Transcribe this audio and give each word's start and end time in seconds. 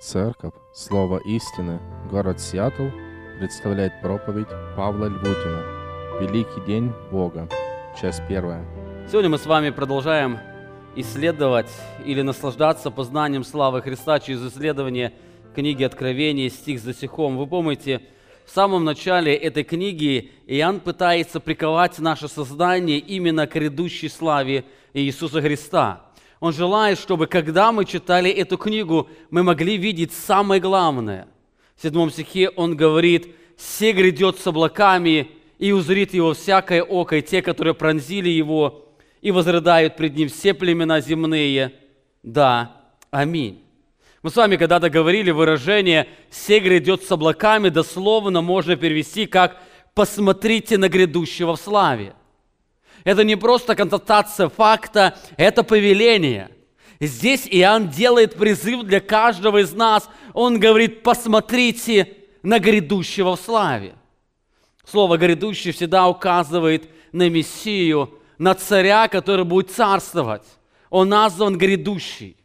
Церковь 0.00 0.54
Слово 0.72 1.18
истины, 1.26 1.78
город 2.10 2.40
Сиэтл, 2.40 2.86
представляет 3.38 4.00
проповедь 4.00 4.48
Павла 4.74 5.08
Львутина 5.08 5.62
«Великий 6.22 6.64
день 6.66 6.90
Бога», 7.12 7.46
часть 8.00 8.22
первая. 8.26 8.64
Сегодня 9.10 9.28
мы 9.28 9.36
с 9.36 9.44
вами 9.44 9.68
продолжаем 9.68 10.38
исследовать 10.96 11.70
или 12.06 12.22
наслаждаться 12.22 12.90
познанием 12.90 13.44
славы 13.44 13.82
Христа 13.82 14.20
через 14.20 14.42
исследование 14.42 15.12
книги 15.54 15.84
Откровения, 15.84 16.48
стих 16.48 16.80
за 16.80 16.94
стихом. 16.94 17.36
Вы 17.36 17.46
помните, 17.46 18.00
в 18.46 18.50
самом 18.50 18.86
начале 18.86 19.34
этой 19.34 19.64
книги 19.64 20.32
Иоанн 20.46 20.80
пытается 20.80 21.40
приковать 21.40 21.98
наше 21.98 22.26
сознание 22.26 23.00
именно 23.00 23.46
к 23.46 23.52
грядущей 23.52 24.08
славе 24.08 24.64
Иисуса 24.94 25.42
Христа– 25.42 26.06
он 26.40 26.54
желает, 26.54 26.98
чтобы 26.98 27.26
когда 27.26 27.70
мы 27.70 27.84
читали 27.84 28.30
эту 28.30 28.56
книгу, 28.56 29.08
мы 29.30 29.42
могли 29.42 29.76
видеть 29.76 30.12
самое 30.12 30.60
главное. 30.60 31.28
В 31.76 31.82
седьмом 31.82 32.10
стихе 32.10 32.48
он 32.48 32.76
говорит, 32.76 33.34
«Се 33.58 33.92
грядет 33.92 34.38
с 34.38 34.46
облаками, 34.46 35.30
и 35.58 35.72
узрит 35.72 36.14
его 36.14 36.32
всякое 36.32 36.82
око, 36.82 37.16
и 37.16 37.22
те, 37.22 37.42
которые 37.42 37.74
пронзили 37.74 38.30
его, 38.30 38.88
и 39.20 39.30
возрыдают 39.30 39.96
пред 39.96 40.16
ним 40.16 40.30
все 40.30 40.54
племена 40.54 41.00
земные. 41.00 41.74
Да, 42.22 42.74
аминь». 43.10 43.62
Мы 44.22 44.30
с 44.30 44.36
вами 44.36 44.56
когда-то 44.56 44.88
говорили 44.88 45.30
выражение 45.30 46.08
«се 46.30 46.58
грядет 46.60 47.04
с 47.04 47.12
облаками», 47.12 47.68
дословно 47.68 48.40
можно 48.40 48.76
перевести 48.76 49.26
как 49.26 49.60
«посмотрите 49.94 50.78
на 50.78 50.88
грядущего 50.88 51.56
в 51.56 51.60
славе». 51.60 52.14
Это 53.04 53.24
не 53.24 53.36
просто 53.36 53.74
констатация 53.74 54.48
факта, 54.48 55.16
это 55.36 55.62
повеление. 55.62 56.50
Здесь 57.00 57.46
Иоанн 57.50 57.88
делает 57.88 58.34
призыв 58.34 58.82
для 58.82 59.00
каждого 59.00 59.62
из 59.62 59.72
нас. 59.72 60.08
Он 60.34 60.60
говорит, 60.60 61.02
посмотрите 61.02 62.16
на 62.42 62.58
грядущего 62.58 63.36
в 63.36 63.40
славе. 63.40 63.94
Слово 64.84 65.16
«грядущий» 65.16 65.72
всегда 65.72 66.08
указывает 66.08 66.88
на 67.12 67.30
Мессию, 67.30 68.18
на 68.38 68.54
царя, 68.54 69.08
который 69.08 69.44
будет 69.44 69.70
царствовать. 69.70 70.42
Он 70.90 71.08
назван 71.08 71.56
грядущий. 71.56 72.36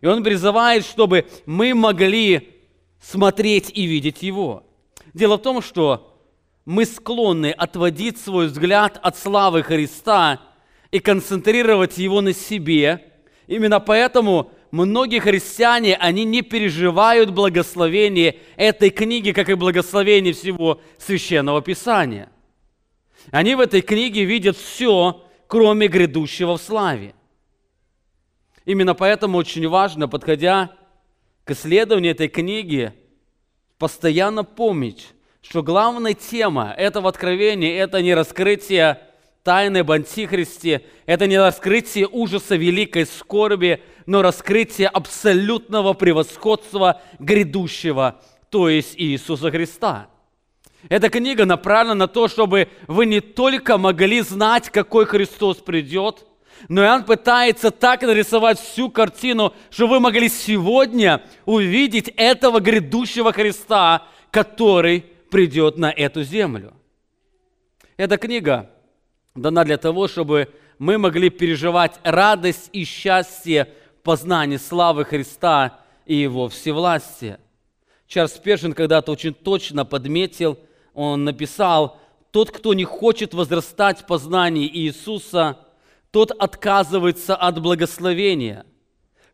И 0.00 0.06
он 0.06 0.24
призывает, 0.24 0.84
чтобы 0.84 1.26
мы 1.46 1.74
могли 1.74 2.56
смотреть 3.00 3.70
и 3.74 3.84
видеть 3.84 4.22
его. 4.22 4.64
Дело 5.12 5.36
в 5.36 5.42
том, 5.42 5.60
что 5.60 6.09
мы 6.64 6.84
склонны 6.84 7.50
отводить 7.50 8.18
свой 8.18 8.46
взгляд 8.46 8.98
от 9.02 9.16
славы 9.16 9.62
Христа 9.62 10.40
и 10.90 10.98
концентрировать 10.98 11.98
его 11.98 12.20
на 12.20 12.32
себе. 12.32 13.12
Именно 13.46 13.80
поэтому 13.80 14.52
многие 14.70 15.20
христиане, 15.20 15.96
они 15.96 16.24
не 16.24 16.42
переживают 16.42 17.30
благословение 17.30 18.38
этой 18.56 18.90
книги, 18.90 19.32
как 19.32 19.48
и 19.48 19.54
благословение 19.54 20.32
всего 20.32 20.80
Священного 20.98 21.62
Писания. 21.62 22.30
Они 23.30 23.54
в 23.54 23.60
этой 23.60 23.80
книге 23.80 24.24
видят 24.24 24.56
все, 24.56 25.24
кроме 25.46 25.88
грядущего 25.88 26.56
в 26.56 26.62
славе. 26.62 27.14
Именно 28.64 28.94
поэтому 28.94 29.38
очень 29.38 29.66
важно, 29.68 30.08
подходя 30.08 30.76
к 31.44 31.50
исследованию 31.50 32.12
этой 32.12 32.28
книги, 32.28 32.92
постоянно 33.78 34.44
помнить, 34.44 35.08
что 35.42 35.62
главная 35.62 36.14
тема 36.14 36.74
этого 36.76 37.08
откровения– 37.08 37.82
это 37.82 38.02
не 38.02 38.14
раскрытие 38.14 39.00
тайны 39.42 39.78
об 39.78 39.90
Антихристе, 39.90 40.84
это 41.06 41.26
не 41.26 41.38
раскрытие 41.38 42.06
ужаса 42.06 42.56
великой 42.56 43.06
скорби, 43.06 43.82
но 44.06 44.22
раскрытие 44.22 44.88
абсолютного 44.88 45.94
превосходства 45.94 47.00
грядущего, 47.18 48.20
то 48.50 48.68
есть 48.68 48.94
Иисуса 48.96 49.50
Христа. 49.50 50.08
Эта 50.88 51.10
книга 51.10 51.44
направлена 51.44 51.94
на 51.94 52.08
то, 52.08 52.28
чтобы 52.28 52.68
вы 52.86 53.06
не 53.06 53.20
только 53.20 53.76
могли 53.76 54.22
знать, 54.22 54.70
какой 54.70 55.04
Христос 55.04 55.58
придет, 55.58 56.26
но 56.68 56.82
Иоанн 56.82 57.04
пытается 57.04 57.70
так 57.70 58.02
нарисовать 58.02 58.60
всю 58.60 58.90
картину, 58.90 59.54
что 59.70 59.86
вы 59.86 60.00
могли 60.00 60.28
сегодня 60.28 61.22
увидеть 61.46 62.08
этого 62.16 62.60
грядущего 62.60 63.32
Христа, 63.32 64.06
который 64.30 65.06
придет 65.30 65.78
на 65.78 65.90
эту 65.90 66.22
землю. 66.22 66.74
Эта 67.96 68.16
книга 68.16 68.70
дана 69.34 69.64
для 69.64 69.78
того, 69.78 70.08
чтобы 70.08 70.48
мы 70.78 70.98
могли 70.98 71.30
переживать 71.30 72.00
радость 72.02 72.70
и 72.72 72.84
счастье 72.84 73.68
познания 74.02 74.58
славы 74.58 75.04
Христа 75.04 75.80
и 76.06 76.14
Его 76.16 76.48
всевластия. 76.48 77.38
Чарльз 78.06 78.32
Першин 78.32 78.72
когда-то 78.72 79.12
очень 79.12 79.34
точно 79.34 79.84
подметил, 79.84 80.58
он 80.94 81.24
написал, 81.24 82.00
«Тот, 82.32 82.50
кто 82.50 82.74
не 82.74 82.84
хочет 82.84 83.34
возрастать 83.34 84.00
в 84.00 84.06
познании 84.06 84.66
Иисуса, 84.66 85.58
тот 86.10 86.32
отказывается 86.32 87.36
от 87.36 87.60
благословения. 87.62 88.64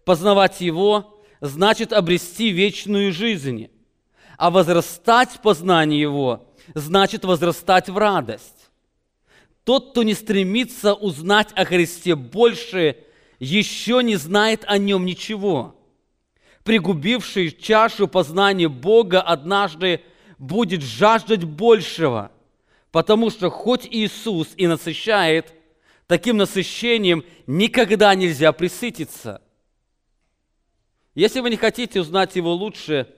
Познавать 0.04 0.60
Его 0.60 1.22
значит 1.40 1.92
обрести 1.92 2.50
вечную 2.50 3.12
жизнь 3.12 3.70
а 4.36 4.50
возрастать 4.50 5.30
в 5.30 5.40
познании 5.40 6.00
Его 6.00 6.46
значит 6.74 7.24
возрастать 7.24 7.88
в 7.88 7.96
радость. 7.96 8.70
Тот, 9.64 9.90
кто 9.90 10.02
не 10.02 10.14
стремится 10.14 10.94
узнать 10.94 11.48
о 11.54 11.64
Христе 11.64 12.14
больше, 12.14 12.96
еще 13.38 14.02
не 14.02 14.16
знает 14.16 14.64
о 14.66 14.78
Нем 14.78 15.04
ничего. 15.04 15.74
Пригубивший 16.64 17.50
чашу 17.50 18.08
познания 18.08 18.68
Бога 18.68 19.20
однажды 19.20 20.02
будет 20.38 20.82
жаждать 20.82 21.44
большего, 21.44 22.32
потому 22.90 23.30
что 23.30 23.50
хоть 23.50 23.86
Иисус 23.86 24.48
и 24.56 24.66
насыщает, 24.66 25.52
таким 26.06 26.36
насыщением 26.36 27.24
никогда 27.46 28.14
нельзя 28.14 28.52
присытиться. 28.52 29.42
Если 31.14 31.40
вы 31.40 31.50
не 31.50 31.56
хотите 31.56 32.00
узнать 32.00 32.36
Его 32.36 32.52
лучше– 32.52 33.08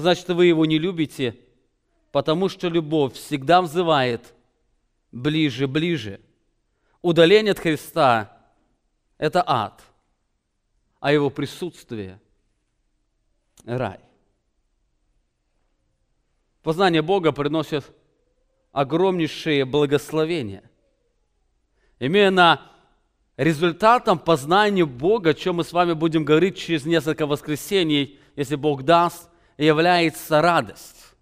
значит, 0.00 0.28
вы 0.28 0.46
его 0.46 0.66
не 0.66 0.78
любите, 0.78 1.38
потому 2.10 2.48
что 2.48 2.68
любовь 2.68 3.14
всегда 3.14 3.62
взывает 3.62 4.34
ближе, 5.12 5.68
ближе. 5.68 6.20
Удаление 7.00 7.52
от 7.52 7.60
Христа– 7.60 8.36
это 9.18 9.44
ад, 9.46 9.82
а 10.98 11.12
его 11.12 11.30
присутствие– 11.30 12.20
рай. 13.64 14.00
Познание 16.62 17.02
Бога 17.02 17.30
приносит 17.30 17.84
огромнейшие 18.72 19.64
благословения. 19.64 20.68
Именно 22.00 22.68
результатом 23.36 24.18
познания 24.18 24.84
Бога, 24.84 25.30
о 25.30 25.34
чем 25.34 25.56
мы 25.56 25.64
с 25.64 25.72
вами 25.72 25.92
будем 25.92 26.24
говорить 26.24 26.58
через 26.58 26.84
несколько 26.84 27.26
воскресений, 27.26 28.18
если 28.34 28.56
Бог 28.56 28.82
даст, 28.82 29.28
является 29.56 30.40
радость. 30.40 31.14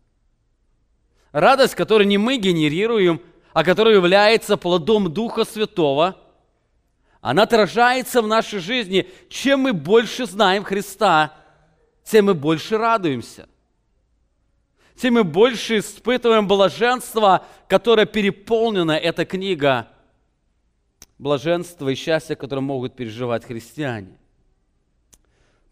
Радость, 1.32 1.74
которую 1.74 2.08
не 2.08 2.18
мы 2.18 2.36
генерируем, 2.36 3.20
а 3.52 3.64
которая 3.64 3.94
является 3.94 4.56
плодом 4.56 5.12
Духа 5.12 5.44
Святого. 5.44 6.16
Она 7.20 7.42
отражается 7.42 8.22
в 8.22 8.26
нашей 8.26 8.58
жизни. 8.58 9.08
Чем 9.28 9.60
мы 9.60 9.72
больше 9.72 10.26
знаем 10.26 10.64
Христа, 10.64 11.34
тем 12.04 12.26
мы 12.26 12.34
больше 12.34 12.78
радуемся. 12.78 13.48
Тем 14.96 15.14
мы 15.14 15.24
больше 15.24 15.78
испытываем 15.78 16.46
блаженство, 16.46 17.46
которое 17.68 18.06
переполнена 18.06 18.92
эта 18.92 19.24
книга. 19.24 19.88
Блаженство 21.18 21.88
и 21.88 21.94
счастье, 21.94 22.36
которое 22.36 22.62
могут 22.62 22.94
переживать 22.94 23.44
христиане. 23.44 24.18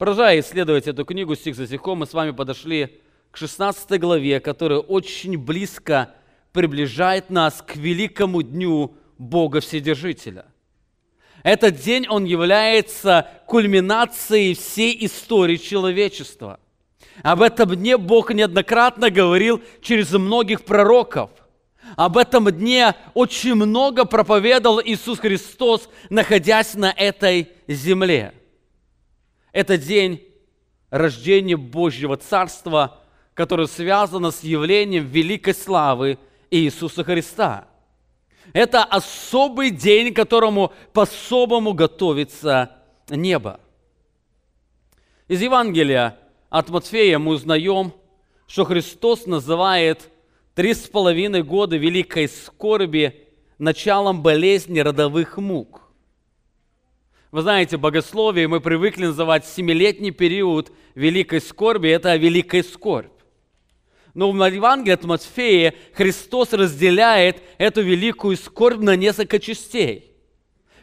Продолжая 0.01 0.41
исследовать 0.41 0.87
эту 0.87 1.05
книгу 1.05 1.35
стих 1.35 1.55
за 1.55 1.67
стихом, 1.67 1.99
мы 1.99 2.07
с 2.07 2.15
вами 2.15 2.31
подошли 2.31 3.03
к 3.31 3.37
16 3.37 4.01
главе, 4.01 4.41
которая 4.41 4.79
очень 4.79 5.37
близко 5.37 6.15
приближает 6.53 7.29
нас 7.29 7.61
к 7.61 7.77
великому 7.77 8.41
дню 8.41 8.95
Бога 9.19 9.61
Вседержителя. 9.61 10.47
Этот 11.43 11.77
день, 11.83 12.07
он 12.09 12.25
является 12.25 13.29
кульминацией 13.45 14.55
всей 14.55 15.05
истории 15.05 15.57
человечества. 15.59 16.61
Об 17.23 17.43
этом 17.43 17.77
дне 17.77 17.99
Бог 17.99 18.33
неоднократно 18.33 19.11
говорил 19.11 19.61
через 19.83 20.13
многих 20.13 20.65
пророков. 20.65 21.31
Об 21.97 22.17
этом 22.17 22.51
дне 22.51 22.95
очень 23.13 23.55
много 23.55 24.07
проповедовал 24.07 24.81
Иисус 24.83 25.19
Христос, 25.19 25.91
находясь 26.09 26.73
на 26.73 26.91
этой 26.91 27.51
земле– 27.69 28.33
это 29.53 29.77
день 29.79 30.23
рождения 30.91 31.57
Божьего 31.57 32.17
Царства, 32.17 32.99
которое 33.35 33.67
связано 33.67 34.31
с 34.31 34.43
явлением 34.43 35.07
великой 35.07 35.55
славы 35.55 36.19
Иисуса 36.51 37.05
Христа. 37.05 37.69
Это 38.53 38.83
особый 38.83 39.71
день, 39.71 40.13
к 40.13 40.17
которому 40.17 40.73
по-особому 40.93 41.73
готовится 41.73 42.77
небо. 43.09 43.61
Из 45.29 45.41
Евангелия 45.41 46.19
от 46.49 46.69
Матфея 46.71 47.19
мы 47.19 47.35
узнаем, 47.35 47.93
что 48.49 48.65
Христос 48.65 49.27
называет 49.27 50.11
три 50.55 50.75
с 50.75 50.89
половиной 50.89 51.45
года 51.45 51.77
великой 51.77 52.29
скорби 52.29 53.29
началом 53.59 54.23
болезни 54.23 54.81
родовых 54.81 55.39
мук. 55.39 55.80
Вы 57.31 57.43
знаете, 57.43 57.77
в 57.77 57.81
богословии 57.81 58.47
мы 58.47 58.61
привыкли 58.61 59.07
называть 59.07 59.47
семилетний 59.47 60.11
период 60.11 60.73
великой 60.97 61.41
скорби, 61.41 61.89
это 61.89 62.17
великая 62.17 62.65
скорбь. 62.65 63.13
Но 64.15 64.33
в 64.33 64.35
Евангелии 64.35 64.93
от 64.93 65.05
Матфея 65.05 65.75
Христос 65.95 66.53
разделяет 66.53 67.41
эту 67.59 67.83
великую 67.83 68.37
скорбь 68.37 68.81
на 68.81 68.97
несколько 68.97 69.39
частей. 69.39 70.17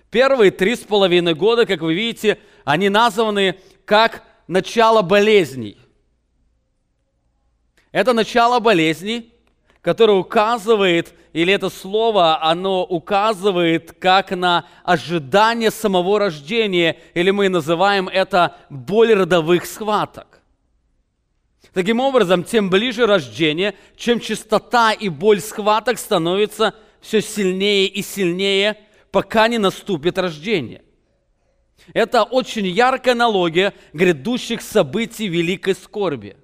Первые 0.10 0.52
три 0.52 0.78
с 0.78 0.80
половиной 0.80 1.34
года, 1.34 1.66
как 1.66 1.82
вы 1.82 1.94
видите, 1.94 2.40
они 2.64 2.88
названы 2.88 3.60
как 3.84 4.24
начало 4.48 5.02
болезней. 5.02 5.78
Это 7.92 8.14
начало 8.14 8.62
болезней, 8.62 9.34
которое 9.88 10.18
указывает, 10.18 11.14
или 11.32 11.54
это 11.54 11.70
слово, 11.70 12.44
оно 12.44 12.84
указывает 12.84 13.96
как 13.98 14.32
на 14.32 14.66
ожидание 14.84 15.72
самого 15.72 16.20
рождения, 16.20 16.98
или 17.14 17.32
мы 17.32 17.48
называем 17.48 18.10
это 18.10 18.58
боль 18.70 19.14
родовых 19.14 19.66
схваток. 19.66 20.42
Таким 21.72 22.02
образом, 22.02 22.44
тем 22.44 22.70
ближе 22.70 23.06
рождение, 23.06 23.76
чем 23.96 24.20
частота 24.20 24.92
и 24.92 25.08
боль 25.08 25.40
схваток 25.40 26.00
становится 26.00 26.74
все 27.00 27.22
сильнее 27.22 27.88
и 27.88 28.02
сильнее, 28.02 28.78
пока 29.10 29.48
не 29.48 29.58
наступит 29.58 30.18
рождение. 30.18 30.82
Это 31.94 32.24
очень 32.24 32.68
яркая 32.68 33.14
аналогия 33.14 33.74
грядущих 33.94 34.62
событий 34.62 35.30
великой 35.30 35.76
скорби. 35.76 36.36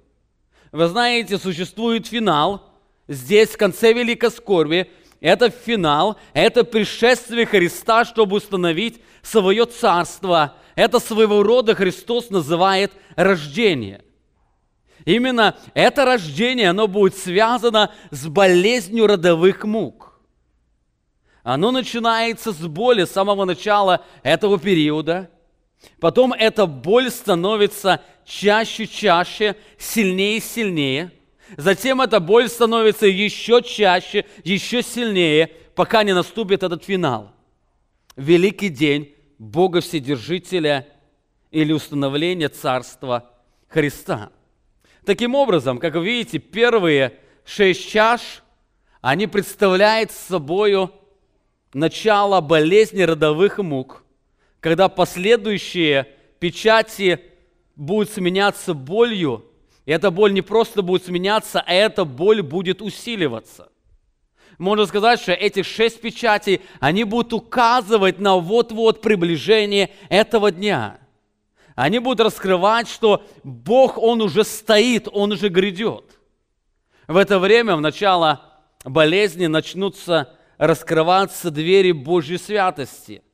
Вы 0.72 0.88
знаете, 0.88 1.36
существует 1.36 2.06
финал, 2.06 2.70
здесь 3.08 3.50
в 3.50 3.56
конце 3.56 3.92
великой 3.92 4.30
скорби, 4.30 4.90
это 5.20 5.50
финал, 5.50 6.18
это 6.32 6.64
пришествие 6.64 7.46
Христа, 7.46 8.04
чтобы 8.04 8.36
установить 8.36 9.00
свое 9.22 9.64
царство. 9.64 10.54
Это 10.74 11.00
своего 11.00 11.42
рода 11.42 11.74
Христос 11.74 12.30
называет 12.30 12.92
рождение. 13.16 14.02
Именно 15.04 15.56
это 15.74 16.04
рождение, 16.04 16.70
оно 16.70 16.88
будет 16.88 17.16
связано 17.16 17.92
с 18.10 18.26
болезнью 18.26 19.06
родовых 19.06 19.64
мук. 19.64 20.20
Оно 21.42 21.70
начинается 21.70 22.52
с 22.52 22.66
боли 22.66 23.04
с 23.04 23.12
самого 23.12 23.44
начала 23.44 24.04
этого 24.22 24.58
периода– 24.58 25.30
Потом 26.00 26.32
эта 26.32 26.66
боль 26.66 27.10
становится 27.10 28.02
чаще, 28.24 28.86
чаще, 28.86 29.56
сильнее 29.78 30.38
и 30.38 30.40
сильнее. 30.40 31.12
Затем 31.56 32.00
эта 32.00 32.20
боль 32.20 32.48
становится 32.48 33.06
еще 33.06 33.62
чаще, 33.62 34.26
еще 34.42 34.82
сильнее, 34.82 35.50
пока 35.74 36.02
не 36.02 36.14
наступит 36.14 36.62
этот 36.62 36.84
финал. 36.84 37.32
Великий 38.16 38.68
день 38.68 39.14
Бога 39.38 39.80
Вседержителя 39.80 40.86
или 41.50 41.72
установление 41.72 42.48
Царства 42.48 43.30
Христа. 43.68 44.30
Таким 45.04 45.34
образом, 45.34 45.78
как 45.78 45.94
вы 45.94 46.04
видите, 46.06 46.38
первые 46.38 47.18
шесть 47.44 47.88
чаш, 47.88 48.42
они 49.00 49.26
представляют 49.26 50.10
собой 50.10 50.90
начало 51.72 52.40
болезни 52.40 53.02
родовых 53.02 53.58
мук– 53.58 54.02
когда 54.64 54.88
последующие 54.88 56.08
печати 56.38 57.20
будут 57.76 58.08
сменяться 58.08 58.72
болью, 58.72 59.44
и 59.84 59.92
эта 59.92 60.10
боль 60.10 60.32
не 60.32 60.42
просто 60.42 60.82
будет 60.82 61.04
сменяться, 61.04 61.60
а 61.60 61.72
эта 61.72 62.04
боль 62.04 62.42
будет 62.42 62.80
усиливаться. 62.80 63.70
Можно 64.58 64.86
сказать, 64.86 65.20
что 65.20 65.32
эти 65.32 65.62
шесть 65.62 66.00
печатей, 66.00 66.60
они 66.80 67.04
будут 67.04 67.32
указывать 67.32 68.18
на 68.18 68.36
вот-вот 68.36 69.00
приближение 69.00 69.90
этого 70.08 70.50
дня. 70.50 70.98
Они 71.74 71.98
будут 71.98 72.20
раскрывать, 72.20 72.88
что 72.88 73.24
Бог, 73.42 73.98
Он 73.98 74.22
уже 74.22 74.44
стоит, 74.44 75.08
Он 75.10 75.32
уже 75.32 75.48
грядет. 75.48 76.04
В 77.08 77.16
это 77.16 77.38
время, 77.38 77.76
в 77.76 77.80
начало 77.80 78.42
болезни, 78.84 79.46
начнутся 79.46 80.32
раскрываться 80.56 81.50
двери 81.50 81.92
Божьей 81.92 82.38
святости– 82.38 83.22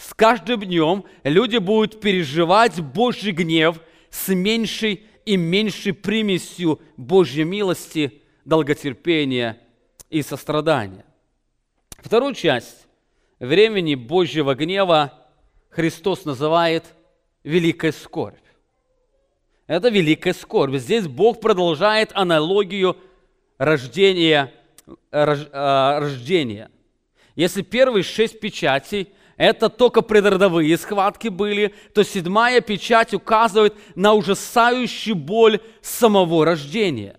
с 0.00 0.14
каждым 0.14 0.60
днем 0.60 1.04
люди 1.24 1.58
будут 1.58 2.00
переживать 2.00 2.80
Божий 2.80 3.32
гнев 3.32 3.80
с 4.08 4.28
меньшей 4.28 5.04
и 5.24 5.36
меньшей 5.36 5.92
примесью 5.92 6.80
Божьей 6.96 7.44
милости, 7.44 8.22
долготерпения 8.44 9.58
и 10.08 10.22
сострадания. 10.22 11.04
Вторую 11.98 12.34
часть 12.34 12.86
времени 13.38 13.94
Божьего 13.94 14.54
гнева 14.54 15.12
Христос 15.68 16.24
называет 16.24 16.84
великой 17.44 17.92
скорбь. 17.92 18.36
Это 19.66 19.88
великая 19.88 20.32
скорбь. 20.32 20.76
Здесь 20.76 21.06
Бог 21.06 21.40
продолжает 21.40 22.10
аналогию 22.14 22.96
рождения, 23.56 24.52
а, 25.12 26.00
рождения. 26.00 26.70
Если 27.36 27.62
первые 27.62 28.02
шесть 28.02 28.40
печатей– 28.40 29.12
это 29.40 29.70
только 29.70 30.02
предродовые 30.02 30.76
схватки 30.76 31.28
были, 31.28 31.74
то 31.94 32.04
седьмая 32.04 32.60
печать 32.60 33.14
указывает 33.14 33.74
на 33.94 34.12
ужасающую 34.12 35.16
боль 35.16 35.60
самого 35.80 36.44
рождения. 36.44 37.16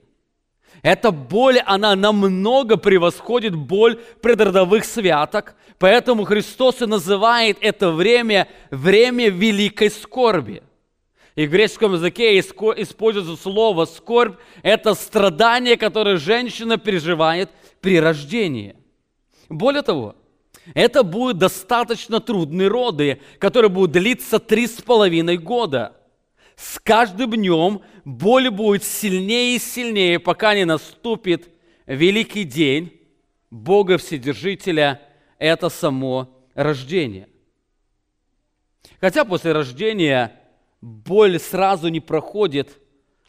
Эта 0.83 1.09
боль, 1.09 1.57
она 1.65 1.95
намного 1.95 2.77
превосходит 2.77 3.55
боль 3.55 3.99
предродовых 4.21 4.85
святок, 4.85 5.55
поэтому 5.79 6.23
Христос 6.25 6.83
и 6.83 6.85
называет 6.85 7.57
это 7.59 7.89
время 7.89 8.47
время 8.69 9.29
великой 9.29 9.89
скорби. 9.89 10.61
И 11.33 11.47
в 11.47 11.49
греческом 11.49 11.93
языке 11.93 12.37
используется 12.37 13.35
слово 13.35 13.85
«скорбь»– 13.85 14.37
это 14.61 14.93
страдание, 14.93 15.75
которое 15.75 16.17
женщина 16.17 16.77
переживает 16.77 17.49
при 17.79 17.99
рождении. 17.99 18.75
Более 19.49 19.81
того, 19.81 20.15
это 20.73 21.03
будут 21.03 21.37
достаточно 21.37 22.19
трудные 22.19 22.67
роды, 22.67 23.21
которые 23.39 23.69
будут 23.69 23.91
длиться 23.91 24.39
три 24.39 24.67
с 24.67 24.81
половиной 24.81 25.37
года. 25.37 25.97
С 26.55 26.79
каждым 26.79 27.31
днем 27.31 27.81
боль 28.05 28.49
будет 28.49 28.83
сильнее 28.83 29.55
и 29.55 29.59
сильнее, 29.59 30.19
пока 30.19 30.53
не 30.53 30.65
наступит 30.65 31.49
великий 31.85 32.43
день 32.43 33.01
Бога 33.49 33.97
Вседержителя, 33.97 35.01
это 35.37 35.69
само 35.69 36.45
рождение. 36.53 37.27
Хотя 38.99 39.25
после 39.25 39.51
рождения 39.51 40.39
боль 40.81 41.39
сразу 41.39 41.89
не 41.89 41.99
проходит, 41.99 42.77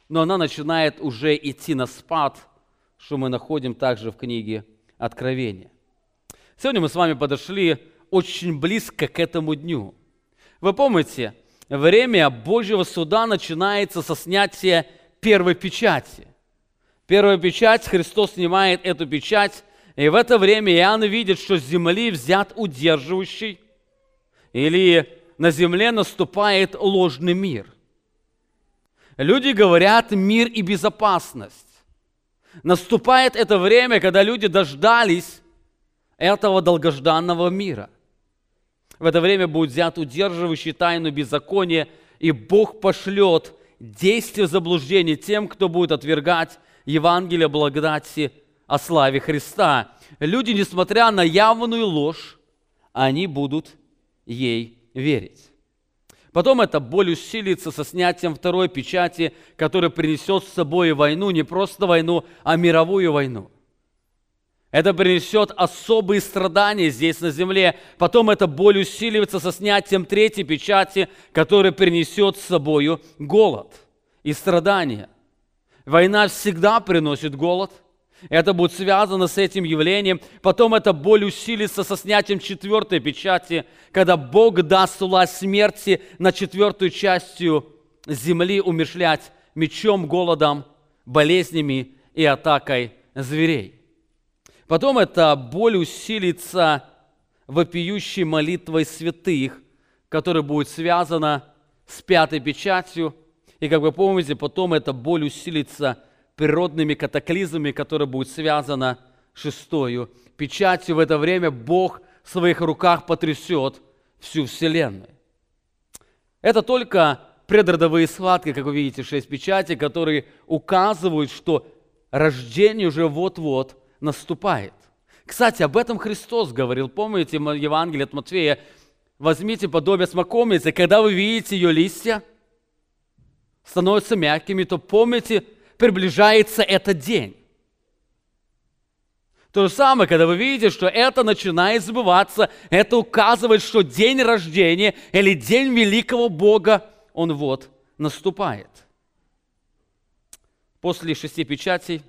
но 0.08 0.20
она 0.20 0.36
начинает 0.36 1.00
уже 1.00 1.34
идти 1.34 1.74
на 1.74 1.86
спад, 1.86 2.46
что 2.98 3.16
мы 3.16 3.28
находим 3.28 3.74
также 3.74 4.10
в 4.12 4.16
книге 4.16 4.64
Откровения. 4.98 5.71
Сегодня 6.62 6.80
мы 6.80 6.88
с 6.88 6.94
вами 6.94 7.14
подошли 7.14 7.78
очень 8.10 8.60
близко 8.60 9.08
к 9.08 9.18
этому 9.18 9.56
дню. 9.56 9.96
Вы 10.60 10.72
помните, 10.72 11.34
время 11.68 12.30
Божьего 12.30 12.84
суда 12.84 13.26
начинается 13.26 14.00
со 14.00 14.14
снятия 14.14 14.86
первой 15.18 15.56
печати. 15.56 16.28
Первая 17.08 17.36
печать, 17.36 17.84
Христос 17.88 18.34
снимает 18.34 18.80
эту 18.84 19.08
печать, 19.08 19.64
и 19.96 20.08
в 20.08 20.14
это 20.14 20.38
время 20.38 20.72
Иоанн 20.72 21.02
видит, 21.02 21.40
что 21.40 21.58
с 21.58 21.62
земли 21.62 22.12
взят 22.12 22.52
удерживающий, 22.54 23.58
или 24.52 25.20
на 25.38 25.50
земле 25.50 25.90
наступает 25.90 26.76
ложный 26.78 27.34
мир. 27.34 27.66
Люди 29.16 29.48
говорят 29.48 30.12
мир 30.12 30.46
и 30.46 30.62
безопасность. 30.62 31.82
Наступает 32.62 33.34
это 33.34 33.58
время, 33.58 33.98
когда 33.98 34.22
люди 34.22 34.46
дождались 34.46 35.41
этого 36.22 36.62
долгожданного 36.62 37.48
мира. 37.48 37.90
В 39.00 39.06
это 39.06 39.20
время 39.20 39.48
будет 39.48 39.70
взят 39.70 39.98
удерживающий 39.98 40.70
тайну 40.70 41.10
беззакония, 41.10 41.88
и 42.20 42.30
Бог 42.30 42.80
пошлет 42.80 43.52
действие 43.80 44.46
заблуждения 44.46 45.16
тем, 45.16 45.48
кто 45.48 45.68
будет 45.68 45.90
отвергать 45.90 46.60
Евангелие 46.84 47.48
благодати 47.48 48.30
о 48.68 48.78
славе 48.78 49.18
Христа. 49.18 49.90
Люди, 50.20 50.52
несмотря 50.52 51.10
на 51.10 51.22
явную 51.22 51.86
ложь, 51.86 52.38
они 52.92 53.26
будут 53.26 53.72
ей 54.24 54.78
верить. 54.94 55.50
Потом 56.32 56.60
эта 56.60 56.78
боль 56.78 57.10
усилится 57.10 57.72
со 57.72 57.84
снятием 57.84 58.36
второй 58.36 58.68
печати, 58.68 59.34
которая 59.56 59.90
принесет 59.90 60.44
с 60.44 60.52
собой 60.52 60.92
войну, 60.92 61.32
не 61.32 61.42
просто 61.42 61.88
войну, 61.88 62.24
а 62.44 62.54
мировую 62.54 63.10
войну– 63.12 63.50
это 64.72 64.94
принесет 64.94 65.52
особые 65.54 66.22
страдания 66.22 66.88
здесь 66.88 67.20
на 67.20 67.30
земле. 67.30 67.78
Потом 67.98 68.30
эта 68.30 68.46
боль 68.46 68.80
усиливается 68.80 69.38
со 69.38 69.52
снятием 69.52 70.06
третьей 70.06 70.44
печати, 70.44 71.08
которая 71.32 71.72
принесет 71.72 72.38
с 72.38 72.46
собой 72.46 72.98
голод. 73.18 73.68
и 74.24 74.32
страдания. 74.32 75.10
Война 75.84 76.28
всегда 76.28 76.78
приносит 76.80 77.34
голод. 77.34 77.72
Это 78.30 78.52
будет 78.52 78.72
связано 78.72 79.26
с 79.26 79.36
этим 79.36 79.64
явлением. 79.64 80.20
Потом 80.40 80.74
эта 80.74 80.92
боль 80.92 81.24
усилится 81.24 81.82
со 81.82 81.96
снятием 81.96 82.38
четвертой 82.38 83.00
печати, 83.00 83.64
когда 83.90 84.16
Бог 84.16 84.62
даст 84.62 85.00
власть 85.00 85.38
смерти 85.38 86.00
на 86.18 86.32
четвертую 86.32 86.90
частью 86.90 87.66
земли 88.06 88.60
умешлять 88.60 89.32
мечом, 89.56 90.06
голодом, 90.06 90.64
болезнями 91.04 91.96
и 92.14 92.24
атакой 92.24 92.92
зверей. 93.16 93.81
Потом 94.72 94.96
эта 94.96 95.36
боль 95.36 95.76
усилится 95.76 96.84
вопиющей 97.46 98.24
молитвой 98.24 98.86
святых, 98.86 99.60
которая 100.08 100.42
будет 100.42 100.66
связана 100.66 101.52
с 101.86 102.00
пятой 102.00 102.40
печатью. 102.40 103.14
И, 103.60 103.68
как 103.68 103.82
вы 103.82 103.92
помните, 103.92 104.34
потом 104.34 104.72
эта 104.72 104.94
боль 104.94 105.26
усилится 105.26 106.02
природными 106.36 106.94
катаклизмами, 106.94 107.72
которые 107.72 108.08
будут 108.08 108.30
связаны 108.30 108.96
шестою 109.34 110.10
печатью. 110.38 110.96
В 110.96 111.00
это 111.00 111.18
время 111.18 111.50
Бог 111.50 112.00
в 112.22 112.30
своих 112.30 112.62
руках 112.62 113.04
потрясет 113.04 113.82
всю 114.20 114.46
Вселенную. 114.46 115.10
Это 116.40 116.62
только 116.62 117.20
предродовые 117.46 118.06
схватки, 118.06 118.54
как 118.54 118.64
вы 118.64 118.74
видите, 118.74 119.02
шесть 119.02 119.28
печатей, 119.28 119.76
которые 119.76 120.24
указывают, 120.46 121.30
что 121.30 121.66
рождение 122.10 122.88
уже 122.88 123.06
вот-вот 123.06 123.76
наступает. 124.02 124.74
Кстати, 125.24 125.62
об 125.62 125.76
этом 125.76 125.98
Христос 125.98 126.52
говорил. 126.52 126.88
Помните 126.88 127.36
Евангелие 127.36 128.04
от 128.04 128.12
Матфея? 128.12 128.58
Возьмите 129.18 129.68
подобие 129.68 130.06
смоковницы, 130.06 130.72
когда 130.72 131.00
вы 131.00 131.14
видите 131.14 131.56
ее 131.56 131.72
листья, 131.72 132.22
становятся 133.64 134.16
мягкими, 134.16 134.64
то 134.64 134.78
помните, 134.78 135.44
приближается 135.78 136.62
этот 136.62 136.98
день. 136.98 137.36
То 139.52 139.68
же 139.68 139.72
самое, 139.72 140.08
когда 140.08 140.26
вы 140.26 140.36
видите, 140.36 140.70
что 140.70 140.88
это 140.88 141.22
начинает 141.22 141.84
сбываться, 141.84 142.50
это 142.70 142.96
указывает, 142.96 143.62
что 143.62 143.82
день 143.82 144.22
рождения 144.22 144.94
или 145.12 145.34
день 145.34 145.72
великого 145.74 146.28
Бога, 146.28 146.90
он 147.12 147.34
вот 147.34 147.70
наступает. 147.98 148.70
После 150.80 151.14
шести 151.14 151.44
печатей 151.44 152.02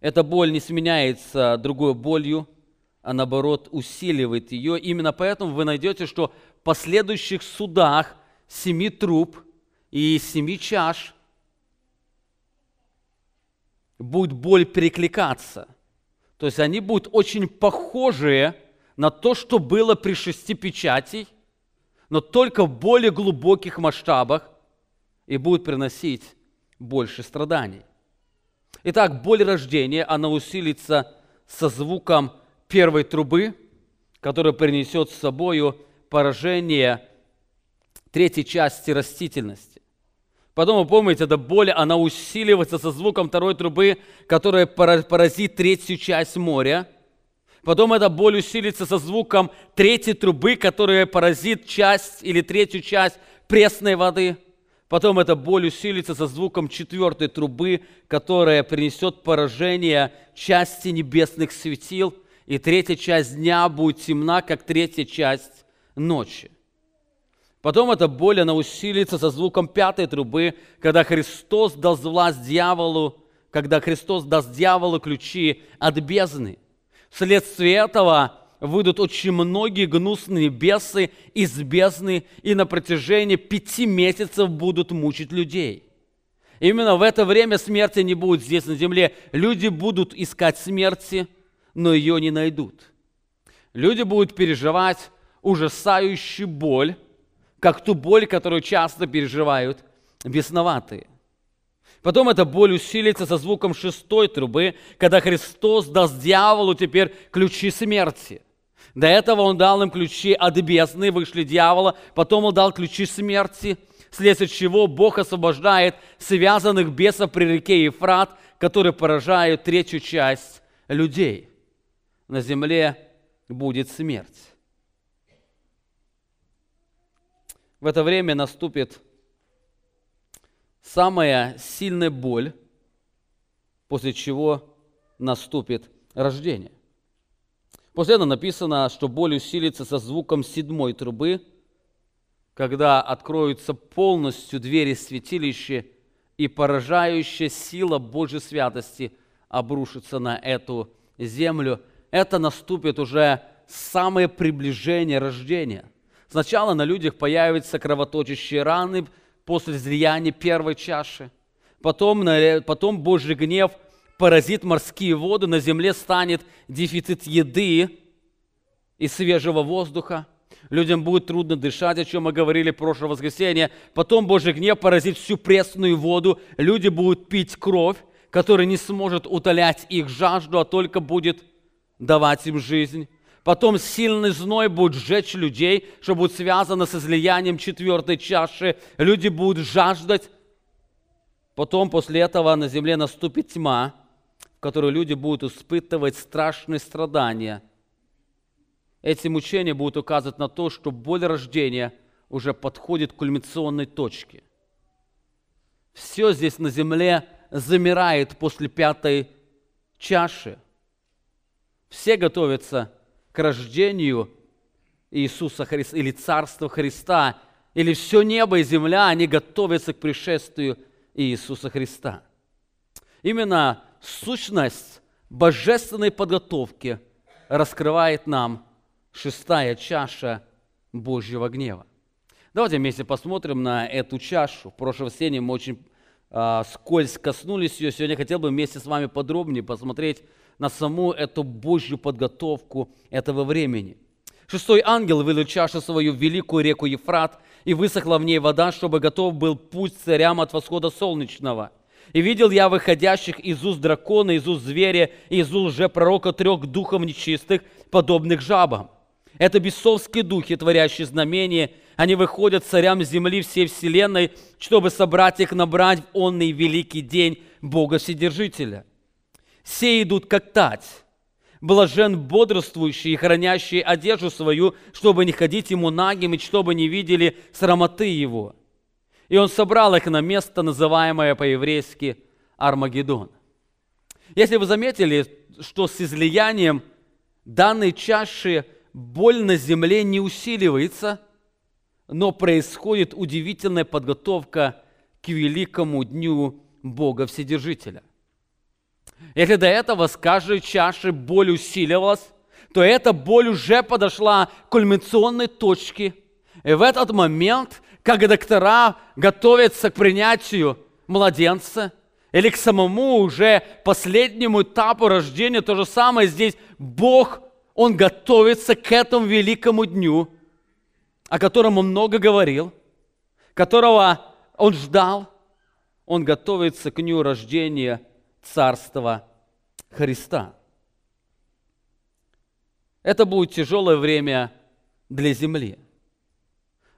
эта 0.00 0.22
боль 0.22 0.50
не 0.50 0.60
сменяется 0.60 1.56
другой 1.58 1.94
болью, 1.94 2.48
а 3.02 3.12
наоборот 3.12 3.68
усиливает 3.70 4.52
ее. 4.52 4.78
Именно 4.78 5.12
поэтому 5.12 5.54
вы 5.54 5.64
найдете, 5.64 6.06
что 6.06 6.32
в 6.58 6.62
последующих 6.62 7.42
судах 7.42 8.16
семи 8.48 8.90
труб 8.90 9.36
и 9.90 10.18
семи 10.18 10.58
чаш 10.58 11.14
будет 13.98 14.32
боль 14.32 14.64
перекликаться. 14.64 15.68
То 16.38 16.46
есть 16.46 16.58
они 16.58 16.80
будут 16.80 17.08
очень 17.12 17.46
похожие 17.46 18.56
на 18.96 19.10
то, 19.10 19.34
что 19.34 19.58
было 19.58 19.94
при 19.94 20.14
шести 20.14 20.54
печатей, 20.54 21.28
но 22.08 22.20
только 22.20 22.64
в 22.64 22.78
более 22.78 23.10
глубоких 23.10 23.78
масштабах 23.78 24.50
и 25.26 25.36
будут 25.36 25.64
приносить 25.64 26.24
больше 26.78 27.22
страданий. 27.22 27.82
Итак, 28.82 29.22
боль 29.22 29.42
рождения, 29.42 30.04
она 30.04 30.28
усилится 30.28 31.14
со 31.46 31.68
звуком 31.68 32.32
первой 32.68 33.04
трубы, 33.04 33.54
которая 34.20 34.52
принесет 34.52 35.10
с 35.10 35.18
собой 35.18 35.74
поражение 36.08 37.06
третьей 38.10 38.44
части 38.44 38.90
растительности. 38.90 39.82
Потом, 40.54 40.82
вы 40.82 40.88
помните, 40.88 41.24
эта 41.24 41.36
боль, 41.36 41.70
она 41.70 41.96
усиливается 41.96 42.78
со 42.78 42.90
звуком 42.90 43.28
второй 43.28 43.54
трубы, 43.54 43.98
которая 44.26 44.66
поразит 44.66 45.56
третью 45.56 45.96
часть 45.96 46.36
моря. 46.36 46.88
Потом 47.62 47.92
эта 47.92 48.08
боль 48.08 48.38
усилится 48.38 48.86
со 48.86 48.98
звуком 48.98 49.50
третьей 49.74 50.14
трубы, 50.14 50.56
которая 50.56 51.06
поразит 51.06 51.66
часть 51.66 52.22
или 52.22 52.40
третью 52.40 52.80
часть 52.80 53.18
пресной 53.46 53.96
воды– 53.96 54.38
Потом 54.90 55.20
эта 55.20 55.36
боль 55.36 55.68
усилится 55.68 56.16
со 56.16 56.26
звуком 56.26 56.68
четвертой 56.68 57.28
трубы, 57.28 57.82
которая 58.08 58.64
принесет 58.64 59.22
поражение 59.22 60.12
части 60.34 60.88
небесных 60.88 61.52
светил, 61.52 62.12
и 62.46 62.58
третья 62.58 62.96
часть 62.96 63.36
дня 63.36 63.68
будет 63.68 64.00
темна, 64.00 64.42
как 64.42 64.64
третья 64.64 65.04
часть 65.04 65.64
ночи. 65.94 66.50
Потом 67.62 67.92
эта 67.92 68.08
боль, 68.08 68.40
она 68.40 68.52
усилится 68.52 69.16
со 69.16 69.30
звуком 69.30 69.68
пятой 69.68 70.08
трубы, 70.08 70.54
когда 70.80 71.04
Христос 71.04 71.74
даст 71.74 72.02
власть 72.02 72.42
дьяволу, 72.42 73.24
когда 73.52 73.80
Христос 73.80 74.24
даст 74.24 74.50
дьяволу 74.50 74.98
ключи 74.98 75.62
от 75.78 76.00
бездны. 76.00 76.58
Вследствие 77.10 77.74
этого 77.74 78.39
выйдут 78.60 79.00
очень 79.00 79.32
многие 79.32 79.86
гнусные 79.86 80.50
бесы 80.50 81.10
из 81.34 81.60
бездны 81.62 82.24
и 82.42 82.54
на 82.54 82.66
протяжении 82.66 83.36
пяти 83.36 83.86
месяцев 83.86 84.50
будут 84.50 84.90
мучить 84.90 85.32
людей. 85.32 85.84
Именно 86.60 86.96
в 86.96 87.02
это 87.02 87.24
время 87.24 87.56
смерти 87.56 88.00
не 88.00 88.14
будет 88.14 88.42
здесь 88.42 88.66
на 88.66 88.74
земле. 88.74 89.14
Люди 89.32 89.68
будут 89.68 90.14
искать 90.14 90.58
смерти, 90.58 91.26
но 91.72 91.94
ее 91.94 92.20
не 92.20 92.30
найдут. 92.30 92.92
Люди 93.72 94.02
будут 94.02 94.34
переживать 94.34 95.10
ужасающую 95.40 96.46
боль, 96.46 96.96
как 97.60 97.82
ту 97.82 97.94
боль, 97.94 98.26
которую 98.26 98.60
часто 98.60 99.06
переживают 99.06 99.78
бесноватые. 100.22 101.06
Потом 102.02 102.28
эта 102.28 102.44
боль 102.44 102.74
усилится 102.74 103.24
со 103.24 103.38
звуком 103.38 103.72
шестой 103.72 104.28
трубы, 104.28 104.74
когда 104.98 105.20
Христос 105.20 105.86
даст 105.86 106.18
дьяволу 106.20 106.74
теперь 106.74 107.14
ключи 107.30 107.70
смерти– 107.70 108.42
до 108.94 109.06
этого 109.06 109.42
он 109.42 109.56
дал 109.56 109.82
им 109.82 109.90
ключи 109.90 110.32
от 110.32 110.56
бездны, 110.56 111.10
вышли 111.12 111.44
дьявола, 111.44 111.96
потом 112.14 112.44
он 112.44 112.54
дал 112.54 112.72
ключи 112.72 113.06
смерти, 113.06 113.78
вследствие 114.10 114.48
чего 114.48 114.86
Бог 114.86 115.18
освобождает 115.18 115.94
связанных 116.18 116.90
бесов 116.90 117.30
при 117.30 117.44
реке 117.44 117.84
Ефрат, 117.84 118.36
которые 118.58 118.92
поражают 118.92 119.64
третью 119.64 120.00
часть 120.00 120.62
людей. 120.88 121.48
На 122.28 122.40
земле 122.40 122.96
будет 123.48 123.90
смерть. 123.90 124.50
В 127.80 127.86
это 127.86 128.02
время 128.02 128.34
наступит 128.34 129.00
самая 130.82 131.56
сильная 131.58 132.10
боль, 132.10 132.52
после 133.88 134.12
чего 134.12 134.76
наступит 135.18 135.90
рождение. 136.14 136.72
После 137.94 138.14
этого 138.14 138.28
написано, 138.28 138.88
что 138.88 139.08
боль 139.08 139.36
усилится 139.36 139.84
со 139.84 139.98
звуком 139.98 140.44
седьмой 140.44 140.92
трубы, 140.92 141.42
когда 142.54 143.00
откроются 143.00 143.74
полностью 143.74 144.60
двери 144.60 144.94
святилища, 144.94 145.84
и 146.36 146.48
поражающая 146.48 147.50
сила 147.50 147.98
Божьей 147.98 148.40
святости 148.40 149.12
обрушится 149.48 150.18
на 150.18 150.38
эту 150.38 150.90
землю. 151.18 151.82
Это 152.10 152.38
наступит 152.38 152.98
уже 152.98 153.42
самое 153.66 154.26
приближение 154.26 155.18
рождения. 155.18 155.84
Сначала 156.28 156.72
на 156.72 156.84
людях 156.84 157.16
появятся 157.16 157.78
кровоточащие 157.78 158.62
раны 158.62 159.06
после 159.44 159.74
излияния 159.76 160.32
первой 160.32 160.76
чаши. 160.76 161.30
Потом, 161.82 162.26
потом 162.64 163.02
Божий 163.02 163.34
гнев– 163.34 163.72
поразит 164.20 164.64
морские 164.64 165.16
воды, 165.16 165.46
на 165.46 165.60
земле 165.60 165.94
станет 165.94 166.42
дефицит 166.68 167.26
еды 167.26 168.00
и 168.98 169.08
свежего 169.08 169.62
воздуха. 169.62 170.26
Людям 170.68 171.04
будет 171.04 171.24
трудно 171.24 171.56
дышать, 171.56 171.98
о 171.98 172.04
чем 172.04 172.24
мы 172.24 172.32
говорили 172.32 172.70
в 172.70 172.76
прошлое 172.76 173.08
воскресенье. 173.08 173.70
Потом 173.94 174.26
Божий 174.26 174.52
гнев 174.52 174.78
поразит 174.78 175.16
всю 175.16 175.38
пресную 175.38 175.96
воду. 175.96 176.38
Люди 176.58 176.88
будут 176.88 177.30
пить 177.30 177.56
кровь, 177.56 177.96
которая 178.28 178.66
не 178.66 178.76
сможет 178.76 179.26
утолять 179.26 179.86
их 179.88 180.10
жажду, 180.10 180.58
а 180.58 180.66
только 180.66 181.00
будет 181.00 181.42
давать 181.98 182.46
им 182.46 182.58
жизнь. 182.58 183.08
Потом 183.42 183.78
сильный 183.78 184.32
зной 184.32 184.68
будет 184.68 184.96
сжечь 184.96 185.32
людей, 185.32 185.88
что 186.02 186.14
будет 186.14 186.34
связано 186.34 186.84
с 186.84 186.94
излиянием 186.94 187.56
четвертой 187.56 188.18
чаши. 188.18 188.76
Люди 188.98 189.28
будут 189.28 189.66
жаждать. 189.66 190.28
Потом 191.54 191.88
после 191.88 192.20
этого 192.20 192.54
на 192.54 192.68
земле 192.68 192.98
наступит 192.98 193.48
тьма, 193.48 193.94
в 194.60 194.62
которой 194.62 194.92
люди 194.92 195.14
будут 195.14 195.50
испытывать 195.50 196.14
страшные 196.16 196.80
страдания. 196.80 197.62
Эти 199.00 199.26
мучения 199.26 199.72
будут 199.72 199.96
указывать 199.96 200.38
на 200.38 200.50
то, 200.50 200.68
что 200.68 200.90
боль 200.90 201.24
рождения 201.24 201.94
уже 202.28 202.52
подходит 202.52 203.14
к 203.14 203.16
кульминационной 203.16 203.86
точке. 203.86 204.44
Все 205.94 206.34
здесь 206.34 206.58
на 206.58 206.68
земле 206.68 207.26
замирает 207.50 208.36
после 208.36 208.68
пятой 208.68 209.30
чаши. 209.96 210.58
Все 211.88 212.18
готовятся 212.18 212.92
к 213.32 213.38
рождению 213.38 214.30
Иисуса 215.10 215.64
Христа 215.64 215.96
или 215.96 216.10
Царства 216.10 216.68
Христа. 216.68 217.38
или 217.72 217.94
все 217.94 218.20
небо 218.20 218.58
и 218.58 218.62
земля, 218.62 219.08
они 219.08 219.26
готовятся 219.26 219.94
к 219.94 220.00
пришествию 220.00 220.76
Иисуса 221.14 221.70
Христа. 221.70 222.22
Именно 223.22 223.86
сущность 224.00 225.02
божественной 225.28 226.10
подготовки 226.10 227.00
раскрывает 227.48 228.26
нам 228.26 228.66
шестая 229.12 229.74
чаша 229.74 230.42
Божьего 230.92 231.48
гнева. 231.48 231.86
Давайте 232.52 232.78
вместе 232.78 233.04
посмотрим 233.04 233.62
на 233.62 233.86
эту 233.86 234.18
чашу. 234.18 234.70
В 234.70 234.76
прошлом 234.76 235.06
воскресенье 235.06 235.40
мы 235.40 235.54
очень 235.54 235.78
э, 236.30 236.62
скользь 236.72 237.16
коснулись 237.18 237.80
ее. 237.80 237.92
Сегодня 237.92 238.16
хотел 238.16 238.38
бы 238.38 238.48
вместе 238.48 238.80
с 238.80 238.86
вами 238.86 239.06
подробнее 239.06 239.62
посмотреть 239.62 240.22
на 240.58 240.68
саму 240.68 241.12
эту 241.12 241.42
Божью 241.42 241.96
подготовку 241.96 242.90
этого 243.10 243.44
времени. 243.44 243.96
Шестой 244.46 244.82
ангел 244.84 245.22
вылил 245.22 245.44
чашу 245.44 245.80
свою 245.80 246.12
в 246.12 246.16
великую 246.16 246.64
реку 246.64 246.86
Ефрат, 246.86 247.40
и 247.64 247.74
высохла 247.74 248.18
в 248.18 248.24
ней 248.24 248.38
вода, 248.38 248.72
чтобы 248.72 249.00
готов 249.00 249.34
был 249.34 249.54
путь 249.54 249.94
царям 250.04 250.40
от 250.40 250.52
восхода 250.52 250.90
солнечного. 250.90 251.70
И 252.12 252.20
видел 252.20 252.50
я 252.50 252.68
выходящих 252.68 253.38
из 253.38 253.64
уст 253.64 253.80
дракона, 253.80 254.32
из 254.32 254.48
уст 254.48 254.64
зверя, 254.64 255.10
из 255.28 255.54
уст 255.54 255.80
пророка 255.92 256.32
трех 256.32 256.66
духов 256.66 257.02
нечистых, 257.02 257.62
подобных 257.90 258.40
жабам. 258.40 258.90
Это 259.38 259.60
бесовские 259.60 260.22
духи, 260.22 260.56
творящие 260.56 261.06
знамения. 261.06 261.70
Они 261.96 262.14
выходят 262.14 262.64
царям 262.64 263.02
земли 263.02 263.42
всей 263.42 263.66
вселенной, 263.66 264.32
чтобы 264.58 264.90
собрать 264.90 265.40
их 265.40 265.52
набрать 265.52 266.00
в 266.00 266.04
онный 266.12 266.50
великий 266.50 267.00
день 267.00 267.42
Бога 267.60 267.98
Вседержителя. 267.98 268.84
Все 269.62 270.02
идут 270.02 270.26
как 270.26 270.52
тать, 270.52 271.04
блажен 271.60 272.18
бодрствующий 272.18 273.12
и 273.12 273.16
хранящий 273.16 273.80
одежду 273.80 274.30
свою, 274.30 274.74
чтобы 274.92 275.24
не 275.24 275.32
ходить 275.32 275.70
ему 275.70 275.90
нагим, 275.90 276.34
и 276.34 276.38
чтобы 276.38 276.74
не 276.74 276.88
видели 276.88 277.36
срамоты 277.52 278.06
его. 278.06 278.56
И 279.30 279.36
он 279.36 279.48
собрал 279.48 279.94
их 279.94 280.06
на 280.06 280.20
место, 280.20 280.60
называемое 280.60 281.34
по-еврейски 281.36 282.22
Армагеддон. 282.56 283.30
Если 284.34 284.56
вы 284.56 284.66
заметили, 284.66 285.24
что 285.60 285.86
с 285.86 286.00
излиянием 286.00 286.82
данной 287.44 287.92
чаши 287.92 288.66
боль 288.92 289.42
на 289.44 289.56
земле 289.56 290.02
не 290.02 290.18
усиливается, 290.18 291.20
но 292.08 292.32
происходит 292.32 293.14
удивительная 293.14 293.84
подготовка 293.84 294.82
к 295.22 295.28
великому 295.28 296.02
дню 296.02 296.60
Бога 296.82 297.28
Вседержителя. 297.28 298.02
Если 299.36 299.54
до 299.54 299.66
этого 299.66 300.08
с 300.08 300.16
каждой 300.16 300.60
чаши 300.60 301.12
боль 301.12 301.52
усиливалась, 301.52 302.30
то 302.74 302.82
эта 302.82 303.12
боль 303.12 303.48
уже 303.48 303.84
подошла 303.84 304.46
к 304.46 304.70
кульминационной 304.70 305.46
точке. 305.46 306.14
И 306.64 306.72
в 306.72 306.82
этот 306.82 307.12
момент, 307.12 307.80
как 308.02 308.26
доктора 308.26 308.96
готовятся 309.16 309.90
к 309.90 309.94
принятию 309.94 310.78
младенца 311.06 311.92
или 312.32 312.48
к 312.50 312.56
самому 312.56 313.16
уже 313.16 313.62
последнему 313.84 314.62
этапу 314.62 315.08
рождения, 315.08 315.60
то 315.60 315.74
же 315.74 315.84
самое 315.84 316.28
здесь 316.28 316.56
Бог, 316.78 317.40
Он 317.74 317.96
готовится 317.96 318.74
к 318.74 318.92
этому 318.92 319.26
великому 319.26 319.84
дню, 319.84 320.28
о 321.28 321.38
котором 321.38 321.78
Он 321.78 321.88
много 321.88 322.18
говорил, 322.18 322.72
которого 323.54 324.34
Он 324.56 324.72
ждал. 324.72 325.28
Он 326.06 326.24
готовится 326.24 326.90
к 326.90 327.00
дню 327.00 327.22
рождения– 327.22 328.00
Царства 328.42 329.28
Христа. 329.90 330.54
Это 333.02 333.24
будет 333.24 333.52
тяжелое 333.52 333.96
время 333.96 334.52
для 335.08 335.32
земли. 335.32 335.78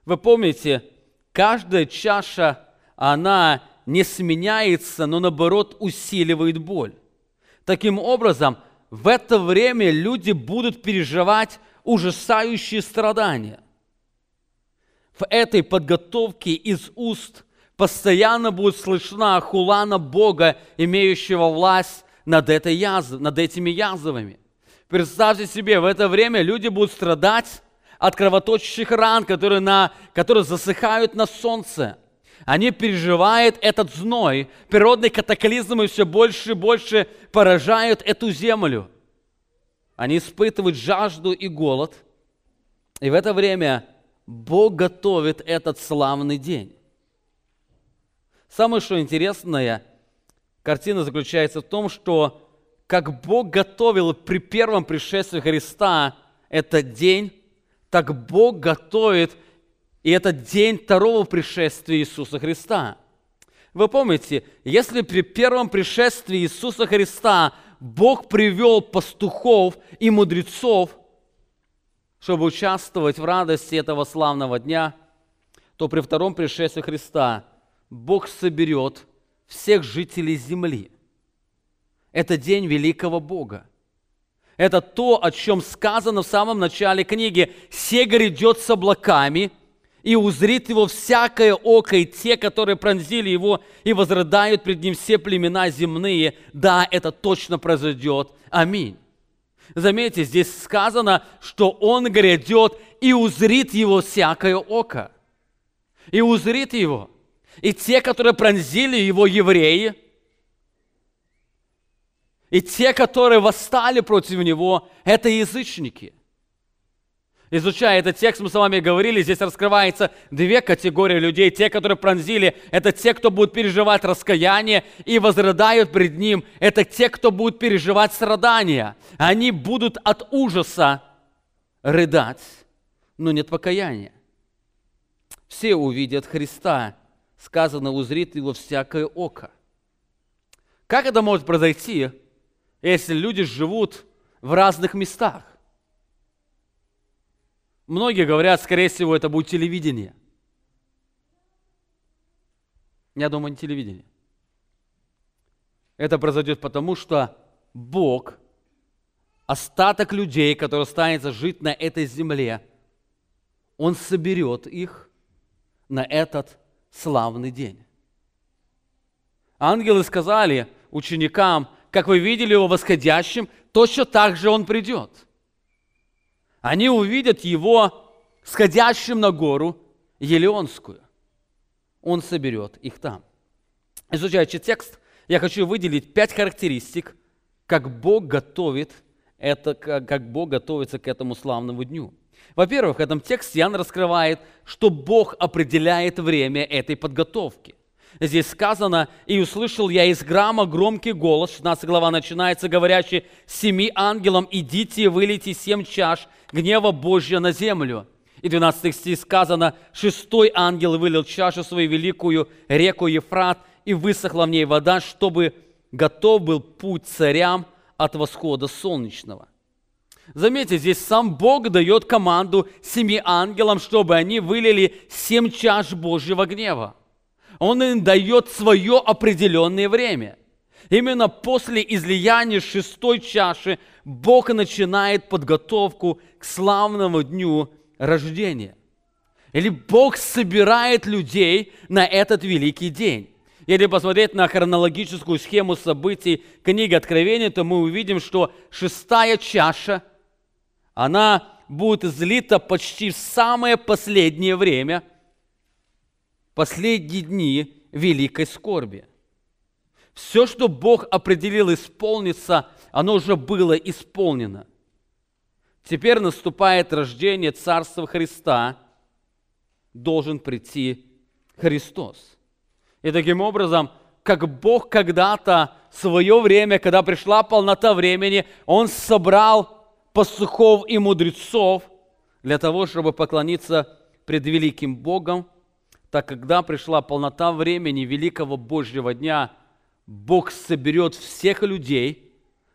Вы 0.05 0.17
помните, 0.17 0.83
каждая 1.33 1.85
чаша, 1.85 2.65
она 2.95 3.61
не 3.85 4.03
сменяется, 4.05 5.05
но 5.05 5.19
наоборот 5.19 5.75
усиливает 5.79 6.57
боль. 6.59 6.93
Таким 7.65 7.99
образом, 7.99 8.57
в 8.89 9.07
это 9.07 9.39
время 9.39 9.91
люди 9.91 10.31
будут 10.31 10.81
переживать 10.81 11.59
ужасающие 11.83 12.81
страдания. 12.81 13.59
В 15.17 15.25
этой 15.29 15.63
подготовке 15.63 16.53
из 16.53 16.91
уст 16.95 17.43
постоянно 17.75 18.51
будет 18.51 18.77
слышна 18.77 19.39
хулана 19.41 19.97
Бога, 19.97 20.57
имеющего 20.77 21.49
власть 21.49 22.05
над, 22.25 22.49
этой 22.49 22.75
язв, 22.75 23.19
над 23.19 23.37
этими 23.37 23.69
язвами. 23.69 24.39
Представьте 24.87 25.47
себе, 25.47 25.79
в 25.79 25.85
это 25.85 26.07
время 26.07 26.41
люди 26.41 26.67
будут 26.67 26.91
страдать 26.91 27.61
от 28.03 28.17
кровоточащих 28.17 28.91
ран, 28.91 29.23
которые, 29.23 29.61
на, 29.61 29.93
которые 30.13 30.43
засыхают 30.43 31.15
на 31.15 31.25
солнце. 31.25 31.97
Они 32.45 32.71
переживают 32.71 33.55
этот 33.61 33.95
зной, 33.95 34.49
природные 34.67 35.09
катаклизмы 35.09 35.87
все 35.87 36.05
больше 36.05 36.51
и 36.51 36.53
больше 36.53 37.07
поражают 37.31 38.01
эту 38.01 38.29
землю. 38.29 38.91
Они 39.95 40.17
испытывают 40.17 40.75
жажду 40.75 41.31
и 41.31 41.47
голод. 41.47 41.93
И 42.99 43.09
в 43.09 43.13
это 43.13 43.33
время 43.33 43.85
Бог 44.27 44.75
готовит 44.75 45.41
этот 45.45 45.79
славный 45.79 46.37
день. 46.37 46.75
Самое 48.49 48.81
что 48.81 48.99
интересное, 48.99 49.81
картина 50.61 51.05
заключается 51.05 51.61
в 51.61 51.63
том, 51.63 51.87
что 51.87 52.49
как 52.85 53.21
Бог 53.21 53.49
готовил 53.49 54.13
при 54.13 54.39
первом 54.39 54.83
пришествии 54.83 55.39
Христа 55.39 56.17
этот 56.49 56.91
день, 56.91 57.42
так 57.93 58.25
Бог 58.25 58.59
готовит 58.59 59.37
и 60.01 60.09
этот 60.09 60.45
день 60.45 60.79
второго 60.79 61.25
пришествия 61.25 61.99
Иисуса 61.99 62.39
Христа. 62.39 62.97
Вы 63.71 63.87
помните, 63.87 64.43
если 64.63 65.01
при 65.01 65.21
первом 65.21 65.69
пришествии 65.69 66.39
Иисуса 66.39 66.87
Христа 66.87 67.53
Бог 67.79 68.29
привел 68.29 68.81
пастухов 68.81 69.77
и 69.99 70.09
мудрецов, 70.09 70.97
чтобы 72.19 72.45
участвовать 72.45 73.19
в 73.19 73.25
радости 73.25 73.75
этого 73.75 74.05
славного 74.05 74.57
дня, 74.57 74.95
то 75.77 75.87
при 75.87 76.01
втором 76.01 76.33
пришествии 76.33 76.81
Христа 76.81 77.45
Бог 77.91 78.27
соберет 78.27 79.05
всех 79.45 79.83
жителей 79.83 80.35
земли. 80.35 80.89
Это 82.11 82.37
день 82.37 82.65
великого 82.65 83.19
Бога. 83.19 83.67
Это 84.57 84.81
то, 84.81 85.23
о 85.23 85.31
чем 85.31 85.61
сказано 85.61 86.21
в 86.21 86.27
самом 86.27 86.59
начале 86.59 87.03
книги. 87.03 87.51
«Се 87.69 88.05
грядет 88.05 88.59
с 88.59 88.69
облаками, 88.69 89.51
и 90.03 90.15
узрит 90.15 90.69
его 90.69 90.87
всякое 90.87 91.53
око, 91.53 91.95
и 91.95 92.05
те, 92.05 92.35
которые 92.37 92.75
пронзили 92.75 93.29
его, 93.29 93.61
и 93.83 93.93
возрыдают 93.93 94.63
пред 94.63 94.81
ним 94.81 94.95
все 94.95 95.17
племена 95.17 95.69
земные. 95.69 96.35
Да, 96.51 96.87
это 96.91 97.11
точно 97.11 97.57
произойдет. 97.57 98.29
Аминь». 98.49 98.97
Заметьте, 99.75 100.23
здесь 100.23 100.61
сказано, 100.61 101.23
что 101.39 101.71
он 101.71 102.11
грядет, 102.11 102.73
и 102.99 103.13
узрит 103.13 103.73
его 103.73 104.01
всякое 104.01 104.55
око. 104.57 105.11
И 106.11 106.21
узрит 106.21 106.73
его– 106.73 107.09
и 107.61 107.73
те, 107.73 108.01
которые 108.01 108.33
пронзили 108.33 108.97
его 108.97 109.25
евреи, 109.27 109.95
и 112.53 112.61
те, 112.61 112.93
которые 112.93 113.39
восстали 113.39 114.01
против 114.01 114.37
него, 114.37 114.87
это 115.05 115.27
язычники. 115.27 116.13
Изучая 117.49 117.97
этот 117.97 118.15
текст, 118.17 118.41
мы 118.41 118.49
с 118.49 118.53
вами 118.53 118.79
говорили, 118.79 119.23
здесь 119.23 119.41
раскрывается 119.41 120.11
две 120.29 120.61
категории 120.61 121.17
людей. 121.17 121.49
Те, 121.49 121.71
которые 121.71 121.97
пронзили, 121.97 122.55
это 122.69 122.91
те, 122.91 123.15
кто 123.15 123.31
будут 123.31 123.53
переживать 123.53 124.03
раскаяние 124.03 124.83
и 125.03 125.17
возрыдают 125.17 125.91
пред 125.91 126.19
ним. 126.19 126.43
Это 126.59 126.85
те, 126.85 127.09
кто 127.09 127.31
будут 127.31 127.57
переживать 127.57 128.13
страдания. 128.13 128.95
Они 129.17 129.49
будут 129.49 129.97
от 130.03 130.27
ужаса 130.29 131.01
рыдать, 131.81 132.43
но 133.17 133.31
нет 133.31 133.47
покаяния. 133.47 134.13
Все 135.47 135.73
увидят 135.73 136.27
Христа, 136.27 136.95
сказано, 137.39 137.89
узрит 137.89 138.35
его 138.35 138.53
всякое 138.53 139.07
око. 139.07 139.49
Как 140.85 141.07
это 141.07 141.23
может 141.23 141.47
произойти, 141.47 142.11
если 142.89 143.13
люди 143.13 143.43
живут 143.43 144.05
в 144.41 144.53
разных 144.53 144.93
местах? 144.93 145.45
Многие 147.87 148.25
говорят, 148.25 148.61
скорее 148.61 148.89
всего, 148.89 149.15
это 149.15 149.29
будет 149.29 149.47
телевидение. 149.47 150.13
Я 153.15 153.29
думаю, 153.29 153.51
не 153.51 153.57
телевидение. 153.57 154.05
Это 155.97 156.17
произойдет 156.17 156.59
потому, 156.59 156.95
что 156.95 157.37
Бог, 157.73 158.37
остаток 159.45 160.11
людей, 160.11 160.55
которые 160.55 160.83
останется 160.83 161.31
жить 161.31 161.61
на 161.61 161.71
этой 161.71 162.05
земле, 162.05 162.67
Он 163.77 163.95
соберет 163.95 164.67
их 164.67 165.09
на 165.89 166.03
этот 166.03 166.57
славный 166.89 167.51
день. 167.51 167.85
Ангелы 169.59 170.03
сказали 170.03 170.67
ученикам, 170.91 171.69
как 171.93 172.07
вы 172.07 172.17
видели 172.17 172.53
его 172.53 172.67
восходящим, 172.67 173.47
точно 173.71 174.05
так 174.05 174.35
же 174.35 174.49
он 174.49 174.65
придет. 174.65 175.11
Они 176.59 176.89
увидят 176.89 177.41
его 177.41 178.11
сходящим 178.43 179.19
на 179.19 179.29
гору, 179.29 179.77
Елеонскую. 180.19 181.01
Он 182.01 182.23
соберет 182.23 182.77
их 182.77 182.97
там. 182.97 183.23
Изучающий 184.09 184.57
текст, 184.57 184.99
я 185.27 185.39
хочу 185.39 185.67
выделить 185.67 186.15
пять 186.15 186.33
характеристик, 186.33 187.15
как 187.67 187.99
Бог 187.99 188.25
готовит 188.25 188.91
это, 189.37 189.75
как 189.75 190.31
Бог 190.31 190.49
готовится 190.49 190.97
к 190.97 191.07
этому 191.07 191.35
славному 191.35 191.83
дню. 191.83 192.11
Во-первых, 192.55 192.97
в 192.97 193.01
этом 193.01 193.21
тексте 193.21 193.59
Иоанн 193.59 193.75
раскрывает, 193.75 194.39
что 194.65 194.89
Бог 194.89 195.35
определяет 195.37 196.17
время 196.17 196.63
этой 196.63 196.95
подготовки. 196.95 197.75
Здесь 198.25 198.47
сказано, 198.47 199.09
«И 199.25 199.37
услышал 199.37 199.89
я 199.89 200.05
из 200.05 200.23
грамма 200.23 200.65
громкий 200.65 201.11
голос», 201.11 201.51
16 201.55 201.83
глава 201.83 202.09
начинается, 202.09 202.69
говорящий, 202.69 203.25
«Семи 203.45 203.91
ангелам 203.93 204.47
идите 204.49 205.09
вылейте 205.09 205.53
семь 205.53 205.83
чаш 205.83 206.29
гнева 206.53 206.91
Божья 206.91 207.39
на 207.39 207.51
землю». 207.51 208.07
И 208.41 208.47
12 208.47 208.95
стих 208.95 209.19
сказано, 209.19 209.75
«Шестой 209.91 210.49
ангел 210.55 210.97
вылил 210.97 211.25
чашу 211.25 211.65
свою 211.65 211.89
великую 211.89 212.47
реку 212.69 213.07
Ефрат, 213.07 213.59
и 213.83 213.93
высохла 213.93 214.45
в 214.45 214.49
ней 214.49 214.63
вода, 214.63 215.01
чтобы 215.01 215.53
готов 215.91 216.43
был 216.43 216.61
путь 216.61 217.05
царям 217.05 217.65
от 217.97 218.15
восхода 218.15 218.67
солнечного». 218.67 219.49
Заметьте, 220.33 220.77
здесь 220.77 220.99
сам 220.99 221.35
Бог 221.35 221.69
дает 221.69 222.05
команду 222.05 222.69
семи 222.81 223.21
ангелам, 223.21 223.79
чтобы 223.79 224.15
они 224.15 224.39
вылили 224.39 225.01
семь 225.09 225.49
чаш 225.51 225.91
Божьего 225.91 226.45
гнева. 226.45 226.95
Он 227.59 227.81
им 227.83 228.03
дает 228.03 228.49
свое 228.49 228.99
определенное 228.99 229.89
время. 229.89 230.37
Именно 230.89 231.29
после 231.29 231.85
излияния 231.87 232.59
шестой 232.59 233.19
чаши 233.19 233.79
Бог 234.03 234.49
начинает 234.49 235.29
подготовку 235.29 236.19
к 236.37 236.45
славному 236.45 237.23
дню 237.23 237.69
рождения. 237.97 238.75
Или 239.53 239.69
Бог 239.69 240.17
собирает 240.17 241.05
людей 241.05 241.73
на 241.87 242.05
этот 242.05 242.43
великий 242.43 242.89
день. 242.89 243.29
Если 243.65 243.85
посмотреть 243.85 244.33
на 244.33 244.47
хронологическую 244.47 245.39
схему 245.39 245.75
событий 245.75 246.43
книги 246.63 246.95
Откровения, 246.95 247.49
то 247.49 247.63
мы 247.63 247.77
увидим, 247.77 248.19
что 248.19 248.51
шестая 248.69 249.37
чаша, 249.37 250.03
она 250.95 251.59
будет 251.69 252.03
излита 252.03 252.59
почти 252.59 253.11
в 253.11 253.15
самое 253.15 253.77
последнее 253.77 254.57
время, 254.57 255.03
последние 256.53 257.21
дни 257.21 257.87
великой 257.91 258.45
скорби. 258.45 259.05
Все, 260.13 260.45
что 260.45 260.67
Бог 260.67 261.05
определил 261.09 261.73
исполниться, 261.73 262.67
оно 262.91 263.15
уже 263.15 263.35
было 263.35 263.73
исполнено. 263.73 264.67
Теперь 265.83 266.19
наступает 266.19 266.93
рождение 266.93 267.51
Царства 267.51 268.07
Христа, 268.07 268.77
должен 269.93 270.39
прийти 270.39 271.05
Христос. 271.57 272.37
И 273.01 273.11
таким 273.11 273.41
образом, 273.41 273.91
как 274.23 274.47
Бог 274.59 274.89
когда-то 274.89 275.75
в 275.91 275.97
свое 275.97 276.39
время, 276.41 276.79
когда 276.79 277.03
пришла 277.03 277.43
полнота 277.43 277.93
времени, 277.93 278.45
Он 278.65 278.87
собрал 278.87 279.93
пастухов 280.13 280.85
и 280.87 280.97
мудрецов 280.97 281.83
для 282.41 282.57
того, 282.57 282.85
чтобы 282.85 283.13
поклониться 283.13 283.99
пред 284.25 284.45
великим 284.45 284.95
Богом, 284.95 285.47
так 286.13 286.27
когда 286.27 286.61
пришла 286.61 287.01
полнота 287.01 287.51
времени 287.51 288.01
великого 288.01 288.55
Божьего 288.55 289.15
дня, 289.15 289.51
Бог 290.05 290.51
соберет 290.51 291.15
всех 291.15 291.63
людей 291.63 292.31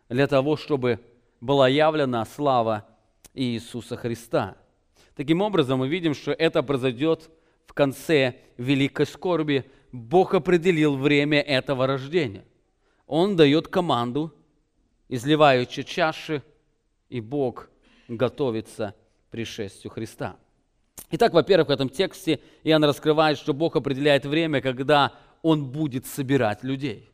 для 0.09 0.27
того, 0.27 0.57
чтобы 0.57 0.98
была 1.40 1.68
явлена 1.68 2.24
слава 2.24 2.85
Иисуса 3.35 3.96
Христа. 3.96 4.57
Таким 5.14 5.40
образом, 5.40 5.79
мы 5.79 5.87
видим, 5.87 6.14
что 6.14 6.33
это 6.33 6.64
произойдет 6.64 7.31
в 7.66 7.74
конце 7.74 8.35
великой 8.57 9.07
скорби. 9.07 9.70
Бог 9.92 10.35
определил 10.35 10.96
время 10.96 11.40
этого 11.40 11.87
рождения. 11.87 12.44
Он 13.07 13.37
дает 13.37 13.68
команду, 13.68 14.35
изливающей 15.09 15.85
чаши, 15.85 16.42
и 17.09 17.20
Бог 17.20 17.70
готовится 18.09 18.96
к 19.29 19.31
пришествию 19.31 19.92
Христа. 19.92 20.38
Итак, 21.11 21.33
во-первых, 21.33 21.69
в 21.69 21.71
этом 21.71 21.89
тексте 21.89 22.41
Иоанн 22.65 22.85
раскрывает, 22.85 23.39
что 23.39 23.55
Бог 23.55 23.77
определяет 23.77 24.27
время, 24.27 24.61
когда 24.61 25.13
Он 25.43 25.65
будет 25.67 26.07
собирать 26.07 26.63
людей. 26.63 27.09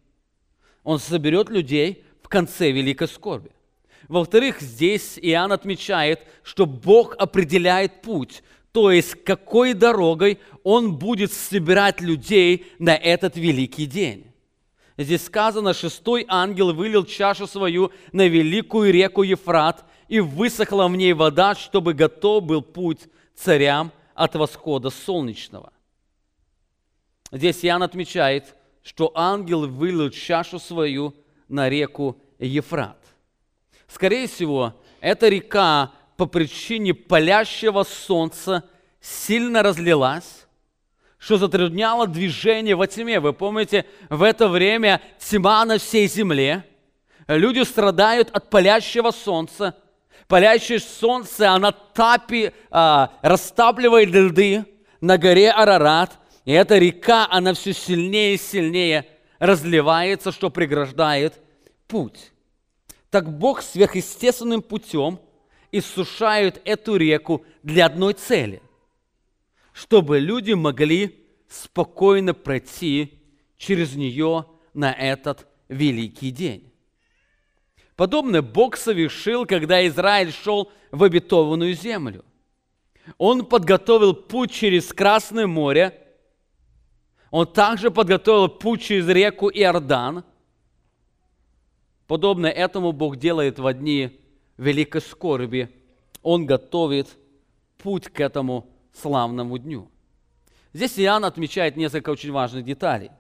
Он 0.83 0.99
соберет 0.99 1.49
людей 1.49 2.05
в 2.23 2.29
конце 2.29 2.71
великой 2.71 3.09
скорби. 3.09 3.51
Во-вторых, 4.09 4.61
здесь 4.61 5.19
Иоанн 5.21 5.53
отмечает, 5.53 6.21
что 6.43 6.67
Бог 6.67 7.15
определяет 7.19 8.03
путь, 8.03 8.43
то 8.73 8.91
есть 8.91 9.25
какой 9.25 9.73
дорогой 9.73 10.39
Он 10.63 10.97
будет 10.97 11.33
собирать 11.33 12.01
людей 12.01 12.67
на 12.79 12.95
этот 12.95 13.37
великий 13.37 13.87
день. 13.87 14.27
Здесь 14.97 15.25
сказано, 15.25 15.75
шестой 15.75 16.25
ангел 16.29 16.73
вылил 16.73 17.05
чашу 17.05 17.47
свою 17.47 17.91
на 18.13 18.29
великую 18.29 18.93
реку 18.93 19.23
Ефрат, 19.23 19.85
и 20.09 20.21
высохла 20.21 20.87
в 20.87 20.97
ней 20.97 21.13
вода, 21.13 21.55
чтобы 21.55 21.95
готов 21.95 22.45
был 22.45 22.63
путь 22.63 23.01
царям 23.35 23.93
от 24.15 24.35
восхода 24.37 24.91
солнечного. 24.91 25.73
Здесь 27.31 27.65
Иоанн 27.65 27.83
отмечает, 27.83 28.55
что 28.83 29.13
ангел 29.15 29.67
вылил 29.67 30.11
чашу 30.11 30.59
свою 30.59 31.15
на 31.49 31.69
реку 31.69 32.17
Ефрат. 32.39 32.99
Скорее 33.89 34.29
всего, 34.29 34.75
эта 35.01 35.29
река 35.29 35.93
по 36.17 36.27
причине 36.27 36.95
палящего 36.95 37.83
солнца 37.83 38.65
сильно 39.01 39.63
разлилась, 39.63 40.47
что 41.19 41.39
затрудняло 41.39 42.07
движение 42.07 42.77
во 42.77 42.87
тьме. 42.87 43.21
Вы 43.21 43.33
помните, 43.33 43.87
в 44.11 44.23
это 44.23 44.49
время 44.49 45.01
тьма 45.19 45.65
на 45.65 45.79
всей 45.79 46.07
земле. 46.07 46.65
Люди 47.27 47.61
страдают 47.61 48.31
от 48.31 48.51
палящего 48.51 49.11
солнца. 49.11 49.77
Палящее 50.29 50.81
солнце, 50.81 51.51
оно 51.51 51.73
тапи, 51.73 52.53
а, 52.71 53.13
растапливает 53.23 54.09
льды 54.09 54.65
на 55.01 55.19
горе 55.19 55.51
Арарат. 55.51 56.19
И 56.45 56.53
эта 56.53 56.79
река, 56.79 57.27
она 57.31 57.55
все 57.55 57.73
сильнее 57.73 58.35
и 58.35 58.39
сильнее 58.39 59.07
разливается, 59.39 60.33
что 60.33 60.51
преграждает 60.51 61.41
путь 61.87 62.33
так 63.15 63.31
Бог 63.31 63.63
сверхъестественным 63.63 64.61
путем 64.61 65.21
иссушает 65.71 66.61
эту 66.65 66.97
реку 66.97 67.47
для 67.63 67.87
одной 67.87 68.15
цели, 68.15 68.61
чтобы 69.73 70.19
люди 70.19 70.53
могли 70.55 71.25
спокойно 71.49 72.35
пройти 72.35 73.23
через 73.57 73.95
нее 73.95 74.47
на 74.73 74.93
этот 74.93 75.47
великий 75.69 76.33
день. 76.33 76.74
Подобное 77.97 78.43
Бог 78.43 78.77
совершил, 78.77 79.47
когда 79.47 79.87
Израиль 79.87 80.33
шел 80.33 80.71
в 80.91 81.03
обетованную 81.03 81.75
землю. 81.75 82.25
Он 83.19 83.45
подготовил 83.45 84.15
путь 84.15 84.51
через 84.53 84.93
Красное 84.93 85.47
море, 85.47 86.01
он 87.31 87.47
также 87.47 87.91
подготовил 87.91 88.49
путь 88.49 88.83
через 88.83 89.09
реку 89.09 89.49
Иордан– 89.51 90.25
Подобно 92.07 92.47
этому 92.47 92.93
Бог 92.93 93.17
делает 93.17 93.59
в 93.59 93.73
дни 93.73 94.21
великой 94.59 95.01
скорби. 95.01 95.71
Он 96.23 96.47
готовит 96.47 97.09
путь 97.79 98.09
к 98.09 98.21
этому 98.21 98.71
славному 98.93 99.59
дню. 99.59 99.91
Здесь 100.73 100.99
Иоанн 100.99 101.25
отмечает 101.25 101.77
несколько 101.77 102.11
очень 102.11 102.33
важных 102.33 102.65
деталей. 102.65 103.11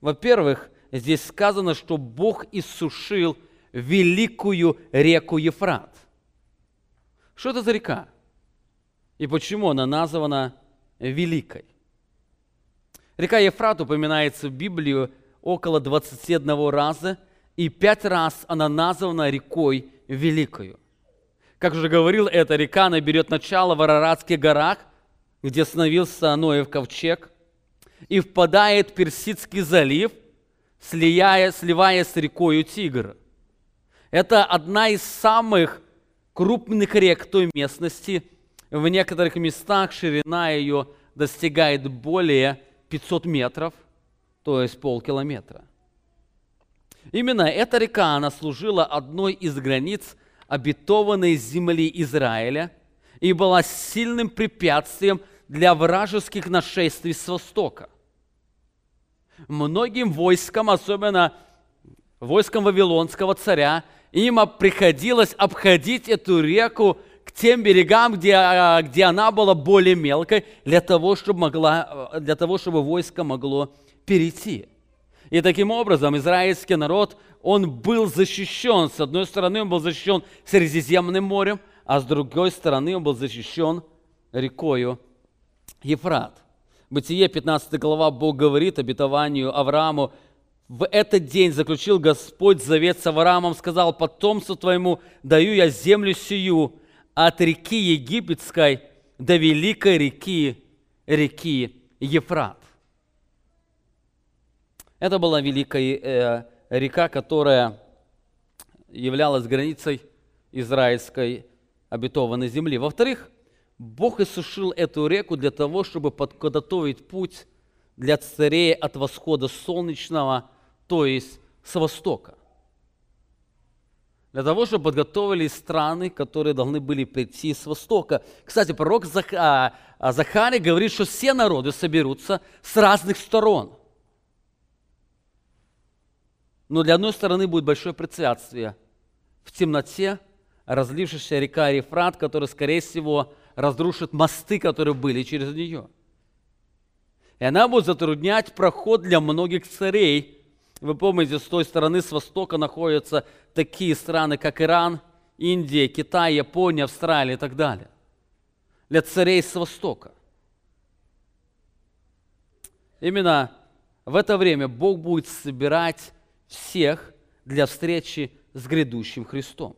Во-первых, 0.00 0.70
здесь 0.92 1.24
сказано, 1.24 1.74
что 1.74 1.96
Бог 1.96 2.44
иссушил 2.52 3.36
великую 3.80 4.78
реку 4.92 5.38
Ефрат. 5.38 5.94
Что 7.34 7.50
это 7.50 7.62
за 7.62 7.72
река? 7.72 8.08
И 9.18 9.26
почему 9.26 9.70
она 9.70 9.86
названа 9.86 10.54
великой? 10.98 11.64
Река 13.16 13.38
Ефрат 13.38 13.80
упоминается 13.80 14.48
в 14.48 14.52
Библии 14.52 15.08
около 15.42 15.80
21 15.80 16.68
раза– 16.68 17.18
и 17.56 17.68
пять 17.68 18.04
раз 18.04 18.44
она 18.48 18.68
названа 18.68 19.30
рекой 19.30 19.90
Великою. 20.06 20.78
Как 21.58 21.72
уже 21.72 21.88
говорил, 21.88 22.26
эта 22.26 22.54
река 22.54 22.88
наберет 22.90 23.30
начало 23.30 23.74
в 23.74 23.82
Араратских 23.82 24.38
горах, 24.38 24.78
где 25.42 25.62
остановился 25.62 26.36
Ноев 26.36 26.68
ковчег, 26.68 27.30
и 28.08 28.20
впадает 28.20 28.90
в 28.90 28.92
Персидский 28.92 29.62
залив, 29.62 30.12
слияя, 30.78 31.50
сливаясь 31.50 32.08
с 32.08 32.16
рекою 32.16 32.62
Тигр. 32.62 33.16
Это 34.10 34.44
одна 34.44 34.88
из 34.88 35.02
самых 35.02 35.82
крупных 36.32 36.94
рек 36.94 37.26
той 37.26 37.50
местности. 37.54 38.22
В 38.70 38.86
некоторых 38.88 39.36
местах 39.36 39.92
ширина 39.92 40.50
ее 40.50 40.88
достигает 41.14 41.88
более 41.88 42.60
500 42.88 43.26
метров, 43.26 43.74
то 44.42 44.62
есть 44.62 44.80
полкилометра. 44.80 45.64
Именно 47.12 47.42
эта 47.42 47.78
река, 47.78 48.16
она 48.16 48.30
служила 48.30 48.84
одной 48.84 49.32
из 49.32 49.56
границ 49.56 50.16
обетованной 50.48 51.36
земли 51.36 51.90
Израиля 51.94 52.72
и 53.20 53.32
была 53.32 53.62
сильным 53.62 54.28
препятствием 54.28 55.20
для 55.48 55.74
вражеских 55.74 56.48
нашествий 56.48 57.14
с 57.14 57.26
востока. 57.28 57.88
Многим 59.48 60.12
войскам, 60.12 60.70
особенно 60.70 61.34
войскам 62.20 62.64
Вавилонского 62.64 63.34
царя, 63.34 63.84
им 64.16 64.40
приходилось 64.58 65.34
обходить 65.36 66.08
эту 66.08 66.40
реку 66.40 66.96
к 67.24 67.32
тем 67.32 67.62
берегам, 67.62 68.14
где, 68.14 68.34
а, 68.34 68.80
где 68.80 69.04
она 69.04 69.30
была 69.30 69.54
более 69.54 69.94
мелкой, 69.94 70.46
для 70.64 70.80
того, 70.80 71.16
чтобы, 71.16 71.40
могла, 71.40 72.10
для 72.18 72.34
того, 72.34 72.56
чтобы 72.56 72.82
войско 72.82 73.24
могло 73.24 73.74
перейти. 74.06 74.68
И 75.28 75.42
таким 75.42 75.70
образом 75.70 76.16
израильский 76.16 76.76
народ, 76.76 77.18
он 77.42 77.70
был 77.70 78.06
защищен. 78.06 78.88
С 78.88 79.00
одной 79.00 79.26
стороны, 79.26 79.60
он 79.62 79.68
был 79.68 79.80
защищен 79.80 80.22
Средиземным 80.46 81.24
морем, 81.24 81.60
а 81.84 82.00
с 82.00 82.04
другой 82.04 82.50
стороны, 82.52 82.96
он 82.96 83.02
был 83.02 83.14
защищен 83.14 83.82
рекою 84.32 84.98
Ефрат. 85.82 86.42
Бытие 86.88 87.28
15 87.28 87.78
глава 87.78 88.10
Бог 88.10 88.36
говорит 88.36 88.78
обетованию 88.78 89.54
Аврааму, 89.54 90.12
в 90.68 90.86
этот 90.86 91.26
день 91.26 91.52
заключил 91.52 91.98
Господь 91.98 92.62
завет 92.62 92.98
с 92.98 93.06
Авраамом, 93.06 93.54
сказал, 93.54 93.92
потомству 93.92 94.56
твоему 94.56 95.00
даю 95.22 95.54
я 95.54 95.68
землю 95.68 96.12
сию 96.12 96.80
от 97.14 97.40
реки 97.40 97.76
Египетской 97.76 98.82
до 99.18 99.36
великой 99.36 99.98
реки, 99.98 100.64
реки 101.06 101.82
Ефрат. 102.00 102.58
Это 104.98 105.18
была 105.18 105.40
великая 105.40 105.98
э, 106.02 106.44
река, 106.70 107.08
которая 107.08 107.80
являлась 108.88 109.46
границей 109.46 110.00
израильской 110.52 111.46
обетованной 111.90 112.48
земли. 112.48 112.78
Во-вторых, 112.78 113.30
Бог 113.78 114.20
иссушил 114.20 114.72
эту 114.72 115.06
реку 115.06 115.36
для 115.36 115.50
того, 115.50 115.84
чтобы 115.84 116.10
подготовить 116.10 117.06
путь 117.06 117.46
для 117.96 118.16
царей 118.16 118.72
от 118.72 118.96
восхода 118.96 119.48
солнечного, 119.48 120.50
то 120.86 121.06
есть 121.06 121.40
с 121.64 121.74
востока. 121.74 122.34
Для 124.32 124.42
того, 124.42 124.66
чтобы 124.66 124.84
подготовили 124.84 125.48
страны, 125.48 126.10
которые 126.10 126.52
должны 126.52 126.78
были 126.78 127.04
прийти 127.04 127.54
с 127.54 127.64
востока. 127.64 128.22
Кстати, 128.44 128.72
пророк 128.72 129.04
а, 129.32 129.72
а 129.98 130.12
Захарий 130.12 130.58
говорит, 130.58 130.92
что 130.92 131.06
все 131.06 131.32
народы 131.32 131.72
соберутся 131.72 132.40
с 132.62 132.76
разных 132.76 133.16
сторон– 133.16 133.72
но 136.68 136.82
для 136.82 136.94
одной 136.94 137.12
стороны 137.12 137.46
будет 137.46 137.64
большое 137.64 137.94
препятствие. 137.94 138.76
В 139.44 139.52
темноте 139.52 140.18
разлившаяся 140.64 141.38
река 141.38 141.68
Ефрат, 141.68 142.16
которая, 142.16 142.48
скорее 142.48 142.80
всего, 142.80 143.32
разрушит 143.54 144.12
мосты, 144.12 144.58
которые 144.58 144.94
были 144.94 145.22
через 145.22 145.54
нее. 145.54 145.88
И 147.38 147.44
она 147.44 147.68
будет 147.68 147.86
затруднять 147.86 148.54
проход 148.54 149.02
для 149.02 149.20
многих 149.20 149.68
царей. 149.68 150.35
Вы 150.80 150.94
помните, 150.94 151.38
с 151.38 151.42
той 151.42 151.64
стороны, 151.64 152.02
с 152.02 152.12
востока 152.12 152.58
находятся 152.58 153.24
такие 153.54 153.94
страны, 153.94 154.36
как 154.36 154.60
Иран, 154.60 155.00
Индия, 155.38 155.88
Китай, 155.88 156.34
Япония, 156.34 156.84
Австралия 156.84 157.34
и 157.34 157.38
так 157.38 157.56
далее. 157.56 157.88
Для 158.88 159.02
царей 159.02 159.42
с 159.42 159.54
востока. 159.54 160.12
Именно 163.00 163.52
в 164.04 164.16
это 164.16 164.38
время 164.38 164.68
Бог 164.68 164.98
будет 164.98 165.26
собирать 165.26 166.12
всех 166.46 167.12
для 167.44 167.66
встречи 167.66 168.32
с 168.52 168.66
грядущим 168.66 169.24
Христом. 169.24 169.76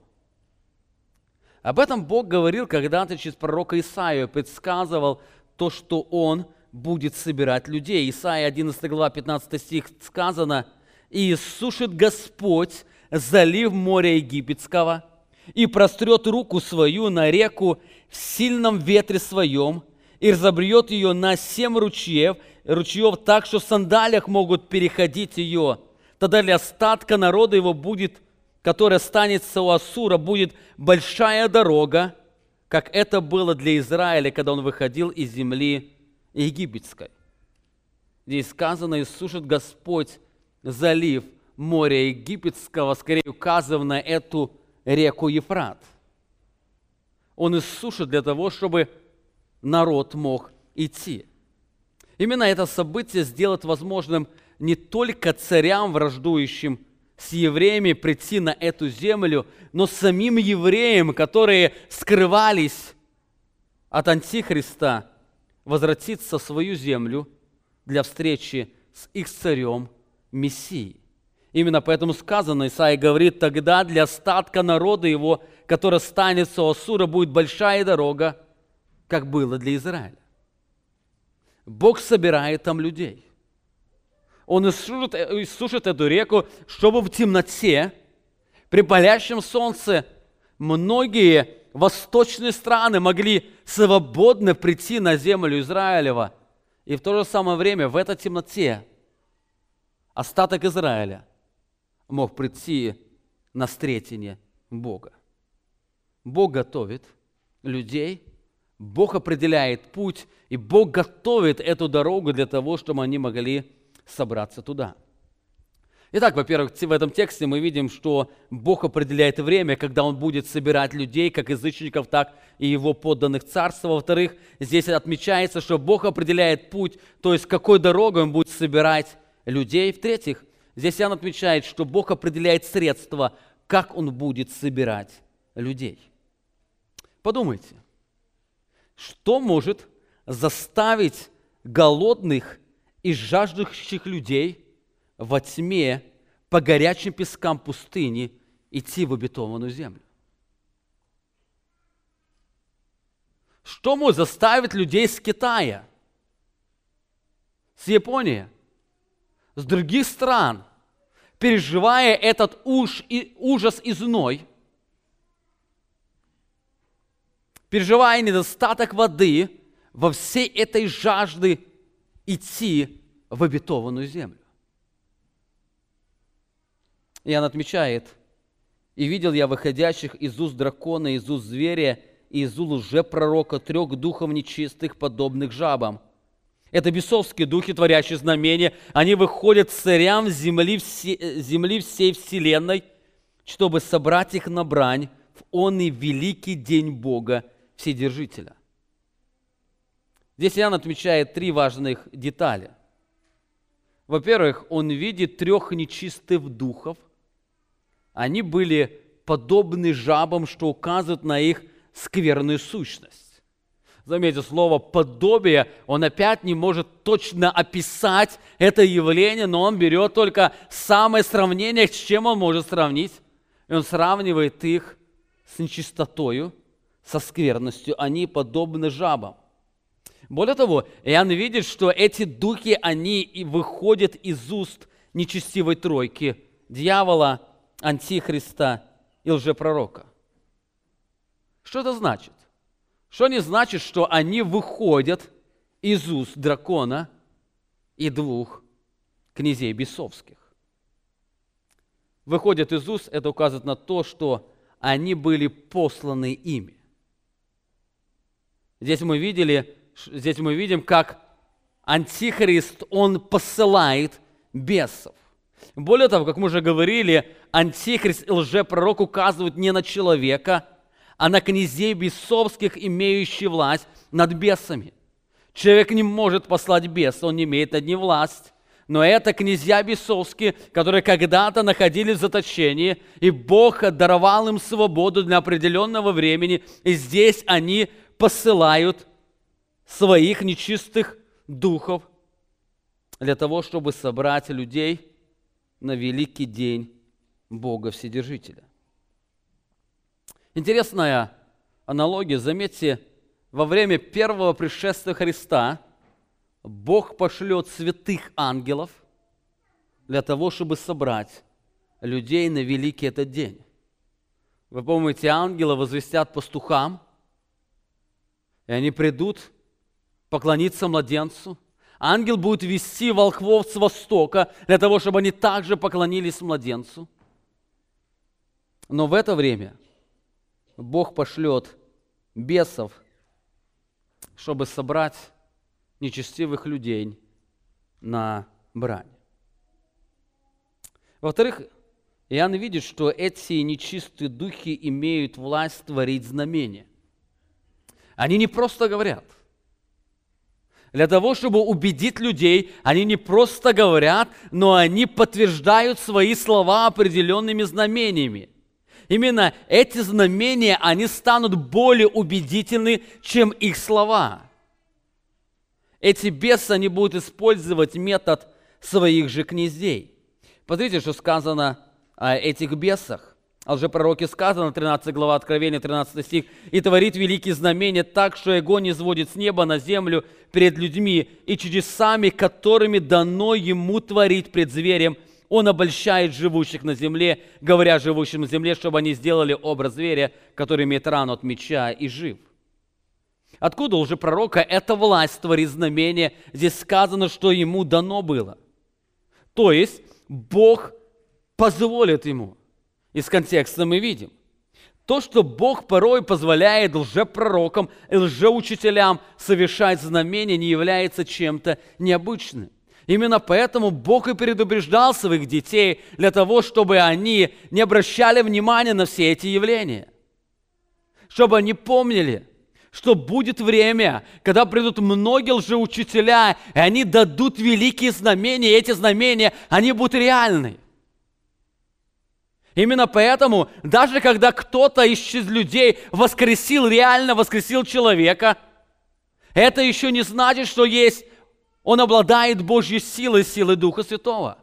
Об 1.62 1.80
этом 1.80 2.04
Бог 2.04 2.28
говорил 2.28 2.66
когда-то 2.66 3.16
через 3.16 3.36
пророка 3.36 3.78
Исаию, 3.78 4.28
предсказывал 4.28 5.20
то, 5.56 5.70
что 5.70 6.02
Он 6.02 6.46
будет 6.72 7.16
собирать 7.16 7.68
людей. 7.68 8.08
Исаия 8.08 8.46
11 8.46 8.88
глава 8.88 9.10
15 9.10 9.60
стих 9.60 9.86
сказано, 10.00 10.66
«И 11.10 11.34
сушит 11.36 11.94
Господь 11.94 12.84
залив 13.10 13.72
моря 13.72 14.16
египетского, 14.16 15.04
и 15.54 15.66
прострет 15.66 16.26
руку 16.26 16.60
свою 16.60 17.08
на 17.08 17.30
реку 17.30 17.80
в 18.08 18.16
сильном 18.16 18.78
ветре 18.78 19.18
своем, 19.18 19.82
и 20.20 20.32
разобьет 20.32 20.90
ее 20.90 21.12
на 21.12 21.36
семь 21.36 21.78
ручьев, 21.78 22.36
ручьев 22.64 23.18
так, 23.24 23.46
что 23.46 23.60
в 23.60 23.64
сандалиях 23.64 24.28
могут 24.28 24.68
переходить 24.68 25.38
ее, 25.38 25.78
тогда 26.18 26.42
для 26.42 26.56
остатка 26.56 27.16
народа 27.16 27.56
его 27.56 27.72
будет, 27.72 28.20
который 28.62 28.96
останется 28.96 29.62
у 29.62 29.70
Асура, 29.70 30.18
будет 30.18 30.54
большая 30.76 31.48
дорога, 31.48 32.14
как 32.68 32.94
это 32.94 33.22
было 33.22 33.54
для 33.54 33.78
Израиля, 33.78 34.30
когда 34.30 34.52
он 34.52 34.62
выходил 34.62 35.08
из 35.08 35.32
земли 35.32 35.92
египетской. 36.34 37.10
Здесь 38.26 38.50
сказано, 38.50 39.00
иссушит 39.00 39.46
Господь 39.46 40.18
залив 40.62 41.24
моря 41.56 42.08
египетского, 42.08 42.94
скорее 42.94 43.22
указывая 43.26 43.84
на 43.84 44.00
эту 44.00 44.52
реку 44.84 45.28
Ефрат. 45.28 45.82
Он 47.36 47.58
иссушит 47.58 48.08
для 48.08 48.22
того, 48.22 48.50
чтобы 48.50 48.88
народ 49.62 50.14
мог 50.14 50.52
идти. 50.74 51.26
Именно 52.16 52.44
это 52.44 52.66
событие 52.66 53.24
сделает 53.24 53.64
возможным 53.64 54.26
не 54.58 54.74
только 54.74 55.32
царям, 55.32 55.92
враждующим 55.92 56.80
с 57.16 57.32
евреями, 57.32 57.92
прийти 57.92 58.40
на 58.40 58.50
эту 58.50 58.88
землю, 58.88 59.46
но 59.72 59.86
самим 59.86 60.36
евреям, 60.36 61.12
которые 61.14 61.74
скрывались 61.88 62.94
от 63.90 64.08
Антихриста, 64.08 65.10
возвратиться 65.64 66.38
в 66.38 66.42
свою 66.42 66.74
землю 66.74 67.28
для 67.84 68.02
встречи 68.02 68.72
с 68.92 69.08
их 69.12 69.28
царем 69.28 69.88
Мессией. 70.32 71.00
Именно 71.52 71.80
поэтому 71.80 72.12
сказано, 72.12 72.66
Исаия 72.66 72.96
говорит, 72.96 73.38
тогда 73.38 73.82
для 73.84 74.04
остатка 74.04 74.62
народа 74.62 75.08
его, 75.08 75.42
который 75.66 75.96
останется 75.96 76.62
у 76.62 76.70
Асура, 76.70 77.06
будет 77.06 77.30
большая 77.30 77.84
дорога, 77.84 78.38
как 79.06 79.28
было 79.28 79.58
для 79.58 79.76
Израиля. 79.76 80.18
Бог 81.64 81.98
собирает 81.98 82.62
там 82.62 82.80
людей. 82.80 83.24
Он 84.46 84.68
иссушит, 84.68 85.14
иссушит 85.14 85.86
эту 85.86 86.06
реку, 86.06 86.46
чтобы 86.66 87.00
в 87.00 87.10
темноте, 87.10 87.92
при 88.70 88.82
палящем 88.82 89.40
солнце, 89.42 90.06
многие 90.58 91.58
восточные 91.72 92.52
страны 92.52 93.00
могли 93.00 93.50
свободно 93.64 94.54
прийти 94.54 95.00
на 95.00 95.16
землю 95.16 95.60
Израилева. 95.60 96.34
И 96.84 96.96
в 96.96 97.00
то 97.00 97.18
же 97.18 97.28
самое 97.28 97.56
время 97.58 97.88
в 97.88 97.96
этой 97.96 98.16
темноте 98.16 98.86
остаток 100.18 100.64
Израиля 100.64 101.24
мог 102.08 102.34
прийти 102.34 102.94
на 103.54 103.68
встретение 103.68 104.36
Бога. 104.68 105.12
Бог 106.24 106.50
готовит 106.50 107.04
людей, 107.62 108.24
Бог 108.80 109.14
определяет 109.14 109.92
путь, 109.92 110.26
и 110.48 110.56
Бог 110.56 110.90
готовит 110.90 111.60
эту 111.60 111.88
дорогу 111.88 112.32
для 112.32 112.46
того, 112.46 112.76
чтобы 112.76 113.04
они 113.04 113.16
могли 113.16 113.70
собраться 114.06 114.60
туда. 114.60 114.96
Итак, 116.10 116.34
во-первых, 116.34 116.72
в 116.76 116.92
этом 116.92 117.10
тексте 117.10 117.46
мы 117.46 117.60
видим, 117.60 117.88
что 117.88 118.28
Бог 118.50 118.82
определяет 118.82 119.38
время, 119.38 119.76
когда 119.76 120.02
Он 120.02 120.16
будет 120.16 120.48
собирать 120.48 120.94
людей, 120.94 121.30
как 121.30 121.48
язычников, 121.48 122.08
так 122.08 122.34
и 122.58 122.66
Его 122.66 122.92
подданных 122.92 123.44
царства. 123.44 123.90
Во-вторых, 123.90 124.34
здесь 124.58 124.88
отмечается, 124.88 125.60
что 125.60 125.78
Бог 125.78 126.04
определяет 126.04 126.70
путь, 126.70 126.98
то 127.22 127.34
есть 127.34 127.46
какой 127.46 127.78
дорогой 127.78 128.24
Он 128.24 128.32
будет 128.32 128.48
собирать 128.48 129.16
людей. 129.48 129.92
В-третьих, 129.92 130.44
здесь 130.76 131.00
Иоанн 131.00 131.14
отмечает, 131.14 131.64
что 131.64 131.84
Бог 131.84 132.10
определяет 132.10 132.64
средства, 132.64 133.36
как 133.66 133.96
Он 133.96 134.12
будет 134.12 134.50
собирать 134.50 135.22
людей. 135.54 136.10
Подумайте, 137.22 137.76
что 138.94 139.40
может 139.40 139.88
заставить 140.26 141.30
голодных 141.64 142.58
и 143.02 143.12
жаждущих 143.12 144.06
людей 144.06 144.64
во 145.16 145.40
тьме 145.40 146.04
по 146.48 146.60
горячим 146.60 147.12
пескам 147.12 147.58
пустыни 147.58 148.38
идти 148.70 149.04
в 149.04 149.12
обетованную 149.12 149.70
землю. 149.70 150.02
Что 153.62 153.96
может 153.96 154.16
заставить 154.16 154.72
людей 154.72 155.06
с 155.06 155.20
Китая, 155.20 155.86
с 157.76 157.86
Японии, 157.88 158.48
с 159.58 159.64
других 159.64 160.06
стран, 160.06 160.62
переживая 161.40 162.14
этот 162.14 162.60
уж 162.62 163.02
и, 163.08 163.34
ужас 163.38 163.80
и 163.82 163.90
зной, 163.90 164.46
переживая 167.68 168.22
недостаток 168.22 168.94
воды 168.94 169.50
во 169.92 170.12
всей 170.12 170.46
этой 170.46 170.86
жажды 170.86 171.66
идти 172.24 173.02
в 173.30 173.42
обетованную 173.42 174.06
землю. 174.06 174.38
Иоанн 177.24 177.44
отмечает, 177.44 178.14
«И 178.94 179.06
видел 179.06 179.32
я 179.32 179.48
выходящих 179.48 180.14
из 180.14 180.38
уст 180.38 180.54
дракона, 180.54 181.16
из 181.16 181.28
уст 181.28 181.44
зверя, 181.44 182.00
из 182.30 182.56
лжепророка 182.56 183.58
трех 183.58 183.96
духов 183.96 184.30
нечистых, 184.30 184.96
подобных 184.96 185.50
жабам. 185.50 186.00
Это 186.70 186.90
бесовские 186.90 187.46
духи, 187.46 187.72
творящие 187.72 188.18
знамения. 188.18 188.74
Они 188.92 189.14
выходят 189.14 189.70
царям 189.70 190.28
земли, 190.28 190.78
все, 190.78 191.40
земли 191.40 191.80
всей 191.80 192.12
вселенной, 192.12 192.84
чтобы 193.44 193.80
собрать 193.80 194.34
их 194.34 194.46
на 194.46 194.64
брань 194.64 195.08
в 195.34 195.44
он 195.50 195.80
и 195.80 195.90
великий 195.90 196.54
день 196.54 196.90
Бога 196.90 197.44
Вседержителя. 197.76 198.54
Здесь 200.36 200.58
Иоанн 200.58 200.74
отмечает 200.74 201.34
три 201.34 201.50
важных 201.50 202.06
детали. 202.12 202.70
Во-первых, 204.06 204.66
он 204.68 204.90
видит 204.90 205.36
трех 205.36 205.72
нечистых 205.72 206.48
духов. 206.48 206.96
Они 208.12 208.42
были 208.42 209.02
подобны 209.24 209.92
жабам, 209.92 210.46
что 210.46 210.68
указывают 210.68 211.24
на 211.24 211.40
их 211.40 211.62
скверную 211.92 212.58
сущность. 212.58 213.27
Заметьте, 214.08 214.40
слово 214.40 214.78
«подобие», 214.78 215.70
он 215.86 216.02
опять 216.02 216.42
не 216.42 216.54
может 216.54 217.02
точно 217.02 217.50
описать 217.50 218.40
это 218.56 218.82
явление, 218.82 219.46
но 219.46 219.60
он 219.60 219.76
берет 219.76 220.14
только 220.14 220.54
самое 220.70 221.22
сравнение, 221.22 221.86
с 221.86 221.94
чем 221.94 222.24
он 222.24 222.38
может 222.38 222.70
сравнить. 222.70 223.12
И 223.68 223.74
он 223.74 223.82
сравнивает 223.82 224.64
их 224.64 224.96
с 225.44 225.58
нечистотою, 225.58 226.54
со 227.04 227.18
скверностью. 227.18 228.00
Они 228.00 228.26
подобны 228.26 228.88
жабам. 228.88 229.36
Более 230.30 230.54
того, 230.54 230.88
Иоанн 231.04 231.28
видит, 231.28 231.66
что 231.66 231.90
эти 231.90 232.24
духи, 232.24 232.78
они 232.80 233.20
и 233.20 233.44
выходят 233.44 234.14
из 234.14 234.50
уст 234.50 234.88
нечестивой 235.12 235.76
тройки, 235.76 236.42
дьявола, 236.70 237.46
антихриста 237.82 238.84
и 239.24 239.30
лжепророка. 239.30 240.06
Что 241.62 241.80
это 241.80 241.92
значит? 241.92 242.32
Что 243.10 243.28
не 243.28 243.40
значит, 243.40 243.80
что 243.80 244.10
они 244.10 244.42
выходят 244.42 245.30
из 245.80 246.10
уст 246.10 246.36
дракона 246.36 247.08
и 247.96 248.10
двух 248.10 248.62
князей 249.34 249.72
бесовских? 249.72 250.36
Выходят 252.26 252.72
из 252.72 252.86
уст, 252.88 253.08
это 253.10 253.30
указывает 253.30 253.64
на 253.64 253.74
то, 253.74 254.02
что 254.02 254.52
они 254.80 255.14
были 255.14 255.46
посланы 255.46 256.34
ими. 256.34 256.76
Здесь 258.80 259.00
мы 259.00 259.18
видели, 259.18 259.76
здесь 260.06 260.38
мы 260.38 260.54
видим, 260.54 260.82
как 260.82 261.20
Антихрист, 261.82 262.82
он 262.90 263.18
посылает 263.18 264.20
бесов. 264.52 265.14
Более 265.74 266.08
того, 266.08 266.26
как 266.26 266.36
мы 266.36 266.46
уже 266.46 266.60
говорили, 266.60 267.34
Антихрист 267.50 268.28
и 268.28 268.30
лжепророк 268.30 269.00
указывают 269.00 269.56
не 269.56 269.72
на 269.72 269.82
человека, 269.82 270.68
а 271.18 271.28
на 271.28 271.40
князей 271.40 271.92
бесовских, 271.92 272.82
имеющих 272.82 273.50
власть 273.50 273.86
над 274.12 274.32
бесами. 274.32 274.94
Человек 275.52 275.90
не 275.90 276.04
может 276.04 276.46
послать 276.46 276.86
беса, 276.86 277.26
он 277.26 277.36
не 277.36 277.44
имеет 277.44 277.72
над 277.72 277.84
ним 277.84 277.98
власть. 277.98 278.52
Но 278.86 279.04
это 279.04 279.34
князья 279.34 279.82
бесовские, 279.82 280.52
которые 280.72 281.02
когда-то 281.02 281.62
находились 281.62 282.16
в 282.16 282.20
заточении, 282.20 283.02
и 283.20 283.30
Бог 283.30 283.82
даровал 283.90 284.48
им 284.48 284.58
свободу 284.58 285.24
для 285.24 285.36
определенного 285.38 286.12
времени, 286.12 286.64
и 286.84 286.94
здесь 286.94 287.42
они 287.46 287.90
посылают 288.16 289.06
своих 289.84 290.40
нечистых 290.42 291.18
духов 291.46 292.02
для 293.20 293.34
того, 293.34 293.62
чтобы 293.62 293.92
собрать 293.92 294.48
людей 294.48 295.12
на 295.80 295.94
великий 295.94 296.46
день 296.46 296.94
Бога 297.50 297.90
Вседержителя. 297.90 298.67
Интересная 300.58 301.32
аналогия. 301.86 302.40
Заметьте, 302.40 303.00
во 303.52 303.64
время 303.64 303.96
первого 303.96 304.52
пришествия 304.54 305.14
Христа 305.14 305.80
Бог 306.64 307.16
пошлет 307.16 307.68
святых 307.68 308.32
ангелов 308.34 308.90
для 310.08 310.20
того, 310.20 310.50
чтобы 310.50 310.74
собрать 310.74 311.44
людей 312.00 312.48
на 312.48 312.64
великий 312.64 313.06
этот 313.06 313.30
день. 313.30 313.64
Вы 314.70 314.82
помните, 314.82 315.28
ангелы 315.28 315.76
возвестят 315.76 316.32
пастухам– 316.32 317.00
и 318.66 318.72
они 318.72 318.90
придут 318.90 319.52
поклониться 320.28 320.88
младенцу. 320.88 321.56
Ангел 322.00 322.36
будет 322.36 322.64
вести 322.64 323.12
волхвов 323.12 323.66
с 323.66 323.76
востока 323.76 324.52
для 324.66 324.78
того, 324.78 324.98
чтобы 324.98 325.20
они 325.20 325.30
также 325.30 325.76
поклонились 325.76 326.40
младенцу. 326.40 327.08
Но 328.88 329.06
в 329.06 329.14
это 329.14 329.34
время 329.36 329.74
Бог 330.78 331.16
пошлет 331.16 331.76
бесов, 332.36 332.92
чтобы 334.36 334.64
собрать 334.64 335.16
нечестивых 335.98 336.66
людей 336.66 337.18
на 338.00 338.46
брань. 338.74 339.10
Во-вторых, 341.20 341.62
Иоанн 342.28 342.54
видит, 342.54 342.84
что 342.84 343.10
эти 343.10 343.54
нечистые 343.54 344.28
духи 344.28 344.78
имеют 344.82 345.36
власть 345.36 345.84
творить 345.84 346.24
знамения. 346.24 346.86
Они 348.14 348.38
не 348.38 348.46
просто 348.46 348.88
говорят. 348.88 349.24
Для 350.92 351.08
того, 351.08 351.34
чтобы 351.34 351.58
убедить 351.58 352.20
людей, 352.20 352.72
они 352.84 353.04
не 353.04 353.16
просто 353.16 353.72
говорят, 353.72 354.28
но 354.52 354.74
они 354.74 355.06
подтверждают 355.06 355.98
свои 355.98 356.36
слова 356.36 356.86
определенными 356.86 357.64
знамениями. 357.64 358.48
Именно 359.08 359.54
эти 359.68 359.98
знамения, 359.98 360.78
они 360.80 361.06
станут 361.06 361.54
более 361.54 362.08
убедительны, 362.08 363.02
чем 363.22 363.50
их 363.50 363.76
слова. 363.76 364.42
Эти 366.00 366.28
бесы, 366.28 366.72
они 366.72 366.88
будут 366.88 367.22
использовать 367.22 367.94
метод 367.94 368.46
своих 368.80 369.28
же 369.28 369.42
князей. 369.42 370.14
Посмотрите, 370.66 371.00
что 371.00 371.12
сказано 371.12 371.78
о 372.16 372.36
этих 372.36 372.72
бесах 372.72 373.34
о 373.68 373.74
лжепророке 373.74 374.26
сказано, 374.26 374.72
13 374.72 375.12
глава 375.12 375.34
Откровения, 375.34 375.78
13 375.78 376.24
стих, 376.24 376.46
«И 376.70 376.80
творит 376.80 377.16
великие 377.16 377.54
знамения 377.54 378.02
так, 378.02 378.34
что 378.34 378.52
его 378.52 378.80
не 378.80 378.94
сводит 378.94 379.28
с 379.28 379.34
неба 379.34 379.66
на 379.66 379.78
землю 379.78 380.24
перед 380.52 380.78
людьми, 380.78 381.28
и 381.44 381.54
чудесами, 381.58 382.30
которыми 382.30 382.98
дано 382.98 383.54
ему 383.54 384.00
творить 384.00 384.52
пред 384.52 384.72
зверем, 384.72 385.18
он 385.48 385.68
обольщает 385.68 386.34
живущих 386.34 386.82
на 386.82 386.94
земле, 386.94 387.42
говоря 387.60 387.98
живущим 387.98 388.42
на 388.42 388.46
земле, 388.46 388.74
чтобы 388.74 388.98
они 388.98 389.14
сделали 389.14 389.56
образ 389.60 389.94
зверя, 389.94 390.32
который 390.54 390.84
имеет 390.84 391.06
рану 391.06 391.32
от 391.32 391.42
меча 391.42 391.90
и 391.90 392.08
жив». 392.08 392.38
Откуда 393.58 393.96
уже 393.96 394.16
пророка 394.16 394.60
эта 394.60 394.94
власть 394.94 395.40
творит 395.40 395.70
знамения? 395.70 396.32
Здесь 396.52 396.78
сказано, 396.78 397.28
что 397.28 397.50
ему 397.50 397.84
дано 397.84 398.22
было. 398.22 398.58
То 399.54 399.72
есть 399.72 400.02
Бог 400.28 400.92
позволит 401.56 402.26
ему. 402.26 402.56
Из 403.12 403.28
контекста 403.28 403.84
мы 403.84 403.98
видим. 403.98 404.30
То, 405.06 405.20
что 405.20 405.42
Бог 405.42 405.86
порой 405.86 406.22
позволяет 406.22 406.94
лжепророкам 406.94 407.88
и 408.10 408.16
лжеучителям 408.16 409.20
совершать 409.38 410.02
знамения, 410.02 410.58
не 410.58 410.68
является 410.68 411.24
чем-то 411.24 411.78
необычным. 411.98 412.70
Именно 413.08 413.40
поэтому 413.40 413.90
Бог 413.90 414.28
и 414.28 414.34
предупреждал 414.34 415.14
своих 415.14 415.46
детей 415.46 416.02
для 416.18 416.30
того, 416.30 416.60
чтобы 416.60 416.98
они 417.00 417.54
не 417.70 417.80
обращали 417.80 418.42
внимания 418.42 418.92
на 418.92 419.06
все 419.06 419.32
эти 419.32 419.46
явления. 419.46 420.08
Чтобы 421.26 421.56
они 421.56 421.72
помнили, 421.72 422.46
что 422.90 423.14
будет 423.14 423.62
время, 423.62 424.24
когда 424.42 424.66
придут 424.66 424.98
многие 424.98 425.52
лжеучителя, 425.52 426.58
и 426.74 426.78
они 426.78 427.04
дадут 427.04 427.58
великие 427.58 428.12
знамения, 428.12 428.72
и 428.72 428.76
эти 428.78 428.90
знамения, 428.90 429.54
они 429.70 429.92
будут 429.92 430.14
реальны. 430.14 430.76
Именно 432.74 433.06
поэтому, 433.06 433.70
даже 433.82 434.20
когда 434.20 434.52
кто-то 434.52 435.02
из 435.02 435.32
людей 435.32 435.98
воскресил, 436.12 436.86
реально 436.86 437.34
воскресил 437.34 437.84
человека, 437.84 438.58
это 439.54 439.80
еще 439.80 440.12
не 440.12 440.20
значит, 440.20 440.68
что 440.68 440.84
есть, 440.84 441.24
он 441.88 442.02
обладает 442.02 442.60
Божьей 442.60 443.00
силой, 443.00 443.44
силой 443.44 443.74
Духа 443.74 444.02
Святого. 444.02 444.58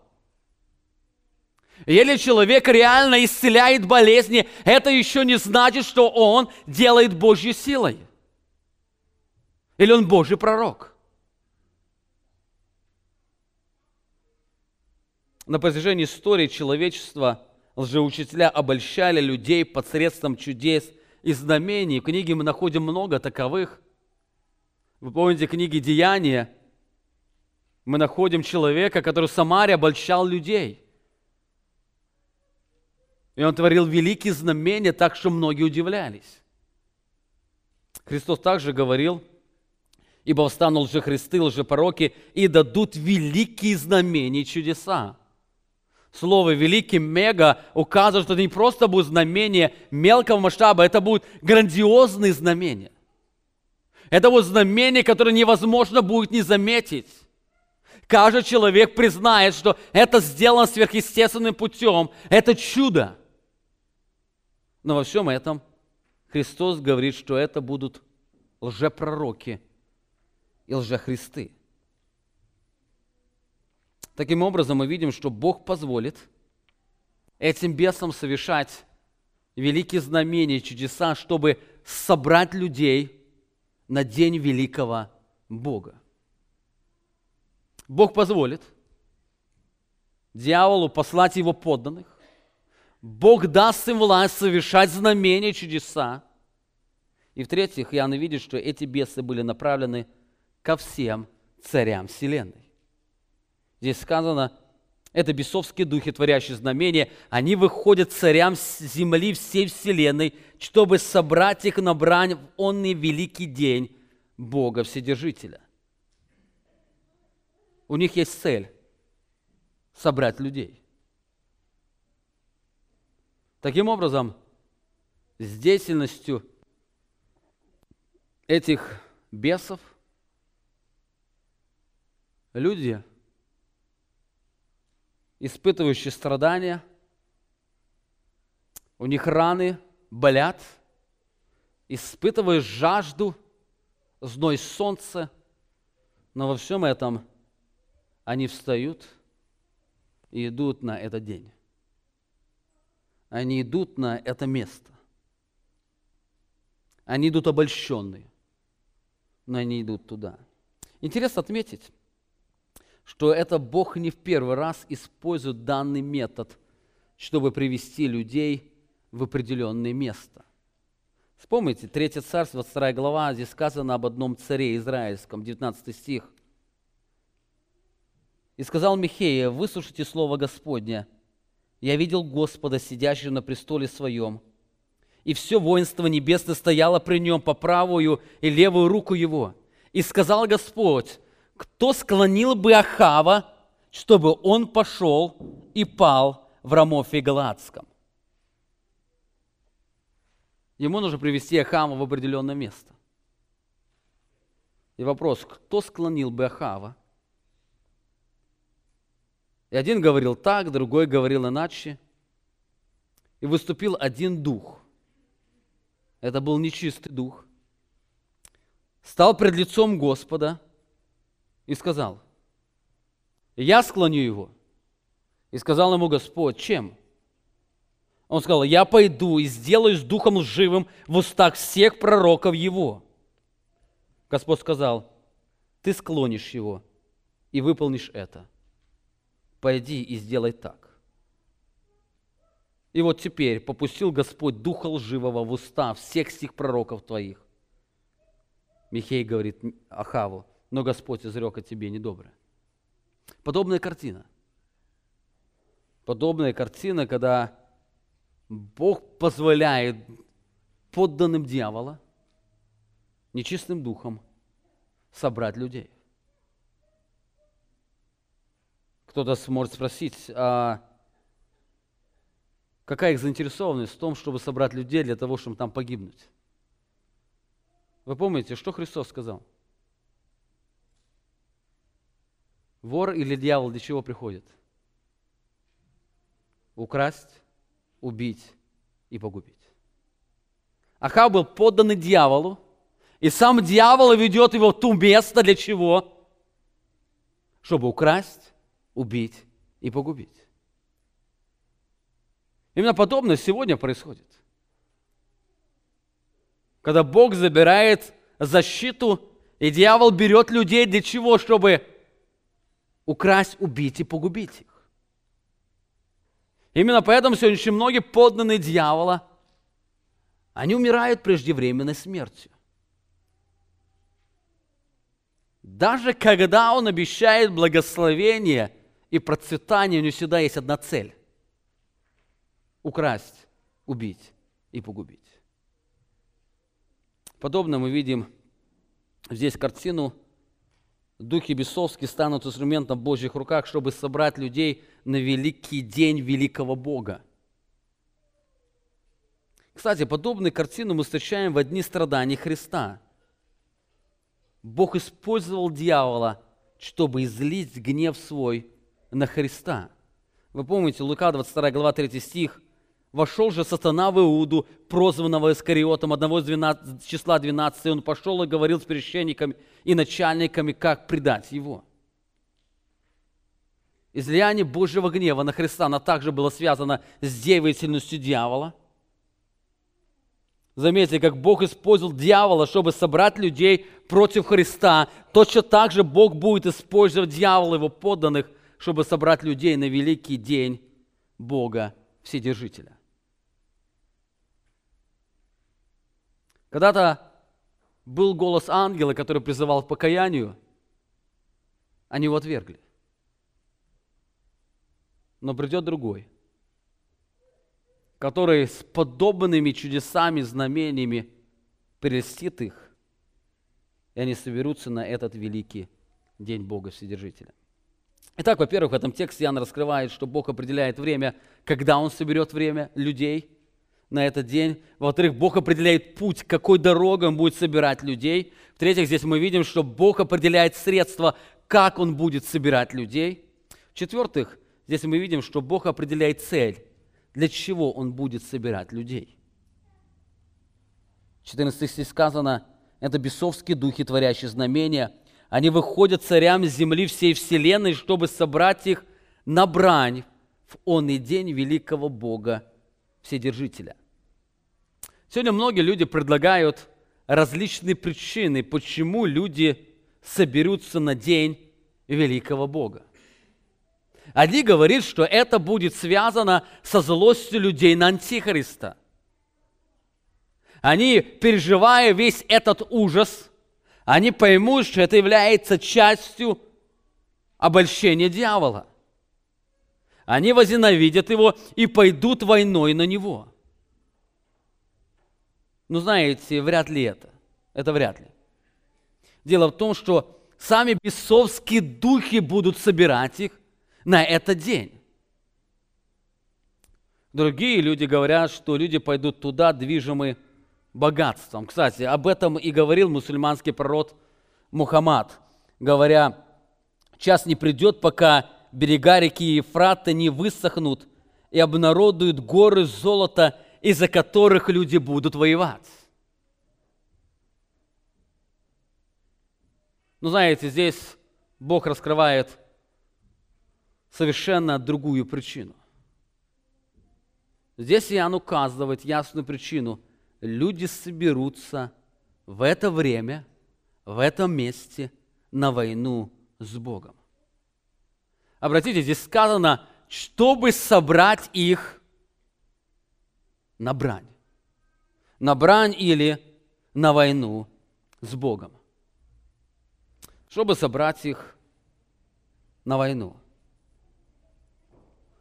Если 1.87 2.17
человек 2.17 2.67
реально 2.67 3.25
исцеляет 3.25 3.87
болезни, 3.87 4.47
это 4.63 4.91
еще 4.91 5.25
не 5.25 5.39
значит, 5.39 5.85
что 5.85 6.07
он 6.07 6.49
делает 6.67 7.15
Божьей 7.15 7.53
силой. 7.53 7.97
Или 9.79 9.91
он 9.91 10.07
Божий 10.07 10.37
пророк. 10.37 10.95
На 15.47 15.59
протяжении 15.59 16.05
истории 16.05 16.45
человечества– 16.45 17.41
лжеучителя 17.75 18.51
обольщали 18.51 19.19
людей 19.19 19.65
посредством 19.65 20.37
чудес 20.37 20.91
и 21.23 21.33
знамений. 21.33 22.01
В 22.01 22.03
книге 22.03 22.35
мы 22.35 22.43
находим 22.43 22.83
много 22.83 23.19
таковых. 23.19 23.81
Вы 24.99 25.11
помните 25.11 25.47
книги 25.47 25.79
«Деяния»? 25.79 26.55
Мы 27.85 27.99
находим 27.99 28.41
человека, 28.41 29.01
который 29.01 29.27
в 29.27 29.31
Самаре 29.31 29.75
обольщал 29.75 30.25
людей. 30.25 30.83
И 33.35 33.43
он 33.43 33.53
творил 33.53 33.85
великие 33.85 34.33
знамения, 34.33 34.91
так 34.91 35.15
что 35.15 35.29
многие 35.29 35.63
удивлялись. 35.63 36.41
Христос 38.05 38.39
также 38.39 38.73
говорил, 38.73 39.23
ибо 40.23 40.49
встанут 40.49 40.89
лжехристы, 40.89 41.41
лжепророки 41.41 42.15
и 42.33 42.47
дадут 42.47 42.95
великие 42.95 43.77
знамения 43.77 44.41
и 44.41 44.45
чудеса. 44.45 45.17
Слово 46.11 46.51
«великий», 46.51 46.97
«мега» 46.97 47.61
указывает, 47.73 48.25
что 48.25 48.33
это 48.33 48.41
не 48.41 48.47
просто 48.47 48.87
будут 48.87 49.07
знамения 49.07 49.73
мелкого 49.91 50.39
масштаба, 50.39 50.85
это 50.85 51.01
будут 51.01 51.25
грандиозные 51.41 52.31
знамения. 52.31 52.91
Это 54.09 54.29
вот 54.29 54.45
знамение, 54.45 55.03
которое 55.03 55.33
невозможно 55.33 56.01
будет 56.01 56.31
не 56.31 56.41
заметить. 56.41 57.24
Каждый 58.07 58.43
человек 58.43 58.95
признает, 58.95 59.55
что 59.55 59.77
это 59.91 60.19
сделано 60.19 60.67
сверхъестественным 60.67 61.55
путем. 61.55 62.11
Это 62.29 62.55
чудо. 62.55 63.17
Но 64.83 64.95
во 64.95 65.03
всем 65.03 65.29
этом 65.29 65.61
Христос 66.27 66.79
говорит, 66.79 67.15
что 67.15 67.37
это 67.37 67.61
будут 67.61 68.03
лжепророки 68.61 69.61
и 70.67 70.75
лжехристы. 70.75 71.51
Таким 74.15 74.43
образом, 74.43 74.77
мы 74.77 74.87
видим, 74.87 75.11
что 75.11 75.29
Бог 75.29 75.65
позволит 75.65 76.17
этим 77.39 77.73
бесам 77.73 78.11
совершать 78.11 78.85
великие 79.55 79.99
знамения, 79.99 80.61
чудеса, 80.61 81.15
чтобы 81.15 81.59
собрать 81.83 82.53
людей 82.53 83.25
на 83.87 84.03
день 84.03 84.37
великого 84.37 85.09
Бога. 85.49 85.99
Бог 87.87 88.13
позволит 88.13 88.61
дьяволу 90.33 90.89
послать 90.89 91.35
его 91.35 91.53
подданных. 91.53 92.07
Бог 93.01 93.47
даст 93.47 93.87
им 93.87 93.99
власть 93.99 94.37
совершать 94.37 94.89
знамения, 94.89 95.53
чудеса. 95.53 96.23
И 97.35 97.43
в-третьих, 97.43 97.93
Иоанн 97.93 98.13
видит, 98.13 98.41
что 98.41 98.57
эти 98.57 98.85
бесы 98.85 99.21
были 99.21 99.41
направлены 99.41 100.07
ко 100.61 100.77
всем 100.77 101.27
царям 101.61 102.07
Вселенной. 102.07 102.69
Здесь 103.81 103.99
сказано, 103.99 104.51
это 105.13 105.31
бесовские 105.33 105.85
духи, 105.85 106.11
творящие 106.11 106.57
знамения, 106.57 107.11
они 107.29 107.55
выходят 107.55 108.11
царям 108.11 108.55
земли 108.55 109.33
всей 109.33 109.67
вселенной, 109.67 110.33
чтобы 110.59 110.97
собрать 110.97 111.65
их 111.65 111.77
на 111.77 111.93
брань 111.93 112.35
в 112.35 112.39
онный 112.57 112.93
великий 112.93 113.45
день 113.45 113.95
Бога 114.37 114.83
Вседержителя. 114.83 115.61
У 117.87 117.95
них 117.97 118.15
есть 118.15 118.39
цель– 118.41 118.71
собрать 119.93 120.39
людей. 120.39 120.83
Таким 123.61 123.87
образом, 123.87 124.35
с 125.39 125.57
деятельностью 125.57 126.43
этих 128.47 129.01
бесов 129.31 129.79
люди– 132.53 133.03
испытывающие 135.39 136.11
страдания, 136.11 136.83
у 138.97 139.05
них 139.05 139.27
раны 139.27 139.77
болят, 140.09 140.61
испытывая 141.87 142.61
жажду, 142.61 143.35
зной 144.21 144.57
солнца, 144.57 145.29
но 146.33 146.47
во 146.47 146.57
всем 146.57 146.85
этом 146.85 147.27
они 148.25 148.47
встают 148.47 149.07
и 150.31 150.47
идут 150.47 150.81
на 150.83 150.99
этот 150.99 151.23
день. 151.23 151.51
Они 153.29 153.61
идут 153.61 153.97
на 153.97 154.17
это 154.17 154.47
место. 154.47 154.91
Они 157.05 157.29
идут 157.29 157.47
обольщенные, 157.47 158.25
но 159.45 159.59
они 159.59 159.83
идут 159.83 160.07
туда. 160.07 160.39
Интересно 161.01 161.41
отметить, 161.41 161.91
что 163.03 163.31
это 163.31 163.59
Бог 163.59 163.95
не 163.95 164.09
в 164.09 164.15
первый 164.15 164.55
раз 164.55 164.85
использует 164.89 165.63
данный 165.63 166.01
метод, 166.01 166.57
чтобы 167.15 167.51
привести 167.51 168.07
людей 168.07 168.73
в 169.11 169.23
определенное 169.23 169.93
место. 169.93 170.43
Вспомните, 171.37 171.87
3 171.87 172.09
царство, 172.21 172.63
22 172.63 172.93
глава, 172.93 173.33
здесь 173.35 173.49
сказано 173.49 173.93
об 173.93 174.07
одном 174.07 174.35
царе 174.35 174.75
израильском, 174.77 175.43
19 175.43 175.95
стих. 175.95 176.31
«И 178.57 178.63
сказал 178.63 178.95
Михея, 178.95 179.49
выслушайте 179.49 180.05
слово 180.05 180.37
Господня. 180.37 181.07
Я 181.81 181.95
видел 181.97 182.23
Господа, 182.23 182.79
сидящего 182.79 183.31
на 183.31 183.41
престоле 183.41 183.87
своем, 183.87 184.41
и 185.25 185.33
все 185.33 185.59
воинство 185.59 186.05
небесное 186.05 186.55
стояло 186.55 186.99
при 186.99 187.17
нем 187.17 187.41
по 187.41 187.53
правую 187.53 188.21
и 188.41 188.49
левую 188.49 188.87
руку 188.87 189.15
его. 189.15 189.55
И 189.91 190.01
сказал 190.01 190.45
Господь, 190.45 191.19
кто 191.57 191.93
склонил 191.93 192.55
бы 192.55 192.73
Ахава, 192.73 193.51
чтобы 193.91 194.37
он 194.43 194.67
пошел 194.67 195.35
и 195.73 195.83
пал 195.83 196.47
в 196.61 196.73
Рамофе 196.73 197.21
Галатском? 197.21 197.87
Ему 200.77 200.99
нужно 200.99 201.17
привести 201.17 201.57
Ахава 201.57 201.95
в 201.95 202.03
определенное 202.03 202.55
место. 202.55 202.93
И 204.97 205.03
вопрос, 205.03 205.45
кто 205.45 205.81
склонил 205.81 206.29
бы 206.29 206.45
Ахава? 206.45 206.95
И 209.75 209.77
один 209.77 209.99
говорил 209.99 210.35
так, 210.35 210.71
другой 210.71 211.05
говорил 211.05 211.45
иначе. 211.45 211.99
И 213.41 213.45
выступил 213.45 213.97
один 213.99 214.41
дух. 214.41 214.79
Это 216.21 216.39
был 216.39 216.57
нечистый 216.59 217.11
дух. 217.11 217.45
Стал 219.03 219.35
пред 219.35 219.55
лицом 219.55 219.99
Господа– 219.99 220.61
и 221.65 221.73
сказал, 221.73 222.21
я 223.55 223.81
склоню 223.81 224.21
его. 224.21 224.49
И 225.51 225.57
сказал 225.57 225.93
ему 225.93 226.07
Господь, 226.09 226.57
чем? 226.57 226.97
Он 228.27 228.41
сказал, 228.41 228.63
я 228.63 228.85
пойду 228.85 229.37
и 229.37 229.45
сделаю 229.45 229.95
с 229.95 230.01
духом 230.01 230.37
лживым 230.37 230.87
в 231.07 231.17
устах 231.17 231.55
всех 231.55 231.99
пророков 231.99 232.55
его. 232.55 233.03
Господь 234.29 234.59
сказал, 234.59 235.11
ты 235.81 235.93
склонишь 235.93 236.49
его 236.49 236.83
и 237.51 237.61
выполнишь 237.61 238.11
это. 238.13 238.47
Пойди 239.61 240.03
и 240.03 240.15
сделай 240.17 240.51
так. 240.51 240.85
И 242.93 243.01
вот 243.01 243.19
теперь 243.19 243.59
попустил 243.59 244.11
Господь 244.11 244.61
духа 244.61 244.87
лживого 244.87 245.43
в 245.43 245.51
уста 245.51 245.93
всех 245.93 246.31
стих 246.31 246.53
пророков 246.53 247.05
твоих. 247.05 247.45
Михей 248.91 249.23
говорит 249.23 249.59
Ахаву, 249.89 250.45
но 250.71 250.83
Господь 250.83 251.25
изрек 251.25 251.57
о 251.57 251.61
тебе 251.61 251.89
недоброе. 251.89 252.33
Подобная 253.43 253.79
картина. 253.79 254.25
Подобная 256.05 256.53
картина, 256.53 257.05
когда 257.07 257.59
Бог 258.47 259.17
позволяет 259.17 259.97
подданным 260.91 261.45
дьявола, 261.45 261.99
нечистым 263.33 263.83
духом, 263.83 264.21
собрать 265.11 265.57
людей. 265.57 265.89
Кто-то 269.15 269.35
сможет 269.35 269.75
спросить, 269.75 270.29
а 270.35 270.83
какая 272.83 273.13
их 273.13 273.19
заинтересованность 273.21 273.93
в 273.93 273.97
том, 273.97 274.13
чтобы 274.13 274.39
собрать 274.39 274.73
людей 274.73 275.05
для 275.05 275.15
того, 275.15 275.37
чтобы 275.37 275.55
там 275.55 275.71
погибнуть? 275.71 276.27
Вы 278.03 278.17
помните, 278.17 278.57
что 278.57 278.73
Христос 278.73 279.07
сказал? 279.07 279.41
Вор 282.81 283.11
или 283.11 283.37
дьявол 283.37 283.71
для 283.71 283.79
чего 283.79 284.01
приходит? 284.01 284.43
Украсть, 286.75 287.41
убить 288.01 288.45
и 289.09 289.17
погубить. 289.17 289.71
Ахав 290.99 291.31
был 291.31 291.45
подданный 291.45 291.95
дьяволу, 291.95 292.59
и 293.21 293.29
сам 293.29 293.63
дьявол 293.63 294.13
ведет 294.15 294.53
его 294.55 294.71
в 294.71 294.79
то 294.81 294.91
место 294.91 295.41
для 295.41 295.55
чего? 295.55 296.27
Чтобы 297.61 297.87
украсть, 297.87 298.51
убить 298.95 299.43
и 299.81 299.91
погубить. 299.91 300.47
Именно 302.73 302.95
подобное 302.95 303.37
сегодня 303.37 303.77
происходит. 303.77 304.25
Когда 306.81 307.03
Бог 307.03 307.35
забирает 307.35 308.13
защиту, 308.39 309.31
и 309.59 309.71
дьявол 309.71 310.11
берет 310.11 310.51
людей 310.51 310.85
для 310.85 311.01
чего? 311.01 311.37
Чтобы 311.37 311.85
украсть, 313.05 313.55
убить 313.59 313.99
и 313.99 314.03
погубить 314.03 314.61
их. 314.61 314.87
Именно 316.73 317.01
поэтому 317.01 317.35
сегодня 317.35 317.57
очень 317.57 317.71
многие 317.71 318.01
подданные 318.01 318.57
дьявола, 318.57 319.27
они 320.53 320.75
умирают 320.75 321.23
преждевременной 321.23 321.95
смертью. 321.95 322.51
Даже 325.63 326.13
когда 326.13 326.73
он 326.73 326.87
обещает 326.87 327.51
благословение 327.51 328.71
и 329.11 329.19
процветание, 329.19 329.99
у 329.99 330.03
него 330.03 330.11
всегда 330.11 330.39
есть 330.39 330.57
одна 330.57 330.77
цель– 330.77 331.15
украсть, 332.83 333.47
убить 333.85 334.33
и 334.71 334.81
погубить. 334.81 335.19
Подобно 337.39 337.79
мы 337.79 337.91
видим 337.91 338.31
здесь 339.29 339.57
картину 339.57 340.13
духи 341.19 341.53
бесовские 341.53 342.07
станут 342.07 342.45
инструментом 342.45 342.99
в 342.99 343.03
Божьих 343.03 343.35
руках, 343.35 343.65
чтобы 343.65 343.91
собрать 343.91 344.37
людей 344.37 344.83
на 345.03 345.17
великий 345.17 345.81
день 345.81 346.19
великого 346.21 346.75
Бога. 346.75 347.21
Кстати, 349.73 350.05
подобную 350.05 350.53
картину 350.53 350.93
мы 350.93 351.03
встречаем 351.03 351.53
в 351.53 351.57
одни 351.57 351.81
страдания 351.81 352.37
Христа. 352.37 353.01
Бог 354.63 354.95
использовал 354.95 355.69
дьявола, 355.69 356.41
чтобы 356.79 357.23
излить 357.23 357.75
гнев 357.75 358.17
свой 358.17 358.71
на 359.15 359.27
Христа. 359.27 359.89
Вы 360.51 360.65
помните, 360.65 361.01
Лука 361.01 361.31
22 361.31 361.71
глава 361.71 361.93
3 361.93 362.19
стих. 362.19 362.61
«Вошел 363.13 363.49
же 363.49 363.63
сатана 363.63 364.11
в 364.11 364.19
Иуду, 364.19 364.65
прозванного 364.89 365.53
Искариотом, 365.53 366.11
одного 366.11 366.39
из 366.39 366.43
12, 366.43 367.07
числа 367.07 367.39
12, 367.39 367.85
и 367.85 367.89
он 367.89 368.01
пошел 368.01 368.43
и 368.43 368.47
говорил 368.47 368.81
с 368.81 368.83
священниками 368.83 369.55
и 369.85 369.95
начальниками, 369.95 370.73
как 370.73 371.07
предать 371.07 371.53
его». 371.53 371.85
Излияние 374.11 374.65
Божьего 374.65 375.09
гнева 375.09 375.43
на 375.43 375.53
Христа, 375.53 375.85
оно 375.85 375.99
также 375.99 376.33
было 376.33 376.49
связано 376.49 377.01
с 377.21 377.41
деятельностью 377.41 378.19
дьявола– 378.19 378.73
Заметьте, 380.75 381.21
как 381.21 381.37
Бог 381.37 381.63
использовал 381.63 382.11
дьявола, 382.13 382.67
чтобы 382.67 382.91
собрать 382.91 383.37
людей 383.37 383.85
против 384.09 384.47
Христа. 384.47 385.07
Точно 385.31 385.61
так 385.61 385.93
же 385.93 386.03
Бог 386.03 386.35
будет 386.35 386.65
использовать 386.65 387.29
дьявола, 387.29 387.75
его 387.75 387.87
подданных, 387.87 388.47
чтобы 388.77 389.03
собрать 389.03 389.43
людей 389.43 389.75
на 389.75 389.87
великий 389.89 390.37
день 390.37 390.81
Бога 391.37 391.95
Вседержителя. 392.23 392.97
Когда-то 396.69 397.31
был 398.05 398.35
голос 398.35 398.69
ангела, 398.69 399.13
который 399.13 399.41
призывал 399.41 399.83
к 399.83 399.87
покаянию, 399.87 400.57
они 402.09 402.25
его 402.25 402.35
отвергли. 402.35 402.79
Но 405.41 405.53
придет 405.53 405.83
другой– 405.85 406.27
который 408.19 408.67
с 408.67 408.83
подобными 408.83 409.71
чудесами, 409.71 410.41
знамениями 410.41 411.29
прельстит 411.99 412.61
их, 412.61 412.91
и 414.13 414.21
они 414.21 414.33
соберутся 414.35 414.89
на 414.89 415.05
этот 415.05 415.35
великий 415.35 415.89
день 416.39 416.63
Бога 416.63 416.91
Вседержителя. 416.91 417.53
Итак, 418.37 418.59
во-первых, 418.59 418.91
в 418.91 418.95
этом 418.95 419.11
тексте 419.11 419.45
Иоанн 419.45 419.57
раскрывает, 419.57 420.11
что 420.11 420.27
Бог 420.27 420.49
определяет 420.49 420.99
время, 420.99 421.35
когда 421.63 421.97
Он 421.97 422.11
соберет 422.11 422.51
время 422.51 422.91
людей 422.95 423.49
на 424.09 424.25
этот 424.27 424.45
день. 424.45 424.81
Во-вторых, 424.99 425.35
Бог 425.35 425.55
определяет 425.55 426.15
путь, 426.15 426.43
какой 426.43 426.77
дорогой 426.77 427.29
Он 427.29 427.37
будет 427.37 427.55
собирать 427.55 428.03
людей. 428.03 428.53
В-третьих, 428.75 429.07
здесь 429.07 429.23
мы 429.23 429.39
видим, 429.39 429.63
что 429.63 429.83
Бог 429.83 430.19
определяет 430.19 430.75
средства, 430.75 431.37
как 431.67 431.97
Он 431.97 432.15
будет 432.15 432.43
собирать 432.43 432.93
людей. 432.93 433.45
В-четвертых, 433.93 434.59
здесь 434.87 435.03
мы 435.03 435.17
видим, 435.17 435.41
что 435.41 435.61
Бог 435.61 435.85
определяет 435.85 436.41
цель, 436.41 436.83
для 437.33 437.47
чего 437.47 437.91
он 437.91 438.13
будет 438.13 438.43
собирать 438.43 438.91
людей. 438.91 439.37
14 441.43 441.89
стих 441.89 442.07
сказано, 442.07 442.65
это 442.99 443.19
бесовские 443.19 443.75
духи, 443.75 444.03
творящие 444.03 444.49
знамения. 444.49 445.13
Они 445.49 445.69
выходят 445.69 446.23
царям 446.23 446.65
земли 446.65 447.07
всей 447.07 447.33
вселенной, 447.33 447.93
чтобы 447.93 448.27
собрать 448.27 448.87
их 448.87 449.05
на 449.45 449.65
брань 449.65 450.23
в 450.67 450.77
он 450.85 451.09
и 451.09 451.17
день 451.17 451.51
великого 451.51 452.09
Бога 452.09 452.63
Вседержителя. 453.21 453.95
Сегодня 455.29 455.51
многие 455.51 455.81
люди 455.81 456.05
предлагают 456.05 456.89
различные 457.27 457.95
причины, 457.95 458.63
почему 458.63 459.25
люди 459.25 459.87
соберутся 460.23 460.99
на 460.99 461.15
день 461.15 461.59
великого 462.07 462.67
Бога. 462.67 463.03
Одни 464.33 464.63
говорят, 464.63 465.03
что 465.03 465.23
это 465.23 465.59
будет 465.59 465.95
связано 465.95 466.65
со 466.81 467.01
злостью 467.01 467.59
людей 467.59 467.95
на 467.95 468.07
Антихриста. 468.07 468.97
Они, 470.81 471.21
переживая 471.21 472.13
весь 472.13 472.43
этот 472.47 472.81
ужас, 472.89 473.49
они 474.05 474.31
поймут, 474.31 474.85
что 474.85 475.01
это 475.01 475.17
является 475.17 475.79
частью 475.79 476.59
обольщения 477.57 478.29
дьявола. 478.29 478.87
Они 480.25 480.53
возненавидят 480.53 481.29
его 481.29 481.55
и 481.75 481.87
пойдут 481.87 482.43
войной 482.43 482.93
на 482.93 483.05
него. 483.05 483.53
Ну, 485.89 485.99
знаете, 485.99 486.61
вряд 486.61 486.89
ли 486.89 487.03
это. 487.03 487.29
Это 487.73 487.93
вряд 487.93 488.19
ли. 488.19 488.27
Дело 489.43 489.67
в 489.67 489.77
том, 489.77 489.93
что 489.93 490.39
сами 490.57 490.97
бесовские 491.01 491.81
духи 491.81 492.39
будут 492.39 492.77
собирать 492.77 493.39
их, 493.39 493.51
на 494.03 494.23
этот 494.23 494.59
день. 494.59 495.01
Другие 497.33 497.81
люди 497.81 498.05
говорят, 498.05 498.51
что 498.51 498.77
люди 498.77 498.99
пойдут 498.99 499.41
туда, 499.41 499.73
движимы 499.73 500.37
богатством. 500.95 501.65
Кстати, 501.65 502.03
об 502.03 502.25
этом 502.25 502.57
и 502.57 502.71
говорил 502.71 503.09
мусульманский 503.09 503.73
пророк 503.73 504.13
Мухаммад, 504.71 505.39
говоря, 505.79 506.45
час 507.17 507.45
не 507.45 507.55
придет, 507.55 507.99
пока 507.99 508.49
берега 508.71 509.19
реки 509.19 509.43
Ефрата 509.57 510.13
не 510.13 510.29
высохнут 510.29 511.07
и 511.51 511.59
обнародуют 511.59 512.39
горы 512.39 512.85
золота, 512.85 513.59
из-за 513.81 514.07
которых 514.07 514.69
люди 514.69 514.95
будут 514.97 515.35
воевать. 515.35 515.87
Ну, 520.21 520.29
знаете, 520.29 520.69
здесь 520.69 521.17
Бог 521.59 521.87
раскрывает 521.87 522.57
совершенно 524.09 524.79
другую 524.79 525.25
причину. 525.25 525.75
Здесь 527.77 528.13
Иоанн 528.13 528.33
указывает 528.33 529.03
ясную 529.03 529.43
причину. 529.43 529.99
Люди 530.45 530.85
соберутся 530.85 531.91
в 532.45 532.61
это 532.61 532.91
время, 532.91 533.47
в 534.05 534.19
этом 534.19 534.51
месте 534.51 535.11
на 535.51 535.71
войну 535.71 536.31
с 536.59 536.77
Богом. 536.77 537.15
Обратите, 538.59 539.01
здесь 539.01 539.23
сказано, 539.23 539.87
чтобы 540.07 540.71
собрать 540.71 541.49
их 541.53 541.99
на 543.79 543.95
брань. 543.95 544.27
На 545.39 545.55
брань 545.55 545.95
или 545.97 546.39
на 546.93 547.11
войну 547.11 547.67
с 548.21 548.35
Богом. 548.35 548.71
Чтобы 550.47 550.75
собрать 550.75 551.25
их 551.25 551.57
на 552.85 552.97
войну. 552.97 553.35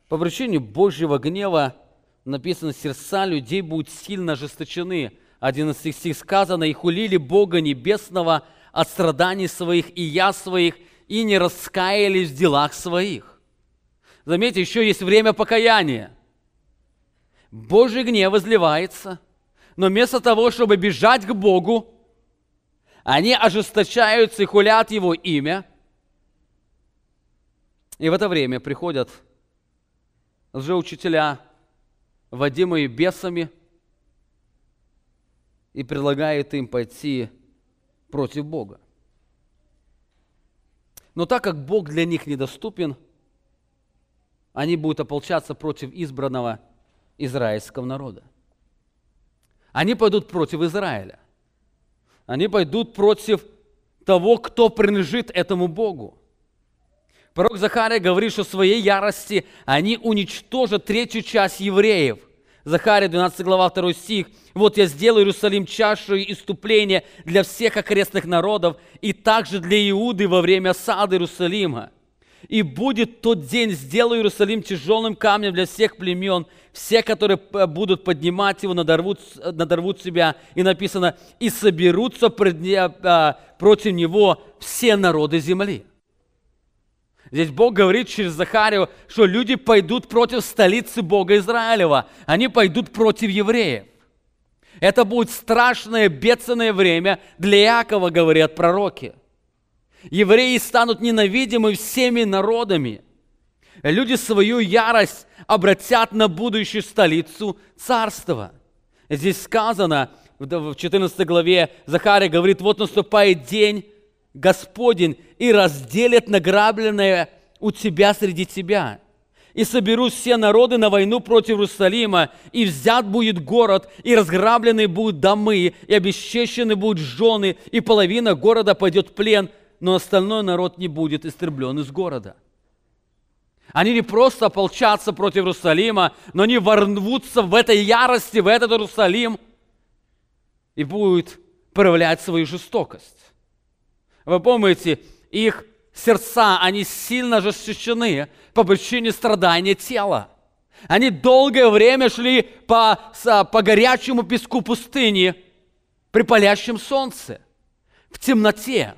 По 0.08 0.16
причине 0.16 0.58
Божьего 0.58 1.18
гнева 1.18 1.76
написано, 2.24 2.72
сердца 2.72 3.26
людей 3.26 3.60
будут 3.60 3.90
сильно 3.90 4.32
ожесточены. 4.32 5.18
11 5.40 5.94
стих 5.94 6.16
сказано, 6.16 6.64
и 6.64 6.72
хулили 6.72 7.16
Бога 7.18 7.60
Небесного 7.60 8.46
от 8.72 8.88
страданий 8.88 9.46
своих 9.46 9.96
и 9.96 10.02
я 10.02 10.32
своих, 10.32 10.76
и 11.06 11.22
не 11.22 11.36
раскаялись 11.38 12.30
в 12.30 12.36
делах 12.36 12.72
своих. 12.72 13.40
Заметьте, 14.24 14.60
еще 14.62 14.86
есть 14.86 15.02
время 15.02 15.34
покаяния. 15.34 16.16
Божий 17.50 18.04
гнев 18.04 18.32
возливается, 18.32 19.20
но 19.76 19.88
вместо 19.88 20.20
того, 20.20 20.50
чтобы 20.50 20.76
бежать 20.76 21.26
к 21.26 21.34
Богу, 21.34 21.94
они 23.04 23.34
ожесточаются 23.34 24.42
и 24.42 24.46
хулят 24.46 24.90
Его 24.90 25.12
имя. 25.12 25.66
И 27.98 28.08
в 28.08 28.12
это 28.14 28.28
время 28.28 28.60
приходят 28.60 29.10
лжеучителя, 30.52 31.38
водимые 32.34 32.88
бесами, 32.88 33.50
и 35.72 35.82
предлагает 35.82 36.54
им 36.54 36.68
пойти 36.68 37.28
против 38.10 38.44
Бога. 38.44 38.80
Но 41.14 41.26
так 41.26 41.42
как 41.42 41.64
Бог 41.64 41.88
для 41.88 42.04
них 42.04 42.26
недоступен, 42.26 42.96
они 44.52 44.76
будут 44.76 45.00
ополчаться 45.00 45.54
против 45.54 45.92
избранного 45.92 46.60
израильского 47.18 47.84
народа. 47.84 48.22
Они 49.72 49.96
пойдут 49.96 50.28
против 50.28 50.60
Израиля. 50.60 51.18
Они 52.26 52.46
пойдут 52.46 52.94
против 52.94 53.44
того, 54.04 54.38
кто 54.38 54.68
принадлежит 54.68 55.30
этому 55.32 55.66
Богу. 55.66 56.18
Пророк 57.34 57.58
Захария 57.58 57.98
говорит, 57.98 58.32
что 58.32 58.44
в 58.44 58.48
своей 58.48 58.80
ярости 58.80 59.44
они 59.64 59.98
уничтожат 60.00 60.84
третью 60.84 61.22
часть 61.22 61.58
евреев. 61.58 62.18
Захария, 62.62 63.08
12 63.08 63.40
глава, 63.40 63.68
2 63.68 63.92
стих. 63.92 64.28
«Вот 64.54 64.76
я 64.76 64.86
сделаю 64.86 65.22
Иерусалим 65.22 65.66
чашей 65.66 66.30
иступления 66.30 67.02
для 67.24 67.42
всех 67.42 67.76
окрестных 67.76 68.24
народов 68.24 68.76
и 69.00 69.12
также 69.12 69.58
для 69.58 69.90
Иуды 69.90 70.28
во 70.28 70.40
время 70.40 70.74
сада 70.74 71.16
Иерусалима. 71.16 71.90
И 72.46 72.62
будет 72.62 73.20
тот 73.20 73.46
день, 73.46 73.72
сделаю 73.72 74.20
Иерусалим 74.20 74.62
тяжелым 74.62 75.16
камнем 75.16 75.52
для 75.52 75.66
всех 75.66 75.96
племен, 75.96 76.46
все, 76.72 77.02
которые 77.02 77.36
будут 77.36 78.04
поднимать 78.04 78.62
его, 78.62 78.74
надорвут, 78.74 79.18
надорвут 79.44 80.00
себя. 80.00 80.36
И 80.54 80.62
написано, 80.62 81.16
и 81.40 81.50
соберутся 81.50 82.26
а, 82.28 83.40
против 83.58 83.92
него 83.92 84.40
все 84.60 84.94
народы 84.94 85.40
земли. 85.40 85.84
Здесь 87.30 87.50
Бог 87.50 87.74
говорит 87.74 88.08
через 88.08 88.32
Захарию, 88.32 88.88
что 89.08 89.24
люди 89.24 89.56
пойдут 89.56 90.08
против 90.08 90.44
столицы 90.44 91.02
Бога 91.02 91.36
Израилева. 91.36 92.08
Они 92.26 92.48
пойдут 92.48 92.92
против 92.92 93.30
евреев. 93.30 93.84
Это 94.80 95.04
будет 95.04 95.30
страшное, 95.30 96.08
бедственное 96.08 96.72
время 96.72 97.20
для 97.38 97.62
Иакова, 97.62 98.10
говорят 98.10 98.54
пророки. 98.54 99.14
Евреи 100.10 100.58
станут 100.58 101.00
ненавидимы 101.00 101.74
всеми 101.74 102.24
народами. 102.24 103.02
Люди 103.82 104.14
свою 104.14 104.58
ярость 104.58 105.26
обратят 105.46 106.12
на 106.12 106.28
будущую 106.28 106.82
столицу 106.82 107.58
царства. 107.76 108.52
Здесь 109.08 109.42
сказано, 109.42 110.10
в 110.38 110.74
14 110.74 111.26
главе 111.26 111.70
Захария 111.86 112.28
говорит, 112.28 112.60
вот 112.60 112.78
наступает 112.78 113.44
день 113.44 113.86
Господень 114.34 115.16
и 115.38 115.52
разделит 115.52 116.28
награбленное 116.28 117.30
у 117.60 117.70
тебя 117.70 118.12
среди 118.12 118.44
тебя 118.44 119.00
и 119.54 119.62
соберу 119.64 120.10
все 120.10 120.36
народы 120.36 120.76
на 120.78 120.90
войну 120.90 121.20
против 121.20 121.50
Иерусалима, 121.50 122.30
и 122.52 122.64
взят 122.64 123.06
будет 123.06 123.42
город, 123.42 123.88
и 124.02 124.14
разграблены 124.14 124.88
будут 124.88 125.20
домы, 125.20 125.72
и 125.86 125.94
обесчещены 125.94 126.74
будут 126.74 126.98
жены, 126.98 127.56
и 127.70 127.80
половина 127.80 128.34
города 128.34 128.74
пойдет 128.74 129.10
в 129.10 129.12
плен, 129.12 129.48
но 129.78 129.94
остальной 129.94 130.42
народ 130.42 130.76
не 130.76 130.88
будет 130.88 131.24
истреблен 131.24 131.78
из 131.78 131.90
города. 131.90 132.36
Они 133.72 133.92
не 133.92 134.02
просто 134.02 134.46
ополчатся 134.46 135.12
против 135.12 135.38
Иерусалима, 135.38 136.12
но 136.32 136.42
они 136.42 136.58
ворвутся 136.58 137.42
в 137.42 137.54
этой 137.54 137.78
ярости, 137.78 138.38
в 138.38 138.48
этот 138.48 138.72
Иерусалим, 138.72 139.38
и 140.74 140.82
будут 140.82 141.38
проявлять 141.72 142.20
свою 142.20 142.44
жестокость. 142.44 143.23
Вы 144.24 144.40
помните, 144.40 145.00
их 145.30 145.64
сердца, 145.92 146.58
они 146.60 146.84
сильно 146.84 147.38
ожесточены 147.38 148.28
по 148.52 148.64
причине 148.64 149.12
страдания 149.12 149.74
тела. 149.74 150.30
Они 150.88 151.10
долгое 151.10 151.68
время 151.68 152.08
шли 152.08 152.42
по, 152.42 152.98
по 153.52 153.62
горячему 153.62 154.22
песку 154.22 154.60
пустыни 154.60 155.34
при 156.10 156.22
палящем 156.22 156.78
солнце, 156.78 157.40
в 158.10 158.18
темноте, 158.18 158.94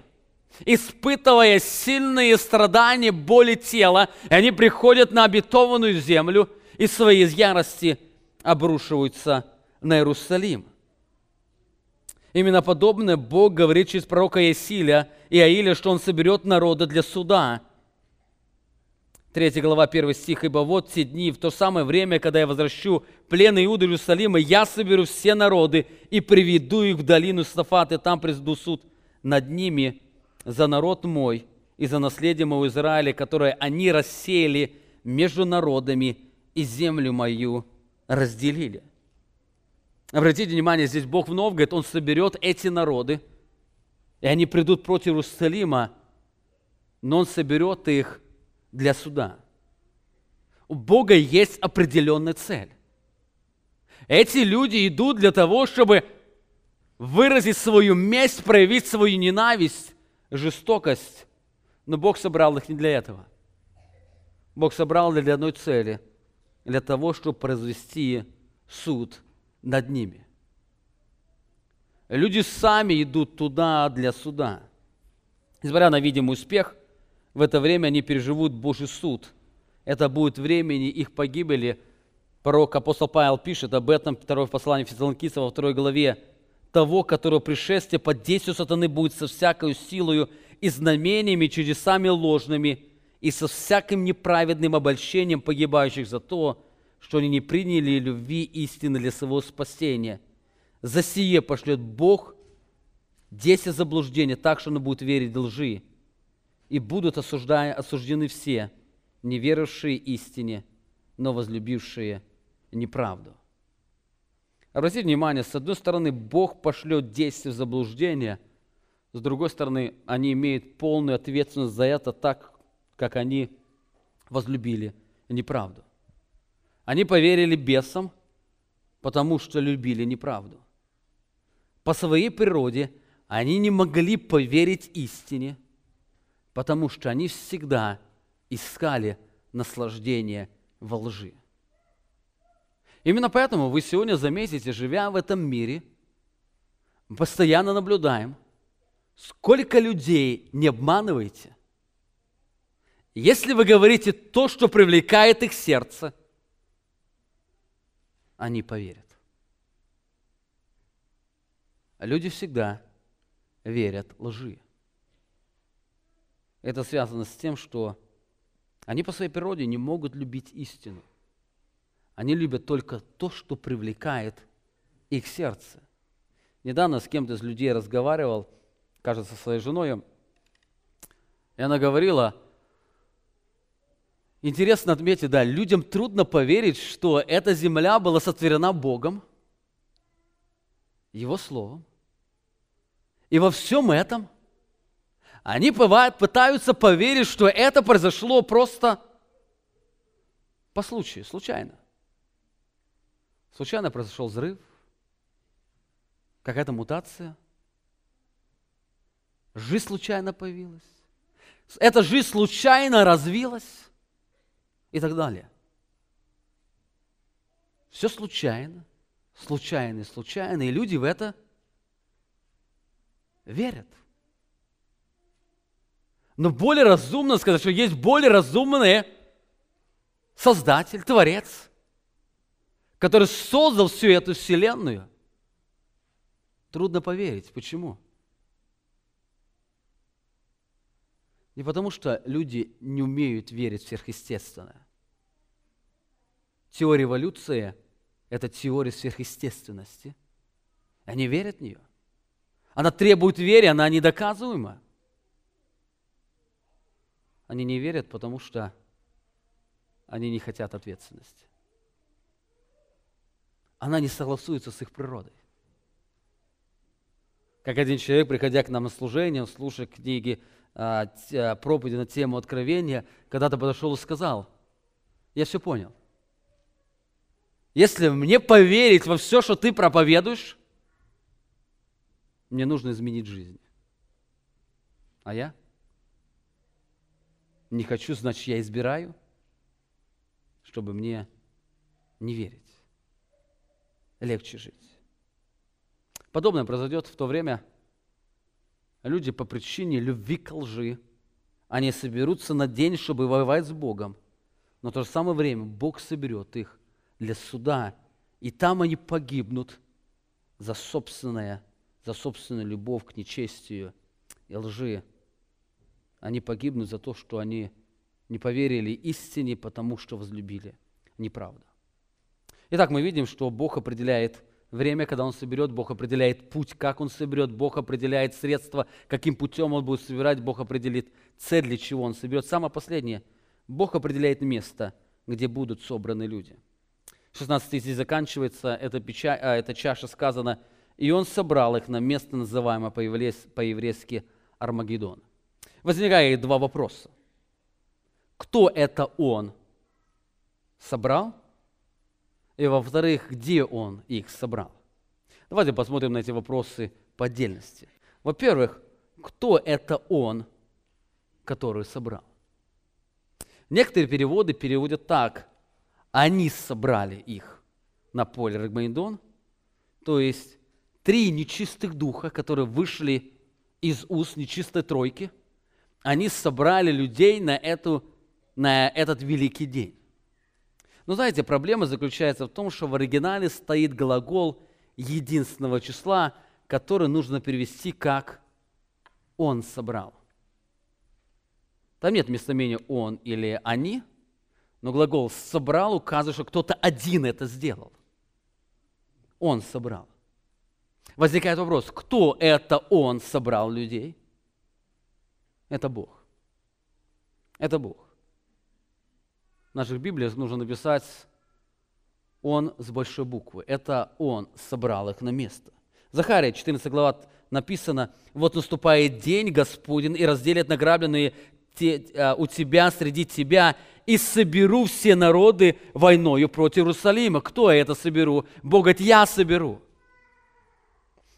испытывая 0.64 1.58
сильные 1.58 2.36
страдания, 2.38 3.12
боли 3.12 3.54
тела, 3.54 4.08
и 4.28 4.34
они 4.34 4.52
приходят 4.52 5.12
на 5.12 5.24
обетованную 5.24 6.00
землю 6.00 6.48
и 6.78 6.86
своей 6.86 7.26
ярости 7.26 7.98
обрушиваются 8.42 9.44
на 9.80 9.98
Иерусалим– 9.98 10.66
Именно 12.36 12.60
подобное 12.60 13.16
Бог 13.16 13.54
говорит 13.54 13.88
через 13.88 14.04
пророка 14.04 14.52
Исилия 14.52 15.08
и 15.30 15.40
Аиля, 15.40 15.74
что 15.74 15.90
Он 15.90 15.98
соберет 15.98 16.44
народа 16.44 16.86
для 16.86 17.02
суда. 17.02 17.62
Третья 19.32 19.62
глава, 19.62 19.84
1 19.84 20.12
стих. 20.12 20.44
«Ибо 20.44 20.58
вот 20.58 20.92
те 20.92 21.04
дни, 21.04 21.30
в 21.30 21.38
то 21.38 21.50
самое 21.50 21.86
время, 21.86 22.18
когда 22.18 22.40
я 22.40 22.46
возвращу 22.46 23.04
плен 23.30 23.56
Иуды 23.64 23.86
Иерусалима, 23.86 24.38
я 24.38 24.66
соберу 24.66 25.04
все 25.04 25.34
народы 25.34 25.86
и 26.10 26.20
приведу 26.20 26.82
их 26.82 26.96
в 26.96 27.04
долину 27.04 27.42
Сафат, 27.42 27.92
и 27.92 27.96
там 27.96 28.20
произведу 28.20 28.54
суд 28.54 28.82
над 29.22 29.48
ними 29.48 30.02
за 30.44 30.66
народ 30.66 31.06
мой 31.06 31.46
и 31.78 31.86
за 31.86 31.98
наследие 31.98 32.44
моего 32.44 32.68
Израиля, 32.68 33.14
которое 33.14 33.56
они 33.58 33.90
рассеяли 33.90 34.74
между 35.04 35.46
народами 35.46 36.18
и 36.54 36.64
землю 36.64 37.14
мою 37.14 37.64
разделили». 38.08 38.82
Обратите 40.12 40.50
внимание, 40.50 40.86
здесь 40.86 41.04
Бог 41.04 41.28
вновь 41.28 41.52
говорит, 41.52 41.72
Он 41.72 41.82
соберет 41.82 42.36
эти 42.40 42.68
народы, 42.68 43.20
и 44.20 44.26
они 44.26 44.46
придут 44.46 44.84
против 44.84 45.08
Иерусалима, 45.08 45.92
но 47.02 47.18
Он 47.18 47.26
соберет 47.26 47.88
их 47.88 48.20
для 48.70 48.94
суда. 48.94 49.38
У 50.68 50.74
Бога 50.74 51.14
есть 51.14 51.58
определенная 51.58 52.34
цель. 52.34 52.70
Эти 54.08 54.38
люди 54.38 54.86
идут 54.86 55.18
для 55.18 55.32
того, 55.32 55.66
чтобы 55.66 56.04
выразить 56.98 57.56
свою 57.56 57.94
месть, 57.94 58.44
проявить 58.44 58.86
свою 58.86 59.18
ненависть, 59.18 59.94
жестокость. 60.30 61.26
Но 61.84 61.96
Бог 61.96 62.16
собрал 62.16 62.56
их 62.56 62.68
не 62.68 62.76
для 62.76 62.96
этого. 62.96 63.26
Бог 64.54 64.72
собрал 64.72 65.14
их 65.16 65.24
для 65.24 65.34
одной 65.34 65.52
цели, 65.52 66.00
для 66.64 66.80
того, 66.80 67.12
чтобы 67.12 67.38
произвести 67.38 68.24
суд– 68.68 69.20
над 69.66 69.90
ними. 69.90 70.24
Люди 72.08 72.40
сами 72.40 73.02
идут 73.02 73.36
туда 73.36 73.88
для 73.88 74.12
суда. 74.12 74.62
Несмотря 75.62 75.90
на 75.90 75.98
видимый 75.98 76.34
успех, 76.34 76.76
в 77.34 77.40
это 77.40 77.60
время 77.60 77.88
они 77.88 78.00
переживут 78.00 78.52
Божий 78.52 78.86
суд. 78.86 79.32
Это 79.84 80.08
будет 80.08 80.38
времени 80.38 80.88
их 80.88 81.12
погибели. 81.12 81.80
Пророк 82.42 82.76
апостол 82.76 83.08
Павел 83.08 83.38
пишет 83.38 83.74
об 83.74 83.90
этом, 83.90 84.16
второе 84.16 84.46
послание 84.46 84.86
Фессалоникийцев 84.86 85.38
во 85.38 85.50
второй 85.50 85.74
главе. 85.74 86.16
Того, 86.70 87.02
которого 87.02 87.40
пришествие 87.40 87.98
под 87.98 88.22
действием 88.22 88.56
сатаны 88.56 88.88
будет 88.88 89.14
со 89.14 89.26
всякой 89.26 89.74
силою 89.74 90.30
и 90.60 90.68
знамениями, 90.68 91.48
чудесами 91.48 92.08
ложными, 92.08 92.84
и 93.20 93.30
со 93.32 93.48
всяким 93.48 94.04
неправедным 94.04 94.76
обольщением 94.76 95.40
погибающих 95.40 96.06
за 96.06 96.20
то, 96.20 96.62
что 97.06 97.18
они 97.18 97.28
не 97.28 97.40
приняли 97.40 98.00
любви 98.00 98.42
истины 98.42 98.98
для 98.98 99.12
своего 99.12 99.40
спасения. 99.40 100.20
За 100.82 101.04
сие 101.04 101.40
пошлет 101.40 101.78
Бог 101.78 102.34
десять 103.30 103.76
заблуждений, 103.76 104.34
так 104.34 104.58
что 104.58 104.70
он 104.70 104.82
будет 104.82 105.02
верить 105.02 105.36
лжи. 105.36 105.84
И 106.68 106.80
будут 106.80 107.16
осуждены 107.16 108.26
все, 108.26 108.72
не 109.22 109.38
верившие 109.38 109.96
истине, 109.96 110.64
но 111.16 111.32
возлюбившие 111.32 112.24
неправду. 112.72 113.36
Обратите 114.72 115.04
внимание, 115.04 115.44
с 115.44 115.54
одной 115.54 115.76
стороны, 115.76 116.10
Бог 116.10 116.60
пошлет 116.60 117.12
10 117.12 117.54
заблуждения, 117.54 118.40
с 119.12 119.20
другой 119.20 119.50
стороны, 119.50 119.94
они 120.06 120.32
имеют 120.32 120.76
полную 120.76 121.14
ответственность 121.14 121.74
за 121.74 121.84
это 121.84 122.12
так, 122.12 122.52
как 122.96 123.14
они 123.14 123.56
возлюбили 124.28 124.92
неправду. 125.28 125.84
Они 126.86 127.04
поверили 127.04 127.56
бесам, 127.56 128.12
потому 129.00 129.40
что 129.40 129.58
любили 129.58 130.04
неправду. 130.04 130.60
По 131.82 131.92
своей 131.92 132.30
природе 132.30 132.92
они 133.26 133.58
не 133.58 133.70
могли 133.70 134.16
поверить 134.16 134.88
истине, 134.94 135.56
потому 136.54 136.88
что 136.88 137.10
они 137.10 137.26
всегда 137.26 138.00
искали 138.50 139.18
наслаждение 139.52 140.48
во 140.78 140.96
лжи. 140.96 141.34
Именно 143.02 143.30
поэтому 143.30 143.68
вы 143.68 143.80
сегодня 143.80 144.14
заметите, 144.14 144.72
живя 144.72 145.10
в 145.10 145.16
этом 145.16 145.40
мире, 145.40 145.82
мы 147.08 147.16
постоянно 147.16 147.72
наблюдаем, 147.72 148.36
сколько 149.16 149.80
людей 149.80 150.48
не 150.52 150.68
обманываете. 150.68 151.56
Если 153.12 153.54
вы 153.54 153.64
говорите 153.64 154.12
то, 154.12 154.46
что 154.46 154.68
привлекает 154.68 155.42
их 155.42 155.52
сердце– 155.52 156.14
они 158.36 158.62
поверят. 158.62 159.06
Люди 161.98 162.28
всегда 162.28 162.82
верят 163.64 164.14
лжи. 164.18 164.58
Это 166.62 166.82
связано 166.82 167.24
с 167.24 167.34
тем, 167.36 167.56
что 167.56 167.98
они 168.84 169.02
по 169.02 169.12
своей 169.12 169.30
природе 169.30 169.66
не 169.66 169.78
могут 169.78 170.14
любить 170.14 170.50
истину. 170.52 171.02
Они 172.14 172.34
любят 172.34 172.66
только 172.66 173.00
то, 173.00 173.30
что 173.30 173.56
привлекает 173.56 174.42
их 175.10 175.26
сердце. 175.26 175.82
Недавно 176.64 177.00
с 177.00 177.08
кем-то 177.08 177.34
из 177.34 177.42
людей 177.42 177.72
разговаривал, 177.72 178.48
кажется, 179.02 179.34
со 179.34 179.42
своей 179.42 179.60
женой, 179.60 180.02
и 181.56 181.62
она 181.62 181.78
говорила, 181.78 182.34
Интересно 184.42 184.92
отметить, 184.92 185.30
да, 185.30 185.42
людям 185.42 185.82
трудно 185.82 186.24
поверить, 186.24 186.78
что 186.78 187.20
эта 187.20 187.54
земля 187.54 187.98
была 187.98 188.20
сотворена 188.20 188.72
Богом, 188.72 189.22
Его 191.12 191.36
Словом. 191.36 191.84
И 193.30 193.38
во 193.38 193.50
всем 193.50 193.90
этом 193.90 194.28
они 195.42 195.70
пытаются 195.70 196.74
поверить, 196.74 197.26
что 197.26 197.48
это 197.48 197.82
произошло 197.82 198.42
просто 198.42 199.02
по 200.74 200.82
случаю, 200.82 201.24
случайно. 201.24 201.74
Случайно 203.54 203.90
произошел 203.90 204.28
взрыв, 204.28 204.58
какая-то 206.42 206.72
мутация, 206.72 207.34
жизнь 209.54 209.86
случайно 209.86 210.34
появилась. 210.34 210.84
эта 211.80 212.02
жизнь 212.02 212.28
случайно 212.28 213.04
развилась 213.04 213.85
и 214.92 215.00
так 215.00 215.14
далее. 215.14 215.50
Все 217.90 218.08
случайно, 218.08 218.84
случайно 219.34 220.00
и 220.00 220.04
случайно, 220.04 220.62
и 220.62 220.70
люди 220.70 220.96
в 220.96 221.04
это 221.04 221.34
верят. 223.44 223.86
Но 226.36 226.50
более 226.50 226.84
разумно 226.84 227.38
сказать, 227.38 227.60
что 227.60 227.70
есть 227.70 227.94
более 227.94 228.30
разумный 228.30 229.04
Создатель, 230.36 231.02
Творец, 231.02 231.70
который 232.98 233.26
создал 233.26 233.88
всю 233.88 234.08
эту 234.08 234.34
вселенную. 234.34 235.08
Трудно 236.70 237.00
поверить. 237.00 237.50
Почему? 237.52 237.98
Не 241.56 241.62
потому, 241.62 241.90
что 241.90 242.22
люди 242.26 242.76
не 242.80 243.02
умеют 243.02 243.50
верить 243.50 243.82
в 243.82 243.88
сверхъестественное. 243.88 244.86
Теория 246.70 247.04
эволюции– 247.04 247.74
это 248.28 248.50
теория 248.50 248.92
сверхъестественности. 248.92 250.14
Они 251.06 251.26
верят 251.26 251.56
в 251.56 251.60
нее. 251.62 251.80
Она 252.74 252.90
требует 252.90 253.38
веры, 253.38 253.68
она 253.68 253.88
недоказуема. 253.88 254.82
Они 257.46 257.64
не 257.64 257.78
верят, 257.78 258.10
потому 258.10 258.38
что 258.38 258.74
они 260.06 260.30
не 260.30 260.38
хотят 260.38 260.74
ответственности. 260.74 261.46
Она 263.78 263.98
не 263.98 264.08
согласуется 264.08 264.70
с 264.70 264.82
их 264.82 264.90
природой. 264.90 265.32
Как 267.62 267.78
один 267.78 267.96
человек, 267.96 268.28
приходя 268.28 268.62
к 268.62 268.68
нам 268.68 268.84
на 268.84 268.88
служение, 268.90 269.42
он 269.42 269.48
слушая 269.48 269.86
книги, 269.86 270.42
проповеди 270.76 271.94
на 271.94 272.06
тему 272.06 272.36
откровения, 272.36 273.06
когда-то 273.30 273.56
подошел 273.56 273.94
и 273.94 273.96
сказал, 273.96 274.48
я 275.34 275.44
все 275.44 275.58
понял. 275.58 275.92
Если 277.74 278.08
мне 278.08 278.40
поверить 278.40 279.06
во 279.06 279.16
все, 279.16 279.42
что 279.42 279.56
ты 279.56 279.72
проповедуешь, 279.72 280.58
мне 282.50 282.64
нужно 282.64 282.90
изменить 282.90 283.26
жизнь. 283.26 283.58
А 285.24 285.34
я? 285.34 285.54
Не 287.70 287.82
хочу, 287.82 288.14
значит, 288.14 288.46
я 288.46 288.60
избираю, 288.60 289.14
чтобы 290.62 290.94
мне 290.94 291.26
не 292.20 292.34
верить. 292.34 292.62
Легче 294.20 294.56
жить. 294.56 294.98
Подобное 296.32 296.64
произойдет 296.64 297.06
в 297.06 297.16
то 297.16 297.26
время, 297.26 297.62
люди 299.08 299.30
по 299.30 299.44
причине 299.44 300.00
любви 300.00 300.36
к 300.36 300.52
лжи, 300.52 300.98
они 301.68 301.92
соберутся 301.92 302.54
на 302.54 302.66
день, 302.66 302.96
чтобы 302.96 303.26
воевать 303.26 303.66
с 303.66 303.72
Богом. 303.72 304.16
Но 304.82 304.90
в 304.90 304.92
то 304.92 305.02
же 305.02 305.08
самое 305.08 305.36
время 305.36 305.64
Бог 305.64 306.00
соберет 306.00 306.56
их 306.56 306.78
для 307.18 307.34
суда, 307.34 307.94
и 308.40 308.50
там 308.50 308.82
они 308.82 308.96
погибнут 308.96 309.80
за 310.58 310.74
собственное, 310.74 311.64
за 312.04 312.12
собственную 312.12 312.66
любовь 312.66 313.04
к 313.04 313.16
нечестию 313.16 313.92
и 314.48 314.56
лжи 314.56 315.04
они 316.20 316.40
погибнут 316.40 316.88
за 316.88 316.98
то, 316.98 317.14
что 317.14 317.38
они 317.38 317.70
не 318.28 318.38
поверили 318.38 318.90
истине, 318.90 319.56
потому 319.56 319.96
что 319.96 320.16
возлюбили 320.16 320.74
неправду. 321.18 321.64
Итак, 322.70 322.90
мы 322.90 323.02
видим, 323.02 323.26
что 323.26 323.50
Бог 323.50 323.76
определяет 323.76 324.42
время, 324.70 325.06
когда 325.06 325.24
Он 325.24 325.32
соберет, 325.32 325.72
Бог 325.72 325.90
определяет 325.90 326.50
путь, 326.50 326.74
как 326.74 327.00
Он 327.00 327.08
соберет, 327.08 327.52
Бог 327.52 327.76
определяет 327.76 328.34
средства, 328.34 328.86
каким 329.08 329.34
путем 329.34 329.72
Он 329.72 329.84
будет 329.84 330.00
собирать, 330.00 330.40
Бог 330.40 330.60
определит 330.60 331.12
цель, 331.36 331.64
для 331.64 331.76
чего 331.76 332.04
Он 332.04 332.14
соберет. 332.14 332.46
Самое 332.46 332.70
последнее, 332.70 333.22
Бог 333.68 333.94
определяет 333.94 334.40
место, 334.40 334.94
где 335.26 335.48
будут 335.48 335.82
собраны 335.82 336.24
люди. 336.24 336.56
16 337.32 337.82
стих 337.82 337.96
заканчивается, 337.96 338.74
эта, 338.74 339.00
печа, 339.00 339.38
а, 339.40 339.56
эта 339.56 339.74
чаша 339.74 340.06
сказана, 340.06 340.58
и 340.96 341.10
Он 341.10 341.26
собрал 341.26 341.76
их 341.76 341.88
на 341.88 342.00
место, 342.00 342.36
называемое 342.36 342.90
по-еврейски 342.90 344.24
Армагеддон 344.58 345.22
возникает 345.86 346.40
два 346.40 346.58
вопроса. 346.58 347.08
Кто 348.36 348.68
это 348.68 349.04
он 349.18 349.52
собрал? 350.80 351.32
И 352.56 352.66
во-вторых, 352.66 353.30
где 353.30 353.64
он 353.64 354.02
их 354.08 354.30
собрал? 354.30 354.72
Давайте 355.50 355.72
посмотрим 355.72 356.12
на 356.12 356.18
эти 356.18 356.30
вопросы 356.30 356.92
по 357.16 357.26
отдельности. 357.26 357.88
Во-первых, 358.22 358.80
кто 359.22 359.58
это 359.58 359.96
он, 360.08 360.46
который 361.44 361.84
собрал? 361.84 362.24
Некоторые 363.68 364.08
переводы 364.08 364.52
переводят 364.52 365.06
так. 365.06 365.48
Они 366.12 366.48
собрали 366.48 367.16
их 367.16 367.62
на 368.12 368.24
поле 368.24 368.56
Рагмаидон, 368.58 369.20
то 370.04 370.18
есть 370.18 370.56
три 371.02 371.30
нечистых 371.30 371.94
духа, 371.94 372.30
которые 372.30 372.64
вышли 372.64 373.32
из 373.80 374.06
уст 374.08 374.36
нечистой 374.36 374.82
тройки– 374.82 375.30
они 376.06 376.28
собрали 376.28 376.92
людей 376.92 377.40
на, 377.40 377.56
эту, 377.56 378.04
на 378.54 378.88
этот 378.90 379.22
великий 379.22 379.66
день. 379.66 379.98
Но 381.06 381.14
знаете, 381.14 381.42
проблема 381.42 381.86
заключается 381.86 382.46
в 382.46 382.50
том, 382.50 382.70
что 382.70 382.88
в 382.88 382.94
оригинале 382.94 383.48
стоит 383.48 383.94
глагол 383.94 384.60
единственного 384.96 385.80
числа, 385.80 386.34
который 386.66 387.08
нужно 387.08 387.40
перевести 387.40 387.92
как 387.92 388.40
«он 389.36 389.62
собрал». 389.62 390.14
Там 392.00 392.12
нет 392.12 392.28
местоимения 392.28 392.80
«он» 392.88 393.16
или 393.16 393.60
«они», 393.62 394.02
но 394.82 394.92
глагол 394.92 395.30
«собрал» 395.30 395.94
указывает, 395.94 396.34
что 396.34 396.44
кто-то 396.44 396.74
один 396.74 397.24
это 397.24 397.46
сделал. 397.46 397.92
Он 399.38 399.62
собрал. 399.62 400.08
Возникает 401.14 401.58
вопрос, 401.58 401.90
кто 401.92 402.36
это 402.40 402.78
он 402.78 403.20
собрал 403.20 403.70
людей? 403.70 404.16
Это 405.68 405.88
Бог. 405.88 406.24
Это 407.58 407.78
Бог. 407.78 408.05
Наших 409.76 410.00
Библиях 410.00 410.34
нужно 410.36 410.56
написать 410.56 411.04
Он 412.40 412.72
с 412.78 412.90
большой 412.90 413.26
буквы. 413.26 413.62
Это 413.66 414.10
Он 414.16 414.48
собрал 414.70 415.10
их 415.10 415.20
на 415.20 415.28
место. 415.28 415.70
Захария, 416.12 416.52
14 416.52 416.90
глава, 416.90 417.20
написано, 417.50 418.10
«Вот 418.32 418.54
наступает 418.54 419.18
день 419.18 419.50
Господень, 419.50 420.16
и 420.16 420.24
разделят 420.24 420.68
награбленные 420.68 421.34
те, 421.74 422.02
а, 422.16 422.34
у 422.36 422.46
тебя 422.46 422.90
среди 422.90 423.26
тебя, 423.26 423.76
и 424.06 424.16
соберу 424.16 424.86
все 424.86 425.14
народы 425.14 425.76
войною 425.92 426.48
против 426.48 426.78
Иерусалима». 426.78 427.42
Кто 427.42 427.70
я 427.70 427.82
это 427.82 427.94
соберу? 427.94 428.46
Бог 428.62 428.84
говорит, 428.84 429.02
я 429.02 429.26
соберу. 429.26 429.82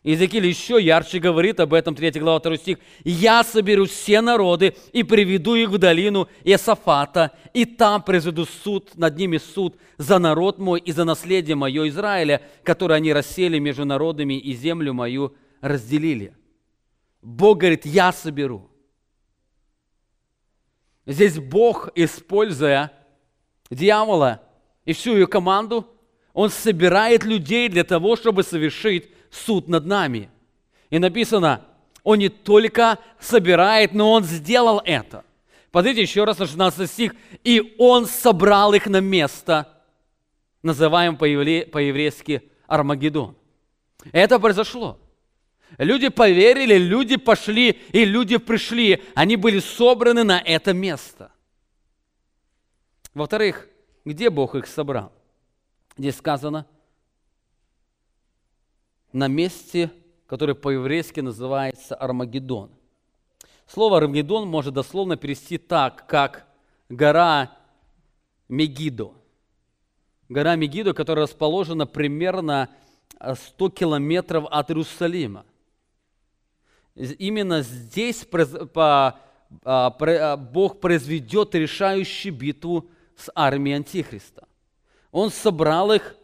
Иезекииль 0.09 0.47
еще 0.47 0.81
ярче 0.81 1.19
говорит 1.19 1.61
об 1.61 1.75
этом, 1.75 1.95
3 1.95 2.13
глава, 2.13 2.41
2 2.41 2.57
стих. 2.57 2.79
«Я 3.05 3.45
соберу 3.45 3.85
все 3.85 4.23
народы 4.23 4.75
и 4.95 5.03
приведу 5.03 5.55
их 5.55 5.69
в 5.69 5.77
долину 5.77 6.31
Иосафата, 6.45 7.37
и 7.53 7.67
там 7.67 8.03
произведу 8.03 8.47
суд, 8.47 8.97
над 8.97 9.19
ними 9.19 9.37
суд 9.37 9.77
за 9.99 10.19
народ 10.19 10.59
мой 10.59 10.81
и 10.81 10.93
за 10.93 11.05
наследие 11.05 11.57
мое 11.57 11.89
Израиля, 11.89 12.41
которое 12.63 12.95
они 12.95 13.13
рассели 13.13 13.59
между 13.59 13.85
народами 13.85 14.39
и 14.39 14.55
землю 14.55 14.95
мою 14.95 15.37
разделили». 15.61 16.35
Бог 17.21 17.59
говорит, 17.59 17.85
я 17.85 18.11
соберу. 18.11 18.71
Здесь 21.05 21.39
Бог, 21.39 21.91
используя 21.95 22.93
дьявола 23.71 24.41
и 24.87 24.95
всю 24.95 25.13
ее 25.13 25.27
команду, 25.27 25.87
он 26.33 26.49
собирает 26.49 27.25
людей 27.25 27.69
для 27.69 27.85
того, 27.85 28.17
чтобы 28.17 28.43
совершить 28.43 29.11
суд 29.31 29.69
над 29.69 29.87
нами. 29.87 30.31
И 30.91 30.99
написано, 30.99 31.65
он 32.03 32.19
не 32.19 32.29
только 32.29 32.99
собирает, 33.21 33.93
но 33.93 34.13
он 34.13 34.25
сделал 34.25 34.81
это. 34.85 35.25
Посмотрите 35.71 36.03
еще 36.03 36.25
раз 36.25 36.39
на 36.39 36.47
16 36.47 36.91
стих. 36.91 37.15
И 37.45 37.75
он 37.79 38.07
собрал 38.07 38.73
их 38.73 38.87
на 38.87 39.01
место, 39.01 39.69
называем 40.63 41.17
по-еврейски 41.17 42.51
Армагеддон. 42.67 43.37
Это 44.13 44.39
произошло. 44.39 44.99
Люди 45.77 46.09
поверили, 46.09 46.79
люди 46.79 47.17
пошли, 47.17 47.79
и 47.93 48.05
люди 48.07 48.39
пришли. 48.39 49.03
Они 49.15 49.37
были 49.37 49.59
собраны 49.59 50.25
на 50.25 50.41
это 50.41 50.73
место. 50.73 51.31
Во-вторых, 53.13 53.69
где 54.07 54.31
Бог 54.31 54.55
их 54.55 54.67
собрал? 54.67 55.13
Здесь 55.97 56.17
сказано– 56.17 56.67
на 59.13 59.29
месте, 59.29 59.91
которое 60.27 60.55
по-еврейски 60.55 61.21
называется 61.21 61.95
Армагеддон. 61.95 62.71
Слово 63.67 63.99
Армагеддон 63.99 64.49
может 64.49 64.75
дословно 64.75 65.17
перевести 65.17 65.59
так, 65.59 66.07
как 66.07 66.47
гора 66.89 67.57
Мегидо. 68.49 69.13
Гора 70.29 70.57
Мегидо, 70.57 70.95
которая 70.95 71.25
расположена 71.27 71.87
примерно 71.87 72.71
100 73.21 73.71
километров 73.71 74.47
от 74.51 74.71
Иерусалима. 74.71 75.45
Именно 76.95 77.63
здесь 77.63 78.27
а, 78.75 79.21
а, 79.65 80.37
Бог 80.37 80.81
произведет 80.81 81.55
решающую 81.55 82.35
битву 82.35 82.89
с 83.17 83.31
армией 83.35 83.77
Антихриста. 83.77 84.47
Он 85.13 85.31
собрал 85.31 85.93
их 85.93 86.17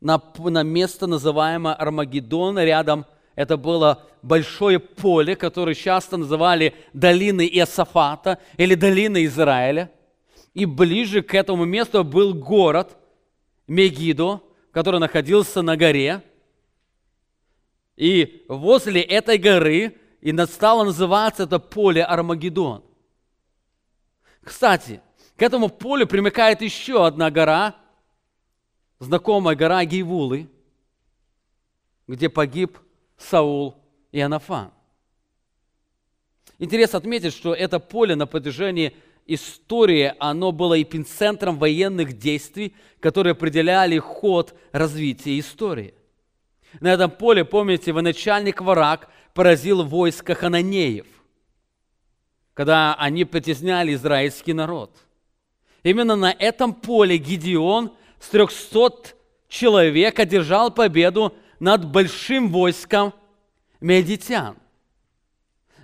на, 0.00 0.22
на 0.38 0.62
место, 0.62 1.06
называемое 1.06 1.74
Армагеддон, 1.74 2.58
рядом 2.58 3.06
это 3.34 3.56
было 3.56 4.06
большое 4.22 4.78
поле, 4.78 5.36
которое 5.36 5.74
часто 5.74 6.16
называли 6.16 6.74
долиной 6.92 7.46
Иосафата 7.46 8.38
или 8.56 8.74
долиной 8.74 9.26
Израиля. 9.26 9.92
И 10.54 10.66
ближе 10.66 11.22
к 11.22 11.34
этому 11.34 11.64
месту 11.64 12.02
был 12.02 12.34
город 12.34 12.96
Мегидо, 13.68 14.40
который 14.72 14.98
находился 14.98 15.62
на 15.62 15.76
горе. 15.76 16.22
И 17.96 18.44
возле 18.48 19.02
этой 19.02 19.38
горы 19.38 19.96
и 20.20 20.36
стало 20.46 20.84
называться 20.84 21.44
это 21.44 21.58
поле 21.58 22.02
Армагеддон. 22.04 22.82
Кстати, 24.42 25.00
к 25.36 25.42
этому 25.42 25.68
полю 25.68 26.06
примыкает 26.06 26.62
еще 26.62 27.06
одна 27.06 27.30
гора, 27.30 27.76
знакомая 28.98 29.56
гора 29.56 29.84
Гейвулы, 29.84 30.48
где 32.06 32.28
погиб 32.28 32.78
Саул 33.16 33.76
и 34.12 34.20
Анафан. 34.20 34.72
Интересно 36.58 36.98
отметить, 36.98 37.34
что 37.34 37.54
это 37.54 37.78
поле 37.78 38.16
на 38.16 38.26
протяжении 38.26 38.96
истории, 39.26 40.14
оно 40.18 40.52
было 40.52 40.80
эпицентром 40.80 41.58
военных 41.58 42.18
действий, 42.18 42.74
которые 42.98 43.32
определяли 43.32 43.98
ход 43.98 44.58
развития 44.72 45.38
истории. 45.38 45.94
На 46.80 46.92
этом 46.92 47.10
поле, 47.10 47.44
помните, 47.44 47.92
военачальник 47.92 48.60
Варак 48.60 49.08
поразил 49.34 49.84
войско 49.84 50.34
хананеев, 50.34 51.06
когда 52.54 52.94
они 52.94 53.24
притесняли 53.24 53.94
израильский 53.94 54.52
народ. 54.52 54.96
Именно 55.84 56.16
на 56.16 56.32
этом 56.32 56.74
поле 56.74 57.18
Гедеон 57.18 57.92
с 58.20 58.28
300 58.28 59.14
человек 59.48 60.18
одержал 60.18 60.70
победу 60.70 61.34
над 61.60 61.90
большим 61.90 62.50
войском 62.50 63.12
медитян. 63.80 64.56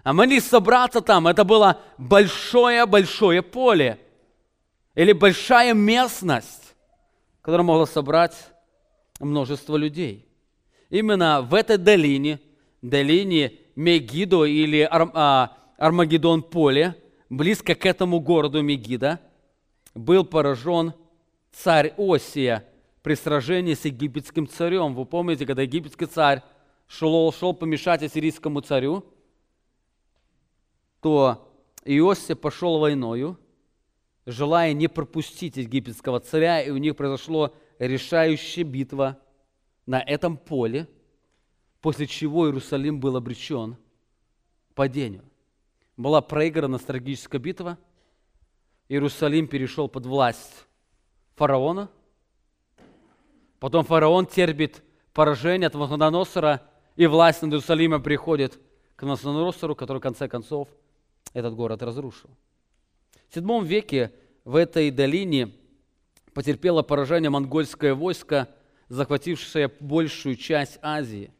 А 0.02 0.12
могли 0.12 0.40
собраться 0.40 1.00
там, 1.00 1.26
это 1.26 1.44
было 1.44 1.80
большое-большое 1.96 3.42
поле 3.42 3.98
или 4.94 5.12
большая 5.12 5.72
местность, 5.72 6.74
которая 7.40 7.66
могла 7.66 7.86
собрать 7.86 8.36
множество 9.18 9.76
людей. 9.76 10.28
Именно 10.90 11.42
в 11.42 11.54
этой 11.54 11.78
долине, 11.78 12.40
долине 12.82 13.54
Мегидо 13.76 14.44
или 14.44 14.86
Ар, 14.88 15.10
а, 15.14 15.56
Армагеддон 15.78 16.42
поле, 16.42 16.94
близко 17.30 17.74
к 17.74 17.86
этому 17.86 18.20
городу 18.20 18.62
Мегида, 18.62 19.20
был 19.94 20.24
поражен 20.24 20.92
царь 21.54 21.94
Осия 21.96 22.66
при 23.02 23.14
сражении 23.14 23.74
с 23.74 23.84
египетским 23.84 24.48
царем. 24.48 24.94
Вы 24.94 25.06
помните, 25.06 25.46
когда 25.46 25.62
египетский 25.62 26.06
царь 26.06 26.42
шел, 26.86 27.32
шел 27.32 27.54
помешать 27.54 28.02
ассирийскому 28.02 28.60
царю, 28.60 29.04
то 31.00 31.50
Иосия 31.84 32.34
пошел 32.34 32.78
войною, 32.78 33.38
желая 34.26 34.72
не 34.72 34.88
пропустить 34.88 35.56
египетского 35.56 36.20
царя, 36.20 36.62
и 36.62 36.70
у 36.70 36.78
них 36.78 36.96
произошла 36.96 37.52
решающая 37.78 38.64
битва 38.64 39.18
на 39.86 40.00
этом 40.00 40.38
поле, 40.38 40.88
после 41.80 42.06
чего 42.06 42.46
Иерусалим 42.46 43.00
был 43.00 43.16
обречен 43.16 43.76
падению. 44.74 45.24
Была 45.96 46.22
проиграна 46.22 46.78
стратегическая 46.78 47.38
битва, 47.38 47.78
Иерусалим 48.88 49.46
перешел 49.46 49.88
под 49.88 50.06
власть 50.06 50.66
фараона, 51.34 51.90
потом 53.58 53.84
фараон 53.84 54.26
терпит 54.26 54.82
поражение 55.12 55.66
от 55.68 55.74
Навуходоносора, 55.74 56.62
и 56.96 57.06
власть 57.06 57.42
над 57.42 57.52
Иерусалимом 57.52 58.02
приходит 58.02 58.58
к 58.96 59.02
Навуходоносору, 59.02 59.74
который 59.74 59.98
в 59.98 60.02
конце 60.02 60.28
концов 60.28 60.68
этот 61.32 61.54
город 61.54 61.82
разрушил. 61.82 62.30
В 63.30 63.36
VII 63.36 63.64
веке 63.64 64.12
в 64.44 64.56
этой 64.56 64.90
долине 64.90 65.52
потерпело 66.34 66.82
поражение 66.82 67.30
монгольское 67.30 67.94
войско, 67.94 68.48
захватившее 68.88 69.72
большую 69.80 70.36
часть 70.36 70.78
Азии. 70.82 71.32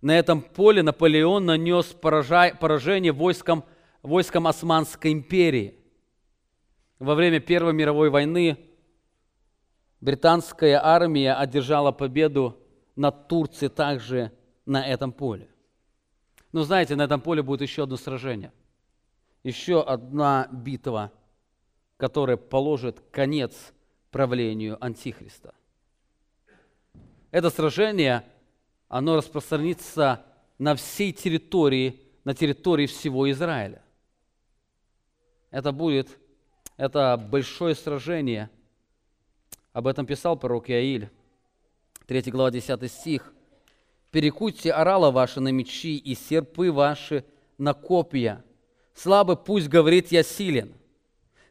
На 0.00 0.18
этом 0.18 0.40
поле 0.40 0.82
Наполеон 0.82 1.44
нанес 1.44 1.86
поражение 1.86 3.12
войскам, 3.12 3.64
войскам 4.02 4.46
Османской 4.46 5.12
империи. 5.12 5.78
Во 6.98 7.14
время 7.14 7.40
Первой 7.40 7.74
мировой 7.74 8.08
войны 8.10 8.58
британская 10.00 10.80
армия 10.82 11.34
одержала 11.34 11.92
победу 11.92 12.58
над 12.96 13.28
Турцией 13.28 13.70
также 13.70 14.32
на 14.66 14.86
этом 14.86 15.12
поле. 15.12 15.48
Но 16.52 16.62
знаете, 16.62 16.96
на 16.96 17.02
этом 17.02 17.20
поле 17.20 17.42
будет 17.42 17.62
еще 17.62 17.84
одно 17.84 17.96
сражение 17.96 18.52
еще 19.42 19.82
одна 19.82 20.48
битва, 20.50 21.12
которая 21.96 22.36
положит 22.36 23.00
конец 23.10 23.72
правлению 24.10 24.82
Антихриста. 24.84 25.54
Это 27.30 27.50
сражение, 27.50 28.24
оно 28.88 29.16
распространится 29.16 30.24
на 30.58 30.74
всей 30.74 31.12
территории, 31.12 32.00
на 32.24 32.34
территории 32.34 32.86
всего 32.86 33.30
Израиля. 33.30 33.82
Это 35.50 35.72
будет, 35.72 36.18
это 36.76 37.16
большое 37.16 37.74
сражение. 37.74 38.50
Об 39.72 39.86
этом 39.86 40.04
писал 40.04 40.36
пророк 40.36 40.68
Иаиль, 40.68 41.10
3 42.06 42.22
глава, 42.32 42.50
10 42.50 42.90
стих. 42.90 43.32
«Перекуйте 44.10 44.72
орала 44.72 45.12
ваши 45.12 45.38
на 45.40 45.52
мечи 45.52 45.96
и 45.96 46.16
серпы 46.16 46.72
ваши 46.72 47.24
на 47.56 47.72
копья, 47.72 48.42
слабый 48.94 49.36
пусть 49.36 49.68
говорит, 49.68 50.10
я 50.10 50.24
силен. 50.24 50.72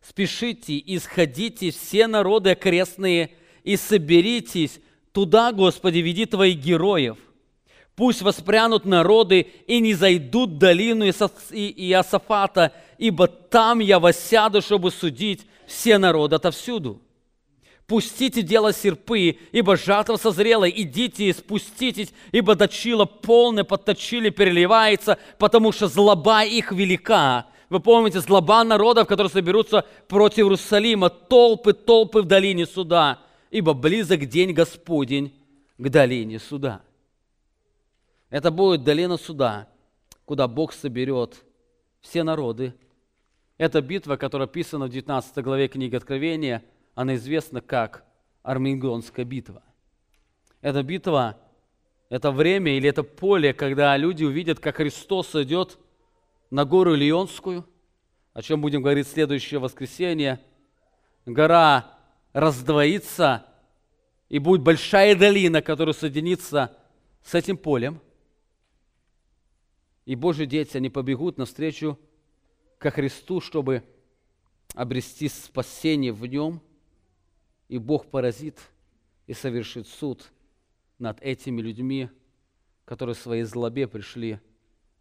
Спешите, 0.01 0.81
исходите 0.85 1.71
все 1.71 2.07
народы 2.07 2.51
окрестные 2.51 3.31
и 3.63 3.77
соберитесь 3.77 4.81
туда, 5.13 5.53
Господи, 5.53 5.99
веди 5.99 6.25
Твоих 6.25 6.57
героев. 6.57 7.17
Пусть 7.95 8.21
воспрянут 8.21 8.83
народы 8.83 9.47
и 9.67 9.79
не 9.79 9.93
зайдут 9.93 10.51
в 10.51 10.57
долину 10.57 11.05
Иосафата, 11.05 12.73
ибо 12.97 13.27
там 13.27 13.79
я 13.79 13.99
воссяду, 13.99 14.61
чтобы 14.61 14.91
судить 14.91 15.45
все 15.65 15.97
народы 15.97 16.35
отовсюду. 16.35 17.01
Пустите 17.89 18.43
дело 18.43 18.71
серпы, 18.71 19.39
ибо 19.51 19.75
жатва 19.75 20.17
созрела, 20.17 20.69
идите 20.69 21.23
и 21.23 21.33
спуститесь, 21.33 22.13
ибо 22.31 22.53
дочила 22.53 23.05
полное, 23.05 23.63
подточили, 23.63 24.29
переливается, 24.29 25.17
потому 25.39 25.71
что 25.71 25.87
злоба 25.87 26.43
их 26.43 26.71
велика. 26.71 27.47
Вы 27.67 27.79
помните, 27.79 28.19
злоба 28.19 28.63
народов, 28.63 29.07
которые 29.07 29.31
соберутся 29.31 29.87
против 30.07 30.37
Иерусалима, 30.37 31.09
толпы, 31.09 31.73
толпы 31.73 32.21
в 32.21 32.25
долине 32.25 32.67
суда, 32.67 33.21
ибо 33.49 33.73
близок 33.73 34.23
день 34.27 34.53
Господень 34.53 35.33
к 35.79 35.89
долине 35.89 36.37
суда. 36.37 36.83
Это 38.29 38.51
будет 38.51 38.83
долина 38.83 39.17
суда, 39.17 39.67
куда 40.25 40.47
Бог 40.47 40.73
соберет 40.73 41.43
все 42.01 42.21
народы. 42.21 42.75
Это 43.57 43.81
битва, 43.81 44.15
которая 44.15 44.47
описана 44.47 44.85
в 44.85 44.89
19 44.89 45.43
главе 45.43 45.67
книги 45.67 45.95
Откровения– 45.95 46.63
она 46.99 47.15
известна 47.15 47.61
как 47.61 48.03
Армингонская 48.43 49.23
битва. 49.23 49.63
Эта 50.59 50.83
битва– 50.83 51.39
это 52.09 52.29
время 52.29 52.75
или 52.75 52.89
это 52.89 53.03
поле, 53.03 53.53
когда 53.53 53.95
люди 53.95 54.25
увидят, 54.25 54.59
как 54.59 54.75
Христос 54.75 55.33
идет 55.35 55.79
на 56.51 56.65
гору 56.65 56.95
Лионскую, 56.95 57.65
о 58.33 58.41
чем 58.41 58.59
будем 58.59 58.81
говорить 58.81 59.07
в 59.07 59.11
следующее 59.11 59.61
воскресенье. 59.61 60.41
Гора 61.25 61.97
раздвоится, 62.33 63.45
и 64.27 64.37
будет 64.37 64.61
большая 64.61 65.15
долина, 65.15 65.61
которая 65.61 65.93
соединится 65.93 66.77
с 67.23 67.33
этим 67.33 67.55
полем. 67.55 68.01
И 70.03 70.15
Божьи 70.15 70.43
дети, 70.43 70.75
они 70.75 70.89
побегут 70.89 71.37
навстречу 71.37 71.97
ко 72.77 72.91
Христу, 72.91 73.39
чтобы 73.39 73.83
обрести 74.75 75.29
спасение 75.29 76.11
в 76.11 76.25
Нем– 76.25 76.61
и 77.69 77.77
Бог 77.77 78.07
поразит 78.07 78.59
и 79.27 79.33
совершит 79.33 79.87
суд 79.87 80.29
над 80.97 81.21
этими 81.21 81.61
людьми, 81.61 82.09
которые 82.83 83.15
в 83.15 83.19
своей 83.19 83.43
злобе 83.43 83.87
пришли 83.87 84.39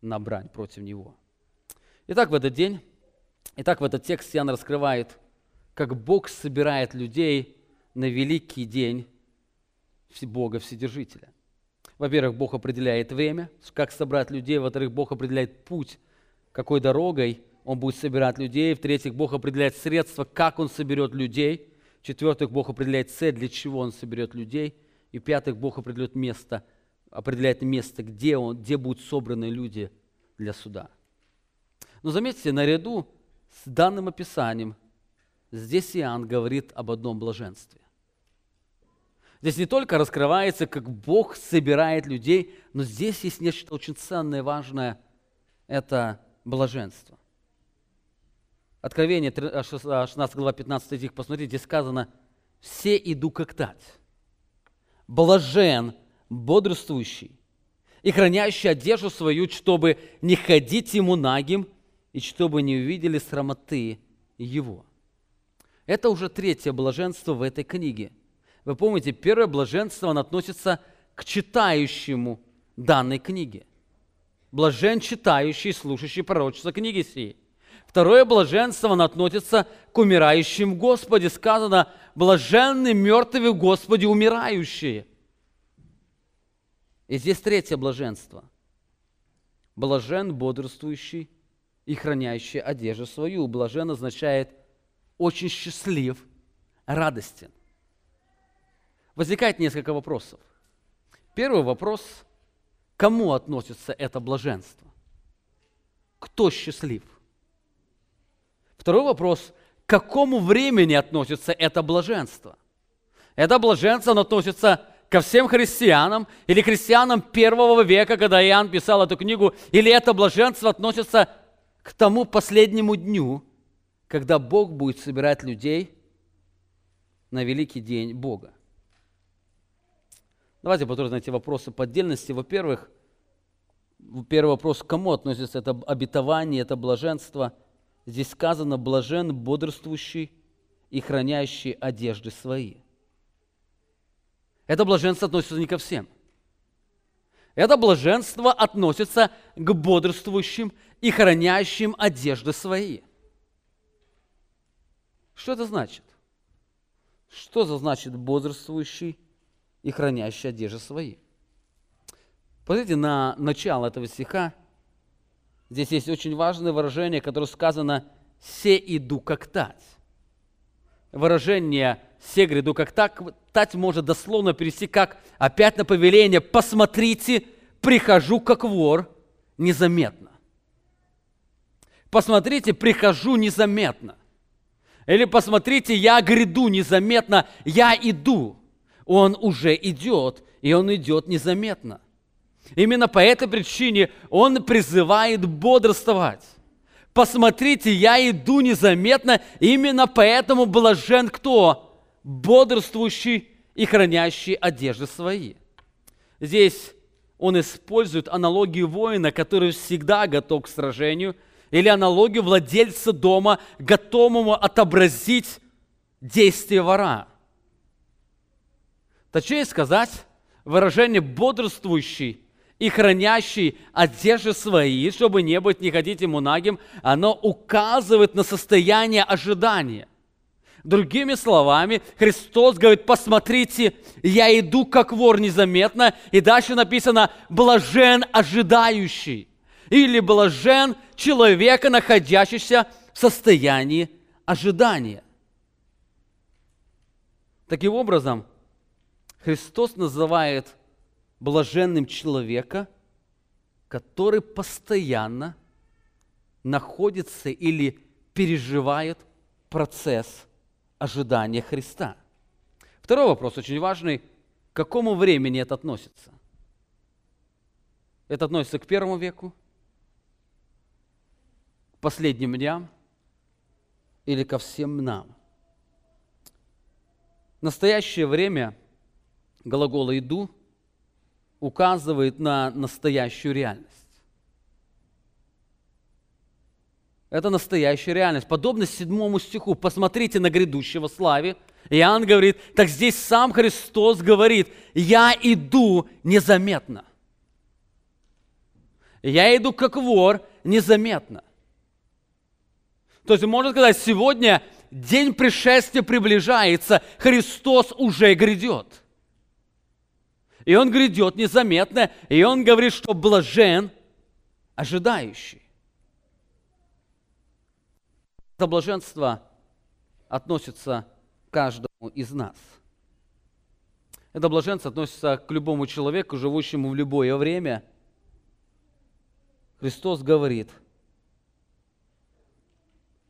на 0.00 0.20
брань 0.20 0.48
против 0.48 0.82
Него. 0.82 1.16
Итак, 2.06 2.30
в 2.30 2.34
этот 2.34 2.54
день, 2.54 2.80
итак, 3.56 3.80
в 3.80 3.84
этот 3.84 4.04
текст 4.04 4.34
Иоанн 4.36 4.50
раскрывает, 4.50 5.18
как 5.74 5.96
Бог 5.96 6.28
собирает 6.28 6.94
людей 6.94 7.56
на 7.94 8.08
великий 8.08 8.64
день 8.64 9.06
Бога 10.22 10.58
Вседержителя. 10.58 11.32
Во-первых, 11.98 12.36
Бог 12.36 12.54
определяет 12.54 13.12
время, 13.12 13.50
как 13.74 13.92
собрать 13.92 14.30
людей. 14.30 14.58
Во-вторых, 14.58 14.92
Бог 14.92 15.12
определяет 15.12 15.64
путь, 15.64 15.98
какой 16.52 16.80
дорогой 16.80 17.42
Он 17.64 17.78
будет 17.78 17.96
собирать 17.96 18.38
людей. 18.38 18.74
В-третьих, 18.74 19.14
Бог 19.14 19.32
определяет 19.32 19.76
средства, 19.76 20.24
как 20.24 20.58
Он 20.58 20.68
соберет 20.68 21.14
людей. 21.14 21.67
В-четвертых, 22.02 22.50
Бог 22.50 22.70
определяет 22.70 23.10
цель, 23.10 23.34
для 23.34 23.48
чего 23.48 23.80
Он 23.80 23.92
соберет 23.92 24.34
людей. 24.34 24.76
И 25.12 25.18
в-пятых, 25.18 25.56
Бог 25.56 25.78
определяет 25.78 26.14
место, 26.14 26.64
определяет 27.10 27.62
место, 27.62 28.02
где, 28.02 28.36
он, 28.36 28.58
где 28.58 28.76
будут 28.76 29.02
собраны 29.02 29.46
люди 29.46 29.90
для 30.36 30.52
суда. 30.52 30.90
Но 32.02 32.10
заметьте, 32.10 32.52
наряду 32.52 33.08
с 33.50 33.68
данным 33.68 34.08
описанием 34.08 34.76
здесь 35.50 35.96
Иоанн 35.96 36.26
говорит 36.28 36.72
об 36.74 36.90
одном 36.90 37.18
блаженстве. 37.18 37.80
Здесь 39.40 39.56
не 39.56 39.66
только 39.66 39.98
раскрывается, 39.98 40.66
как 40.66 40.90
Бог 40.90 41.36
собирает 41.36 42.06
людей, 42.06 42.54
но 42.72 42.82
здесь 42.82 43.22
есть 43.22 43.40
нечто 43.40 43.72
очень 43.72 43.94
ценное, 43.94 44.42
важное– 44.42 45.00
это 45.68 46.20
блаженство. 46.44 47.16
Откровение 48.88 49.30
16 49.30 50.34
глава 50.34 50.54
15 50.54 50.98
стих, 50.98 51.12
посмотрите, 51.12 51.50
здесь 51.50 51.64
сказано 51.64 52.08
«Все 52.58 52.96
иду 52.96 53.30
как 53.30 53.52
тать, 53.52 53.84
блажен, 55.06 55.92
бодрствующий 56.30 57.38
и 58.02 58.10
хранящий 58.12 58.70
одежду 58.70 59.10
свою, 59.10 59.46
чтобы 59.50 59.98
не 60.22 60.36
ходить 60.36 60.94
ему 60.94 61.16
нагим, 61.16 61.68
и 62.14 62.20
чтобы 62.20 62.62
не 62.62 62.76
увидели 62.76 63.18
срамоты 63.18 63.98
его». 64.38 64.86
Это 65.84 66.08
уже 66.08 66.30
третье 66.30 66.72
блаженство 66.72 67.34
в 67.34 67.42
этой 67.42 67.64
книге– 67.64 68.10
вы 68.64 68.74
помните, 68.74 69.12
первое 69.12 69.46
блаженство, 69.46 70.10
оно 70.10 70.20
относится 70.20 70.80
к 71.14 71.26
читающему 71.26 72.40
данной 72.76 73.18
книги. 73.18 73.66
Блажен 74.50 75.00
читающий, 75.00 75.74
слушающий 75.74 76.22
пророчество 76.22 76.72
книги 76.72 77.02
сии. 77.02 77.36
Второе 77.88 78.24
блаженство, 78.24 78.92
оно 78.92 79.04
относится 79.04 79.66
к 79.92 79.98
умирающим 79.98 80.78
Господе. 80.78 81.28
Сказано, 81.28 81.92
блаженны 82.14 82.94
мертвые 82.94 83.50
в 83.50 83.58
Господе 83.58 84.06
умирающие. 84.06 85.06
И 87.08 87.18
здесь 87.18 87.40
третье 87.40 87.76
блаженство. 87.76 88.44
Блажен 89.74 90.34
бодрствующий 90.34 91.28
и 91.86 91.94
хранящий 91.96 92.60
одежду 92.60 93.06
свою. 93.06 93.48
Блажен 93.48 93.90
означает 93.90 94.50
очень 95.16 95.48
счастлив, 95.48 96.22
радостен 96.86 97.50
возникает 99.18 99.58
несколько 99.58 99.92
вопросов. 99.92 100.38
Первый 101.34 101.64
вопрос, 101.64 102.24
кому 102.96 103.32
относится 103.32 103.92
это 103.92 104.20
блаженство? 104.20 104.86
Кто 106.20 106.52
счастлив? 106.52 107.02
Второй 108.88 109.04
вопрос, 109.04 109.52
к 109.84 109.90
какому 109.90 110.38
времени 110.38 110.94
относится 110.94 111.52
это 111.52 111.82
блаженство? 111.82 112.56
Это 113.36 113.58
блаженство 113.58 114.12
оно 114.12 114.22
относится 114.22 114.80
ко 115.10 115.20
всем 115.20 115.46
христианам 115.46 116.26
или 116.46 116.62
христианам 116.62 117.20
первого 117.20 117.82
века, 117.82 118.16
когда 118.16 118.42
Иоанн 118.42 118.70
писал 118.70 119.02
эту 119.02 119.18
книгу, 119.18 119.52
или 119.72 119.92
это 119.92 120.14
блаженство 120.14 120.70
относится 120.70 121.28
к 121.82 121.92
тому 121.92 122.24
последнему 122.24 122.96
дню, 122.96 123.44
когда 124.06 124.38
Бог 124.38 124.72
будет 124.72 124.98
собирать 125.00 125.42
людей 125.42 125.94
на 127.30 127.44
великий 127.44 127.80
день 127.80 128.14
Бога. 128.14 128.54
Давайте 130.62 130.86
на 130.86 131.16
эти 131.16 131.28
вопросы 131.28 131.70
по 131.70 131.84
отдельности. 131.84 132.32
Во-первых, 132.32 132.90
первый 134.30 134.52
вопрос, 134.52 134.82
к 134.82 134.86
кому 134.86 135.12
относится 135.12 135.58
это 135.58 135.78
обетование, 135.86 136.62
это 136.62 136.74
блаженство? 136.74 137.52
Здесь 138.08 138.30
сказано, 138.30 138.78
блажен 138.78 139.34
бодрствующий 139.34 140.32
и 140.88 140.98
хранящий 140.98 141.72
одежды 141.72 142.30
свои. 142.30 142.76
Это 144.66 144.86
блаженство 144.86 145.26
относится 145.26 145.58
не 145.58 145.66
ко 145.66 145.76
всем. 145.76 146.08
Это 147.54 147.76
блаженство 147.76 148.50
относится 148.50 149.30
к 149.56 149.72
бодрствующим 149.74 150.72
и 151.02 151.10
хранящим 151.10 151.94
одежды 151.98 152.54
свои. 152.54 153.00
Что 155.34 155.52
это 155.52 155.66
значит? 155.66 156.04
Что 157.28 157.66
за 157.66 157.76
значит 157.76 158.16
бодрствующий 158.16 159.18
и 159.82 159.90
хранящий 159.90 160.48
одежды 160.48 160.78
свои. 160.78 161.16
Посмотрите 162.64 162.96
на 162.96 163.36
начало 163.36 163.84
этого 163.84 164.06
стиха. 164.06 164.54
Здесь 165.70 165.90
есть 165.90 166.08
очень 166.08 166.34
важное 166.34 166.72
выражение, 166.72 167.20
которое 167.20 167.46
сказано 167.46 168.04
«се 168.40 168.76
иду 168.76 169.20
как 169.20 169.46
тать». 169.46 169.82
Выражение 171.12 172.00
«се 172.20 172.46
гряду 172.46 172.74
как 172.74 172.92
так» 172.92 173.22
тать 173.52 173.74
может 173.74 174.04
дословно 174.04 174.52
перевести 174.54 174.86
как 174.86 175.18
опять 175.38 175.76
на 175.76 175.84
повеление 175.84 176.40
«посмотрите, 176.40 177.44
прихожу 177.80 178.40
как 178.40 178.64
вор 178.64 179.08
незаметно». 179.56 180.30
Посмотрите, 182.10 182.72
прихожу 182.72 183.36
незаметно. 183.36 184.16
Или 185.06 185.26
посмотрите, 185.26 185.94
я 185.94 186.20
гряду 186.22 186.68
незаметно, 186.68 187.46
я 187.64 187.94
иду 187.94 188.58
он 189.08 189.36
уже 189.40 189.74
идет, 189.74 190.44
и 190.60 190.74
он 190.74 190.94
идет 190.94 191.28
незаметно. 191.28 192.00
Именно 192.74 193.08
по 193.08 193.18
этой 193.18 193.48
причине 193.48 194.10
он 194.30 194.62
призывает 194.62 195.44
бодрствовать. 195.44 196.44
Посмотрите, 197.12 197.92
я 197.92 198.18
иду 198.30 198.60
незаметно, 198.60 199.40
именно 199.60 200.06
поэтому 200.06 200.66
блажен 200.66 201.28
кто? 201.28 202.04
Бодрствующий 202.22 203.48
и 203.74 203.84
хранящий 203.86 204.54
одежды 204.54 205.06
свои. 205.06 205.54
Здесь 206.40 206.92
он 207.38 207.58
использует 207.58 208.28
аналогию 208.28 208.88
воина, 208.88 209.32
который 209.32 209.72
всегда 209.72 210.26
готов 210.26 210.64
к 210.64 210.68
сражению, 210.68 211.36
или 211.70 211.88
аналогию 211.88 212.42
владельца 212.42 213.12
дома, 213.12 213.58
готовому 213.78 214.54
отобразить 214.54 215.58
действие 216.20 216.82
вора– 216.82 217.28
Точнее 219.30 219.64
сказать, 219.66 220.10
выражение 220.64 221.20
бодрствующий 221.20 222.40
и 222.78 222.88
хранящий 222.88 223.76
одежды 223.92 224.52
свои, 224.52 225.10
чтобы 225.10 225.42
не 225.42 225.60
быть 225.60 225.80
не 225.80 225.90
ходить 225.90 226.20
ему 226.20 226.40
нагим, 226.40 226.78
оно 227.02 227.32
указывает 227.32 228.34
на 228.34 228.44
состояние 228.44 229.24
ожидания. 229.24 230.06
Другими 230.84 231.34
словами, 231.34 232.00
Христос 232.18 232.76
говорит, 232.76 233.04
посмотрите, 233.04 233.94
я 234.22 234.56
иду 234.58 234.86
как 234.86 235.12
вор 235.12 235.40
незаметно, 235.40 236.14
и 236.30 236.40
дальше 236.40 236.76
написано, 236.76 237.32
блажен 237.48 238.24
ожидающий, 238.32 239.48
или 239.90 240.20
блажен 240.20 240.94
человека, 241.16 241.90
находящийся 241.90 242.86
в 243.12 243.18
состоянии 243.18 244.08
ожидания. 244.46 245.24
Таким 247.66 247.92
образом, 247.94 248.46
Христос 249.40 249.96
называет 249.96 250.68
блаженным 251.40 252.06
человека, 252.06 252.88
который 253.88 254.40
постоянно 254.40 255.56
находится 256.62 257.50
или 257.50 257.98
переживает 258.34 259.18
процесс 259.70 260.46
ожидания 260.98 261.62
Христа. 261.62 262.16
Второй 263.00 263.26
вопрос 263.26 263.56
очень 263.58 263.78
важный. 263.78 264.18
К 264.18 264.76
какому 264.84 265.14
времени 265.14 265.60
это 265.60 265.74
относится? 265.74 266.32
Это 268.28 268.44
относится 268.44 268.78
к 268.78 268.86
первому 268.86 269.16
веку, 269.16 269.54
к 271.94 271.98
последним 271.98 272.54
дням 272.56 272.88
или 274.26 274.44
ко 274.44 274.58
всем 274.58 274.98
нам? 274.98 275.34
В 277.60 277.64
настоящее 277.64 278.26
время– 278.26 278.76
глагола 279.64 280.16
«иду» 280.18 280.50
указывает 281.60 282.38
на 282.38 282.70
настоящую 282.70 283.54
реальность. 283.54 283.86
Это 287.30 287.50
настоящая 287.50 288.14
реальность. 288.14 288.48
Подобно 288.48 288.86
седьмому 288.86 289.38
стиху. 289.38 289.74
Посмотрите 289.74 290.40
на 290.40 290.48
грядущего 290.48 291.08
славе. 291.08 291.56
Иоанн 291.90 292.24
говорит, 292.24 292.56
так 292.74 292.88
здесь 292.88 293.16
сам 293.16 293.52
Христос 293.52 294.18
говорит, 294.18 294.68
я 294.94 295.34
иду 295.42 296.08
незаметно. 296.22 297.04
Я 299.22 299.54
иду 299.56 299.72
как 299.72 299.96
вор 299.96 300.40
незаметно. 300.64 301.42
То 303.26 303.34
есть 303.34 303.44
можно 303.44 303.72
сказать, 303.72 303.98
сегодня 303.98 304.62
день 304.90 305.34
пришествия 305.34 306.02
приближается, 306.02 307.02
Христос 307.18 307.92
уже 307.92 308.34
грядет 308.34 309.02
и 310.68 310.74
он 310.74 310.90
грядет 310.90 311.36
незаметно, 311.36 312.12
и 312.28 312.42
он 312.42 312.62
говорит, 312.62 312.92
что 312.92 313.14
блажен 313.14 313.90
ожидающий. 314.74 315.62
Это 318.54 318.66
блаженство 318.66 319.48
относится 320.28 321.06
к 321.48 321.54
каждому 321.54 322.08
из 322.14 322.32
нас. 322.32 322.54
Это 324.34 324.50
блаженство 324.50 324.90
относится 324.90 325.38
к 325.38 325.50
любому 325.50 325.86
человеку, 325.86 326.36
живущему 326.36 326.90
в 326.90 326.94
любое 326.94 327.34
время. 327.36 327.82
Христос 329.80 330.22
говорит, 330.22 330.70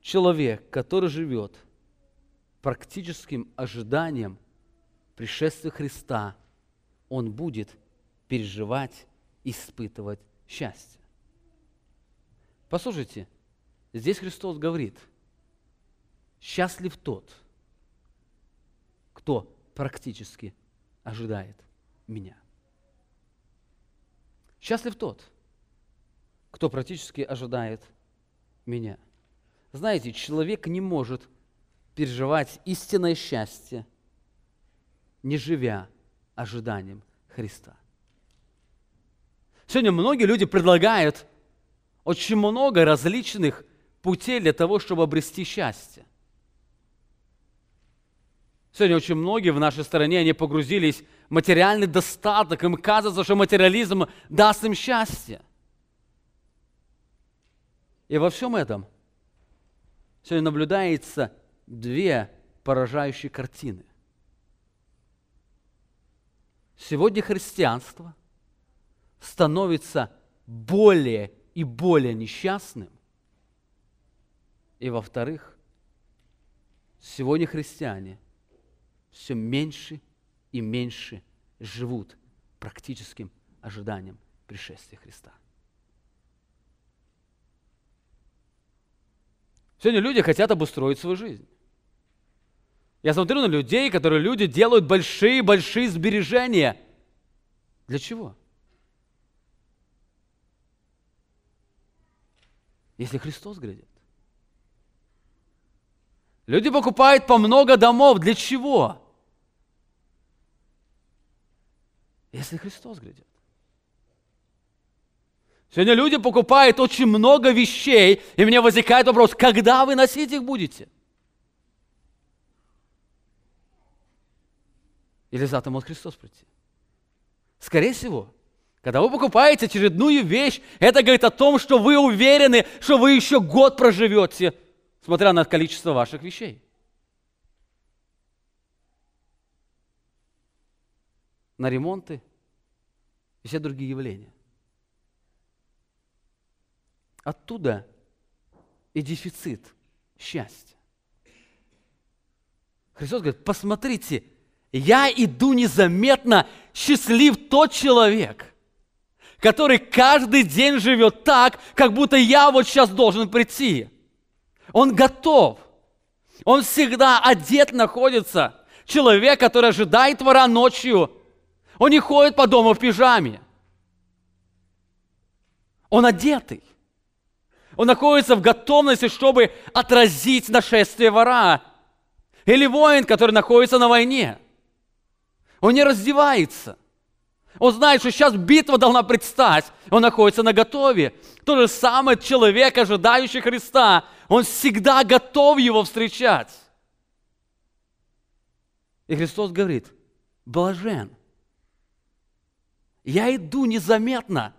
человек, 0.00 0.68
который 0.70 1.08
живет 1.08 1.54
практическим 2.62 3.48
ожиданием 3.54 4.40
пришествия 5.14 5.70
Христа, 5.70 6.34
он 7.08 7.32
будет 7.32 7.76
переживать, 8.28 9.06
испытывать 9.44 10.20
счастье. 10.46 11.00
Послушайте, 12.68 13.26
здесь 13.92 14.18
Христос 14.18 14.58
говорит– 14.58 14.96
Счастлив 16.40 16.96
тот, 16.96 17.34
кто 19.12 19.52
практически 19.74 20.54
ожидает 21.02 21.56
меня. 22.06 22.36
Счастлив 24.60 24.94
тот, 24.94 25.22
кто 26.50 26.70
практически 26.70 27.22
ожидает 27.22 27.82
меня. 28.66 28.98
Знаете, 29.72 30.12
человек 30.12 30.66
не 30.66 30.80
может 30.80 31.28
переживать 31.94 32.60
истинное 32.64 33.14
счастье, 33.14 33.86
не 35.22 35.36
живя 35.36 35.88
ожиданием 36.38 37.02
Христа. 37.34 37.76
Сегодня 39.66 39.90
многие 39.90 40.24
люди 40.24 40.46
предлагают 40.46 41.26
очень 42.04 42.36
много 42.36 42.84
различных 42.84 43.64
путей 44.02 44.38
для 44.40 44.52
того, 44.52 44.78
чтобы 44.78 45.02
обрести 45.02 45.42
счастье. 45.42 46.06
Сегодня 48.72 48.96
очень 48.96 49.16
многие 49.16 49.50
в 49.50 49.58
нашей 49.58 49.82
стране, 49.82 50.20
они 50.20 50.32
погрузились 50.32 51.02
в 51.28 51.32
материальный 51.32 51.88
достаток. 51.88 52.62
Им 52.62 52.76
кажется, 52.76 53.24
что 53.24 53.34
материализм 53.34 54.06
даст 54.28 54.62
им 54.62 54.74
счастье. 54.74 55.42
И 58.06 58.16
во 58.16 58.30
всем 58.30 58.54
этом 58.54 58.86
сегодня 60.22 60.44
наблюдается 60.44 61.32
две 61.66 62.30
поражающие 62.62 63.28
картины. 63.28 63.87
Сегодня 66.78 67.22
христианство 67.22 68.14
становится 69.20 70.12
более 70.46 71.32
и 71.54 71.64
более 71.64 72.14
несчастным. 72.14 72.88
И 74.78 74.88
во-вторых, 74.88 75.58
сегодня 77.00 77.46
христиане– 77.46 78.20
все 79.10 79.34
меньше 79.34 80.00
и 80.52 80.60
меньше 80.60 81.22
живут 81.58 82.16
практическим 82.60 83.32
ожиданием 83.60 84.18
пришествия 84.46 84.98
Христа. 84.98 85.32
Сегодня 89.80 90.00
люди 90.00 90.22
хотят 90.22 90.52
обустроить 90.52 91.00
свою 91.00 91.16
жизнь. 91.16 91.48
Я 93.02 93.14
смотрю 93.14 93.40
на 93.42 93.46
людей, 93.46 93.90
которые 93.90 94.20
люди 94.20 94.46
делают 94.46 94.86
большие-большие 94.86 95.88
сбережения. 95.88 96.76
Для 97.86 97.98
чего? 97.98 98.34
Если 102.96 103.18
Христос 103.18 103.58
грядет. 103.58 103.88
Люди 106.46 106.70
покупают 106.70 107.26
по 107.26 107.38
много 107.38 107.76
домов. 107.76 108.18
Для 108.18 108.34
чего? 108.34 109.00
если 112.32 112.56
Христос 112.56 112.98
грядет. 112.98 113.26
Сегодня 115.70 115.94
люди 115.94 116.16
покупают 116.16 116.80
очень 116.80 117.06
много 117.06 117.50
вещей, 117.50 118.22
и 118.36 118.44
мне 118.44 118.60
возникает 118.60 119.06
вопрос, 119.06 119.34
когда 119.34 119.84
вы 119.84 119.94
носить 119.94 120.32
их 120.32 120.42
будете? 120.42 120.88
Или 125.30 125.44
завтра 125.44 125.70
может 125.70 125.86
Христос 125.88 126.14
прийти? 126.14 126.44
Скорее 127.58 127.92
всего, 127.92 128.32
когда 128.82 129.00
вы 129.00 129.10
покупаете 129.10 129.66
очередную 129.66 130.24
вещь, 130.24 130.60
это 130.78 131.02
говорит 131.02 131.24
о 131.24 131.30
том, 131.30 131.58
что 131.58 131.78
вы 131.78 131.98
уверены, 131.98 132.66
что 132.80 132.98
вы 132.98 133.12
еще 133.12 133.40
год 133.40 133.76
проживете, 133.76 134.54
смотря 135.04 135.32
на 135.32 135.44
количество 135.44 135.92
ваших 135.92 136.22
вещей. 136.22 136.62
На 141.58 141.68
ремонты, 141.68 142.22
и 143.42 143.48
все 143.48 143.58
другие 143.58 143.90
явления. 143.90 144.32
Оттуда 147.24 147.86
и 148.94 149.02
дефицит 149.02 149.74
счастья. 150.16 150.76
Христос 152.94 153.20
говорит, 153.22 153.44
посмотрите, 153.44 154.24
я 154.72 155.10
иду 155.10 155.52
незаметно, 155.52 156.46
счастлив 156.74 157.48
тот 157.48 157.72
человек, 157.72 158.54
который 159.40 159.78
каждый 159.78 160.42
день 160.42 160.78
живет 160.78 161.24
так, 161.24 161.58
как 161.74 161.92
будто 161.92 162.16
я 162.16 162.50
вот 162.50 162.66
сейчас 162.66 162.90
должен 162.90 163.28
прийти. 163.28 163.88
Он 164.72 164.94
готов. 164.94 165.58
Он 166.44 166.62
всегда 166.62 167.20
одет 167.20 167.72
находится. 167.72 168.54
Человек, 168.84 169.40
который 169.40 169.70
ожидает 169.70 170.20
вора 170.22 170.46
ночью, 170.46 171.10
он 171.78 171.90
не 171.90 172.00
ходит 172.00 172.36
по 172.36 172.46
дому 172.46 172.74
в 172.74 172.78
пижаме. 172.78 173.40
Он 175.90 176.04
одетый. 176.04 176.62
Он 177.76 177.86
находится 177.86 178.34
в 178.34 178.40
готовности, 178.40 179.08
чтобы 179.08 179.52
отразить 179.72 180.48
нашествие 180.48 181.10
вора. 181.10 181.62
Или 182.44 182.66
воин, 182.66 183.04
который 183.04 183.32
находится 183.32 183.78
на 183.78 183.88
войне. 183.88 184.38
Он 185.60 185.74
не 185.74 185.84
раздевается. 185.84 186.78
Он 187.58 187.72
знает, 187.72 188.00
что 188.00 188.10
сейчас 188.10 188.34
битва 188.34 188.78
должна 188.78 189.02
предстать. 189.02 189.66
Он 189.90 190.02
находится 190.02 190.42
на 190.42 190.52
готове. 190.52 191.14
То 191.44 191.60
же 191.60 191.68
самое 191.68 192.16
человек, 192.18 192.78
ожидающий 192.78 193.40
Христа. 193.40 194.04
Он 194.28 194.44
всегда 194.44 195.02
готов 195.02 195.58
его 195.58 195.82
встречать. 195.82 196.52
И 199.06 199.16
Христос 199.16 199.50
говорит, 199.50 199.86
блажен 200.44 201.18
я 203.08 203.34
иду 203.34 203.64
незаметно. 203.64 204.54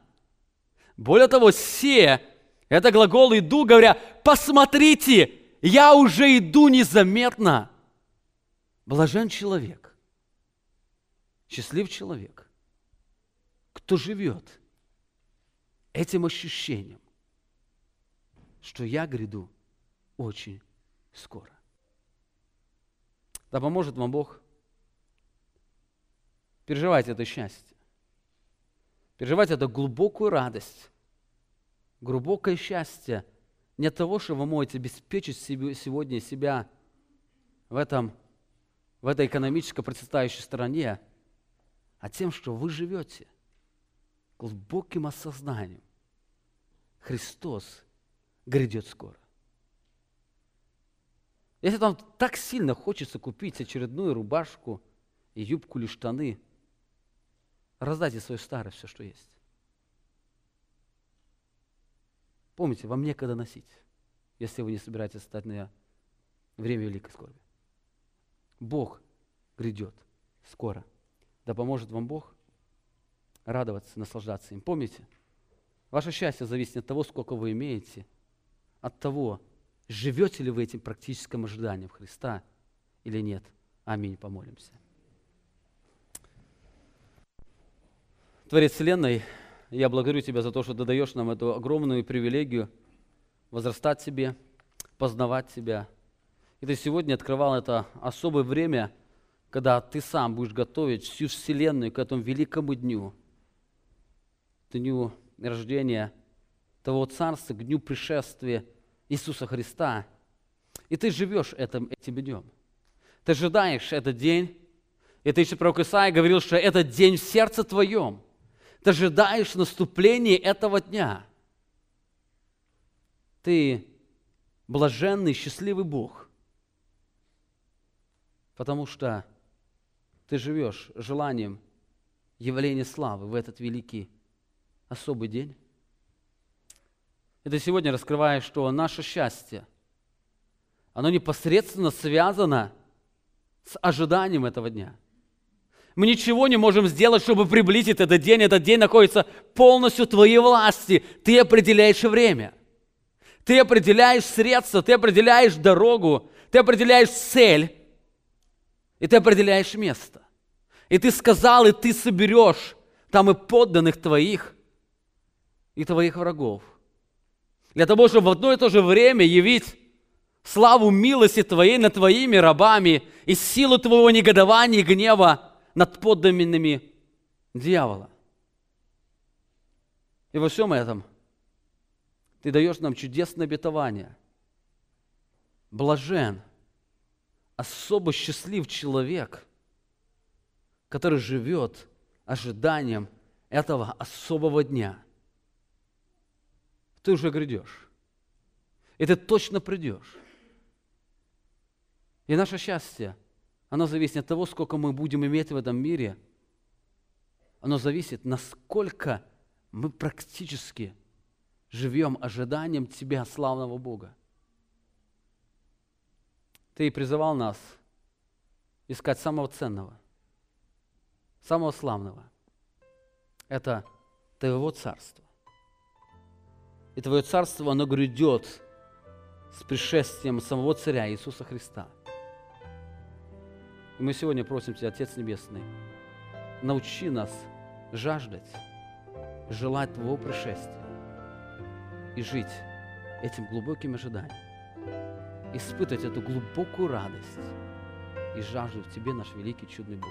Более 0.98 1.28
того, 1.28 1.52
се– 1.52 2.20
это 2.70 2.92
глагол 2.92 3.38
«иду», 3.38 3.64
говоря, 3.64 3.94
посмотрите, 4.24 5.32
я 5.62 5.94
уже 5.94 6.38
иду 6.38 6.68
незаметно. 6.68 7.70
Блажен 8.88 9.30
человек, 9.30 9.96
счастлив 11.50 11.90
человек, 11.90 12.50
кто 13.74 13.98
живет 13.98 14.62
этим 15.92 16.26
ощущением, 16.26 17.02
что 18.62 18.86
я 18.86 19.06
гряду 19.06 19.50
очень 20.16 20.62
скоро. 21.12 21.52
Да 23.52 23.60
поможет 23.60 23.96
вам 23.96 24.12
Бог. 24.12 24.42
Переживайте 26.66 27.12
это 27.12 27.26
счастье 27.26 27.76
переживать 29.20 29.52
это 29.52 29.68
глубокую 29.68 30.30
радость, 30.30 30.90
глубокое 32.00 32.56
счастье 32.56 33.26
не 33.78 33.88
от 33.88 33.96
того, 33.96 34.18
что 34.18 34.34
вы 34.34 34.46
можете 34.46 34.78
обеспечить 34.78 35.38
себе, 35.38 35.76
сегодня 35.76 36.22
себя 36.22 36.70
в, 37.68 37.76
этом, 37.76 38.14
в 39.02 39.08
этой 39.08 39.26
экономически 39.26 39.82
процветающей 39.82 40.42
стране, 40.42 41.02
а 42.00 42.10
тем, 42.10 42.32
что 42.32 42.56
вы 42.56 42.70
живете 42.70 43.28
глубоким 44.38 45.06
осознанием. 45.06 45.84
Христос 47.00 47.84
грядет 48.46 48.88
скоро. 48.88 49.18
Если 51.62 51.78
вам 51.78 51.98
так 52.18 52.38
сильно 52.38 52.74
хочется 52.74 53.20
купить 53.20 53.60
очередную 53.60 54.14
рубашку 54.14 54.82
и 55.36 55.42
юбку 55.42 55.80
или 55.80 55.88
штаны– 55.88 56.42
Раздайте 57.80 58.20
свое 58.20 58.38
старое 58.38 58.72
все, 58.72 58.88
что 58.88 59.04
есть. 59.04 59.30
Помните, 62.56 62.88
вам 62.88 63.04
некогда 63.04 63.36
носить, 63.36 63.82
если 64.38 64.62
вы 64.62 64.72
не 64.72 64.78
собираетесь 64.78 65.24
стать 65.24 65.46
на 65.46 65.72
время 66.58 66.84
великой 66.84 67.12
скорби. 67.12 67.40
Бог 68.60 69.02
грядет 69.58 69.96
скоро. 70.44 70.84
Да 71.50 71.56
поможет 71.56 71.90
вам 71.90 72.06
Бог 72.06 72.36
радоваться, 73.44 73.98
наслаждаться 73.98 74.54
им. 74.54 74.62
Помните, 74.62 75.02
ваше 75.90 76.12
счастье 76.12 76.46
зависит 76.46 76.78
от 76.78 76.86
того, 76.86 77.04
сколько 77.04 77.36
вы 77.36 77.54
имеете, 77.54 78.06
от 78.82 79.00
того, 79.00 79.42
Живете 79.88 80.44
ли 80.44 80.52
вы 80.52 80.62
этим 80.62 80.80
практическим 80.80 81.46
ожиданием 81.46 81.90
Христа 81.90 82.44
или 83.04 83.20
нет? 83.20 83.44
Аминь. 83.84 84.16
Помолимся. 84.16 84.74
Творец 88.48 88.74
Вселенной, 88.74 89.24
я 89.72 89.90
благодарю 89.90 90.22
Тебя 90.22 90.44
за 90.44 90.52
то, 90.52 90.62
что 90.62 90.76
ты 90.76 90.86
даешь 90.86 91.16
нам 91.16 91.32
эту 91.32 91.56
огромную 91.56 92.06
привилегию 92.06 92.70
возрастать 93.50 94.02
себе, 94.02 94.36
познавать 95.00 95.48
Тебя. 95.48 95.90
И 96.62 96.68
Ты 96.68 96.76
сегодня 96.76 97.16
открывал 97.16 97.56
это 97.56 97.88
особое 98.04 98.44
время, 98.44 98.94
когда 99.50 99.82
Ты 99.82 100.02
сам 100.02 100.36
будешь 100.36 100.54
готовить 100.54 101.04
всю 101.04 101.28
Вселенную 101.28 101.92
к 101.92 102.00
этому 102.00 102.22
великому 102.22 102.76
дню, 102.76 103.14
дню 104.72 105.14
рождения 105.38 106.14
того 106.84 107.06
Царства, 107.06 107.54
к 107.54 107.64
дню 107.64 107.80
пришествия 107.80 108.66
Иисуса 109.08 109.48
Христа. 109.48 110.06
И 110.90 110.98
Ты 110.98 111.12
живешь 111.12 111.54
этим, 111.54 111.90
этим 111.92 112.16
днем. 112.16 112.46
Ты 113.24 113.34
ожидаешь 113.34 113.92
этот 113.92 114.18
день, 114.18 114.58
и 115.24 115.32
ты 115.32 115.42
еще 115.42 115.56
пророк 115.56 115.80
Исаия 115.80 116.14
говорил, 116.14 116.40
что 116.40 116.56
этот 116.56 116.90
день 116.90 117.18
в 117.18 117.22
сердце 117.22 117.64
твоем. 117.64 118.24
Ты 118.84 118.92
ожидаешь 118.92 119.56
наступления 119.56 120.38
этого 120.38 120.80
дня. 120.80 121.26
Ты 123.44 123.86
блаженный, 124.68 125.34
счастливый 125.34 125.84
Бог, 125.84 126.30
потому 128.56 128.86
что 128.86 129.26
ты 130.30 130.38
живешь 130.38 130.92
желанием 130.94 131.60
явления 132.38 132.86
славы 132.86 133.26
в 133.26 133.34
этот 133.34 133.60
великий 133.60 134.10
особый 134.88 135.28
день. 135.28 135.56
И 137.44 137.50
ты 137.50 137.58
сегодня 137.58 137.92
раскрываешь, 137.92 138.44
что 138.44 138.70
наше 138.70 139.02
счастье, 139.02 139.66
оно 140.94 141.10
непосредственно 141.10 141.90
связано 141.90 142.72
с 143.66 143.78
ожиданием 143.82 144.46
этого 144.46 144.70
дня. 144.70 144.96
Мы 145.96 146.06
ничего 146.06 146.48
не 146.48 146.58
можем 146.58 146.88
сделать, 146.88 147.24
чтобы 147.24 147.48
приблизить 147.48 148.00
этот 148.00 148.22
день. 148.22 148.44
Этот 148.44 148.64
день 148.64 148.80
находится 148.80 149.26
полностью 149.56 150.06
в 150.06 150.10
твоей 150.10 150.38
власти. 150.38 151.04
Ты 151.26 151.40
определяешь 151.40 152.04
время. 152.04 152.54
Ты 153.44 153.60
определяешь 153.60 154.26
средства, 154.26 154.84
ты 154.84 154.94
определяешь 154.94 155.56
дорогу, 155.56 156.30
ты 156.52 156.60
определяешь 156.60 157.10
цель, 157.10 157.79
и 159.00 159.08
ты 159.08 159.18
определяешь 159.18 159.74
место. 159.76 160.22
И 160.90 160.98
ты 160.98 161.12
сказал, 161.12 161.66
и 161.66 161.72
ты 161.72 161.94
соберешь 161.94 162.76
там 163.10 163.30
и 163.30 163.34
подданных 163.34 164.00
твоих, 164.02 164.56
и 165.76 165.86
твоих 165.86 166.18
врагов. 166.18 166.64
Для 167.74 167.86
того, 167.86 168.08
чтобы 168.08 168.28
в 168.28 168.32
одно 168.32 168.52
и 168.52 168.58
то 168.58 168.70
же 168.70 168.82
время 168.82 169.26
явить 169.26 169.76
славу 170.44 170.90
милости 170.90 171.44
Твоей 171.44 171.78
над 171.78 171.94
Твоими 171.94 172.36
рабами 172.36 173.04
и 173.26 173.36
силу 173.36 173.78
Твоего 173.78 174.10
негодования 174.10 174.80
и 174.80 174.84
гнева 174.84 175.54
над 175.76 176.00
подданными 176.00 176.92
дьявола. 177.54 178.10
И 180.32 180.38
во 180.38 180.50
всем 180.50 180.74
этом 180.74 181.04
Ты 182.42 182.52
даешь 182.52 182.80
нам 182.80 182.96
чудесное 182.96 183.46
обетование. 183.46 184.16
Блажен, 185.72 186.42
особо 187.60 188.14
счастлив 188.14 188.66
человек, 188.68 189.46
который 190.88 191.20
живет 191.20 191.90
ожиданием 192.24 193.10
этого 193.50 193.92
особого 194.00 194.64
дня. 194.64 194.98
Ты 197.02 197.12
уже 197.12 197.32
грядешь. 197.32 197.90
И 198.98 199.06
ты 199.06 199.18
точно 199.18 199.60
придешь. 199.60 200.16
И 202.28 202.38
наше 202.38 202.58
счастье, 202.58 203.18
оно 203.70 203.88
зависит 203.88 204.18
от 204.18 204.28
того, 204.28 204.46
сколько 204.46 204.78
мы 204.78 204.94
будем 204.94 205.26
иметь 205.26 205.52
в 205.52 205.58
этом 205.58 205.76
мире. 205.76 206.16
Оно 207.60 207.78
зависит, 207.78 208.24
насколько 208.24 209.22
мы 209.74 209.90
практически 209.90 210.96
живем 211.72 212.18
ожиданием 212.22 212.88
Тебя, 212.88 213.26
славного 213.26 213.78
Бога. 213.78 214.16
Ты 216.80 216.90
призывал 216.92 217.36
нас 217.36 217.58
искать 218.88 219.20
самого 219.20 219.50
ценного, 219.50 220.00
самого 221.42 221.72
славного. 221.72 222.24
Это 223.50 223.84
Твоего 224.40 224.72
Царства. 224.72 225.26
И 226.96 227.02
Твое 227.02 227.22
Царство, 227.22 227.74
оно 227.74 227.86
грядет 227.86 228.62
с 229.52 229.62
пришествием 229.64 230.40
самого 230.40 230.74
Царя 230.74 231.12
Иисуса 231.12 231.44
Христа– 231.44 231.90
и 234.00 234.02
мы 234.02 234.14
сегодня 234.14 234.46
просим 234.46 234.74
Тебя, 234.74 234.88
Отец 234.88 235.18
Небесный, 235.18 235.62
научи 236.62 237.10
нас 237.10 237.30
жаждать, 237.92 238.50
желать 239.50 239.94
Твоего 239.94 240.16
пришествия 240.16 240.86
и 242.16 242.22
жить 242.22 242.52
этим 243.22 243.46
глубоким 243.48 243.96
ожиданием, 243.96 244.49
испытывать 245.54 246.04
эту 246.04 246.22
глубокую 246.22 246.90
радость 246.90 247.40
и 248.38 248.42
жажду 248.42 248.82
в 248.84 248.94
Тебе, 248.94 249.14
наш 249.14 249.28
великий 249.36 249.68
чудный 249.68 249.98
Бог. 249.98 250.10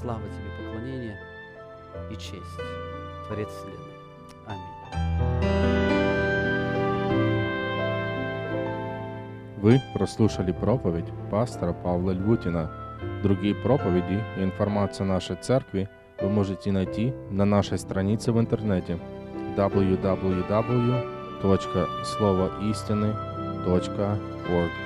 Слава 0.00 0.22
Тебе, 0.22 0.66
поклонение 0.66 1.18
и 2.10 2.14
честь, 2.14 2.60
Творец 3.26 3.48
Вселенной. 3.48 3.94
Аминь. 4.46 4.64
Вы 9.58 9.80
прослушали 9.94 10.52
проповедь 10.52 11.06
пастора 11.30 11.72
Павла 11.72 12.10
Львутина– 12.12 12.70
Другие 13.22 13.54
проповеди 13.54 14.22
и 14.36 14.42
информацию 14.42 15.06
о 15.06 15.14
нашей 15.14 15.36
церкви 15.36 15.88
вы 16.20 16.28
можете 16.28 16.72
найти 16.72 17.12
на 17.30 17.44
нашей 17.44 17.78
странице 17.78 18.32
в 18.32 18.38
интернете 18.38 18.98
deutschka.org 23.64 24.83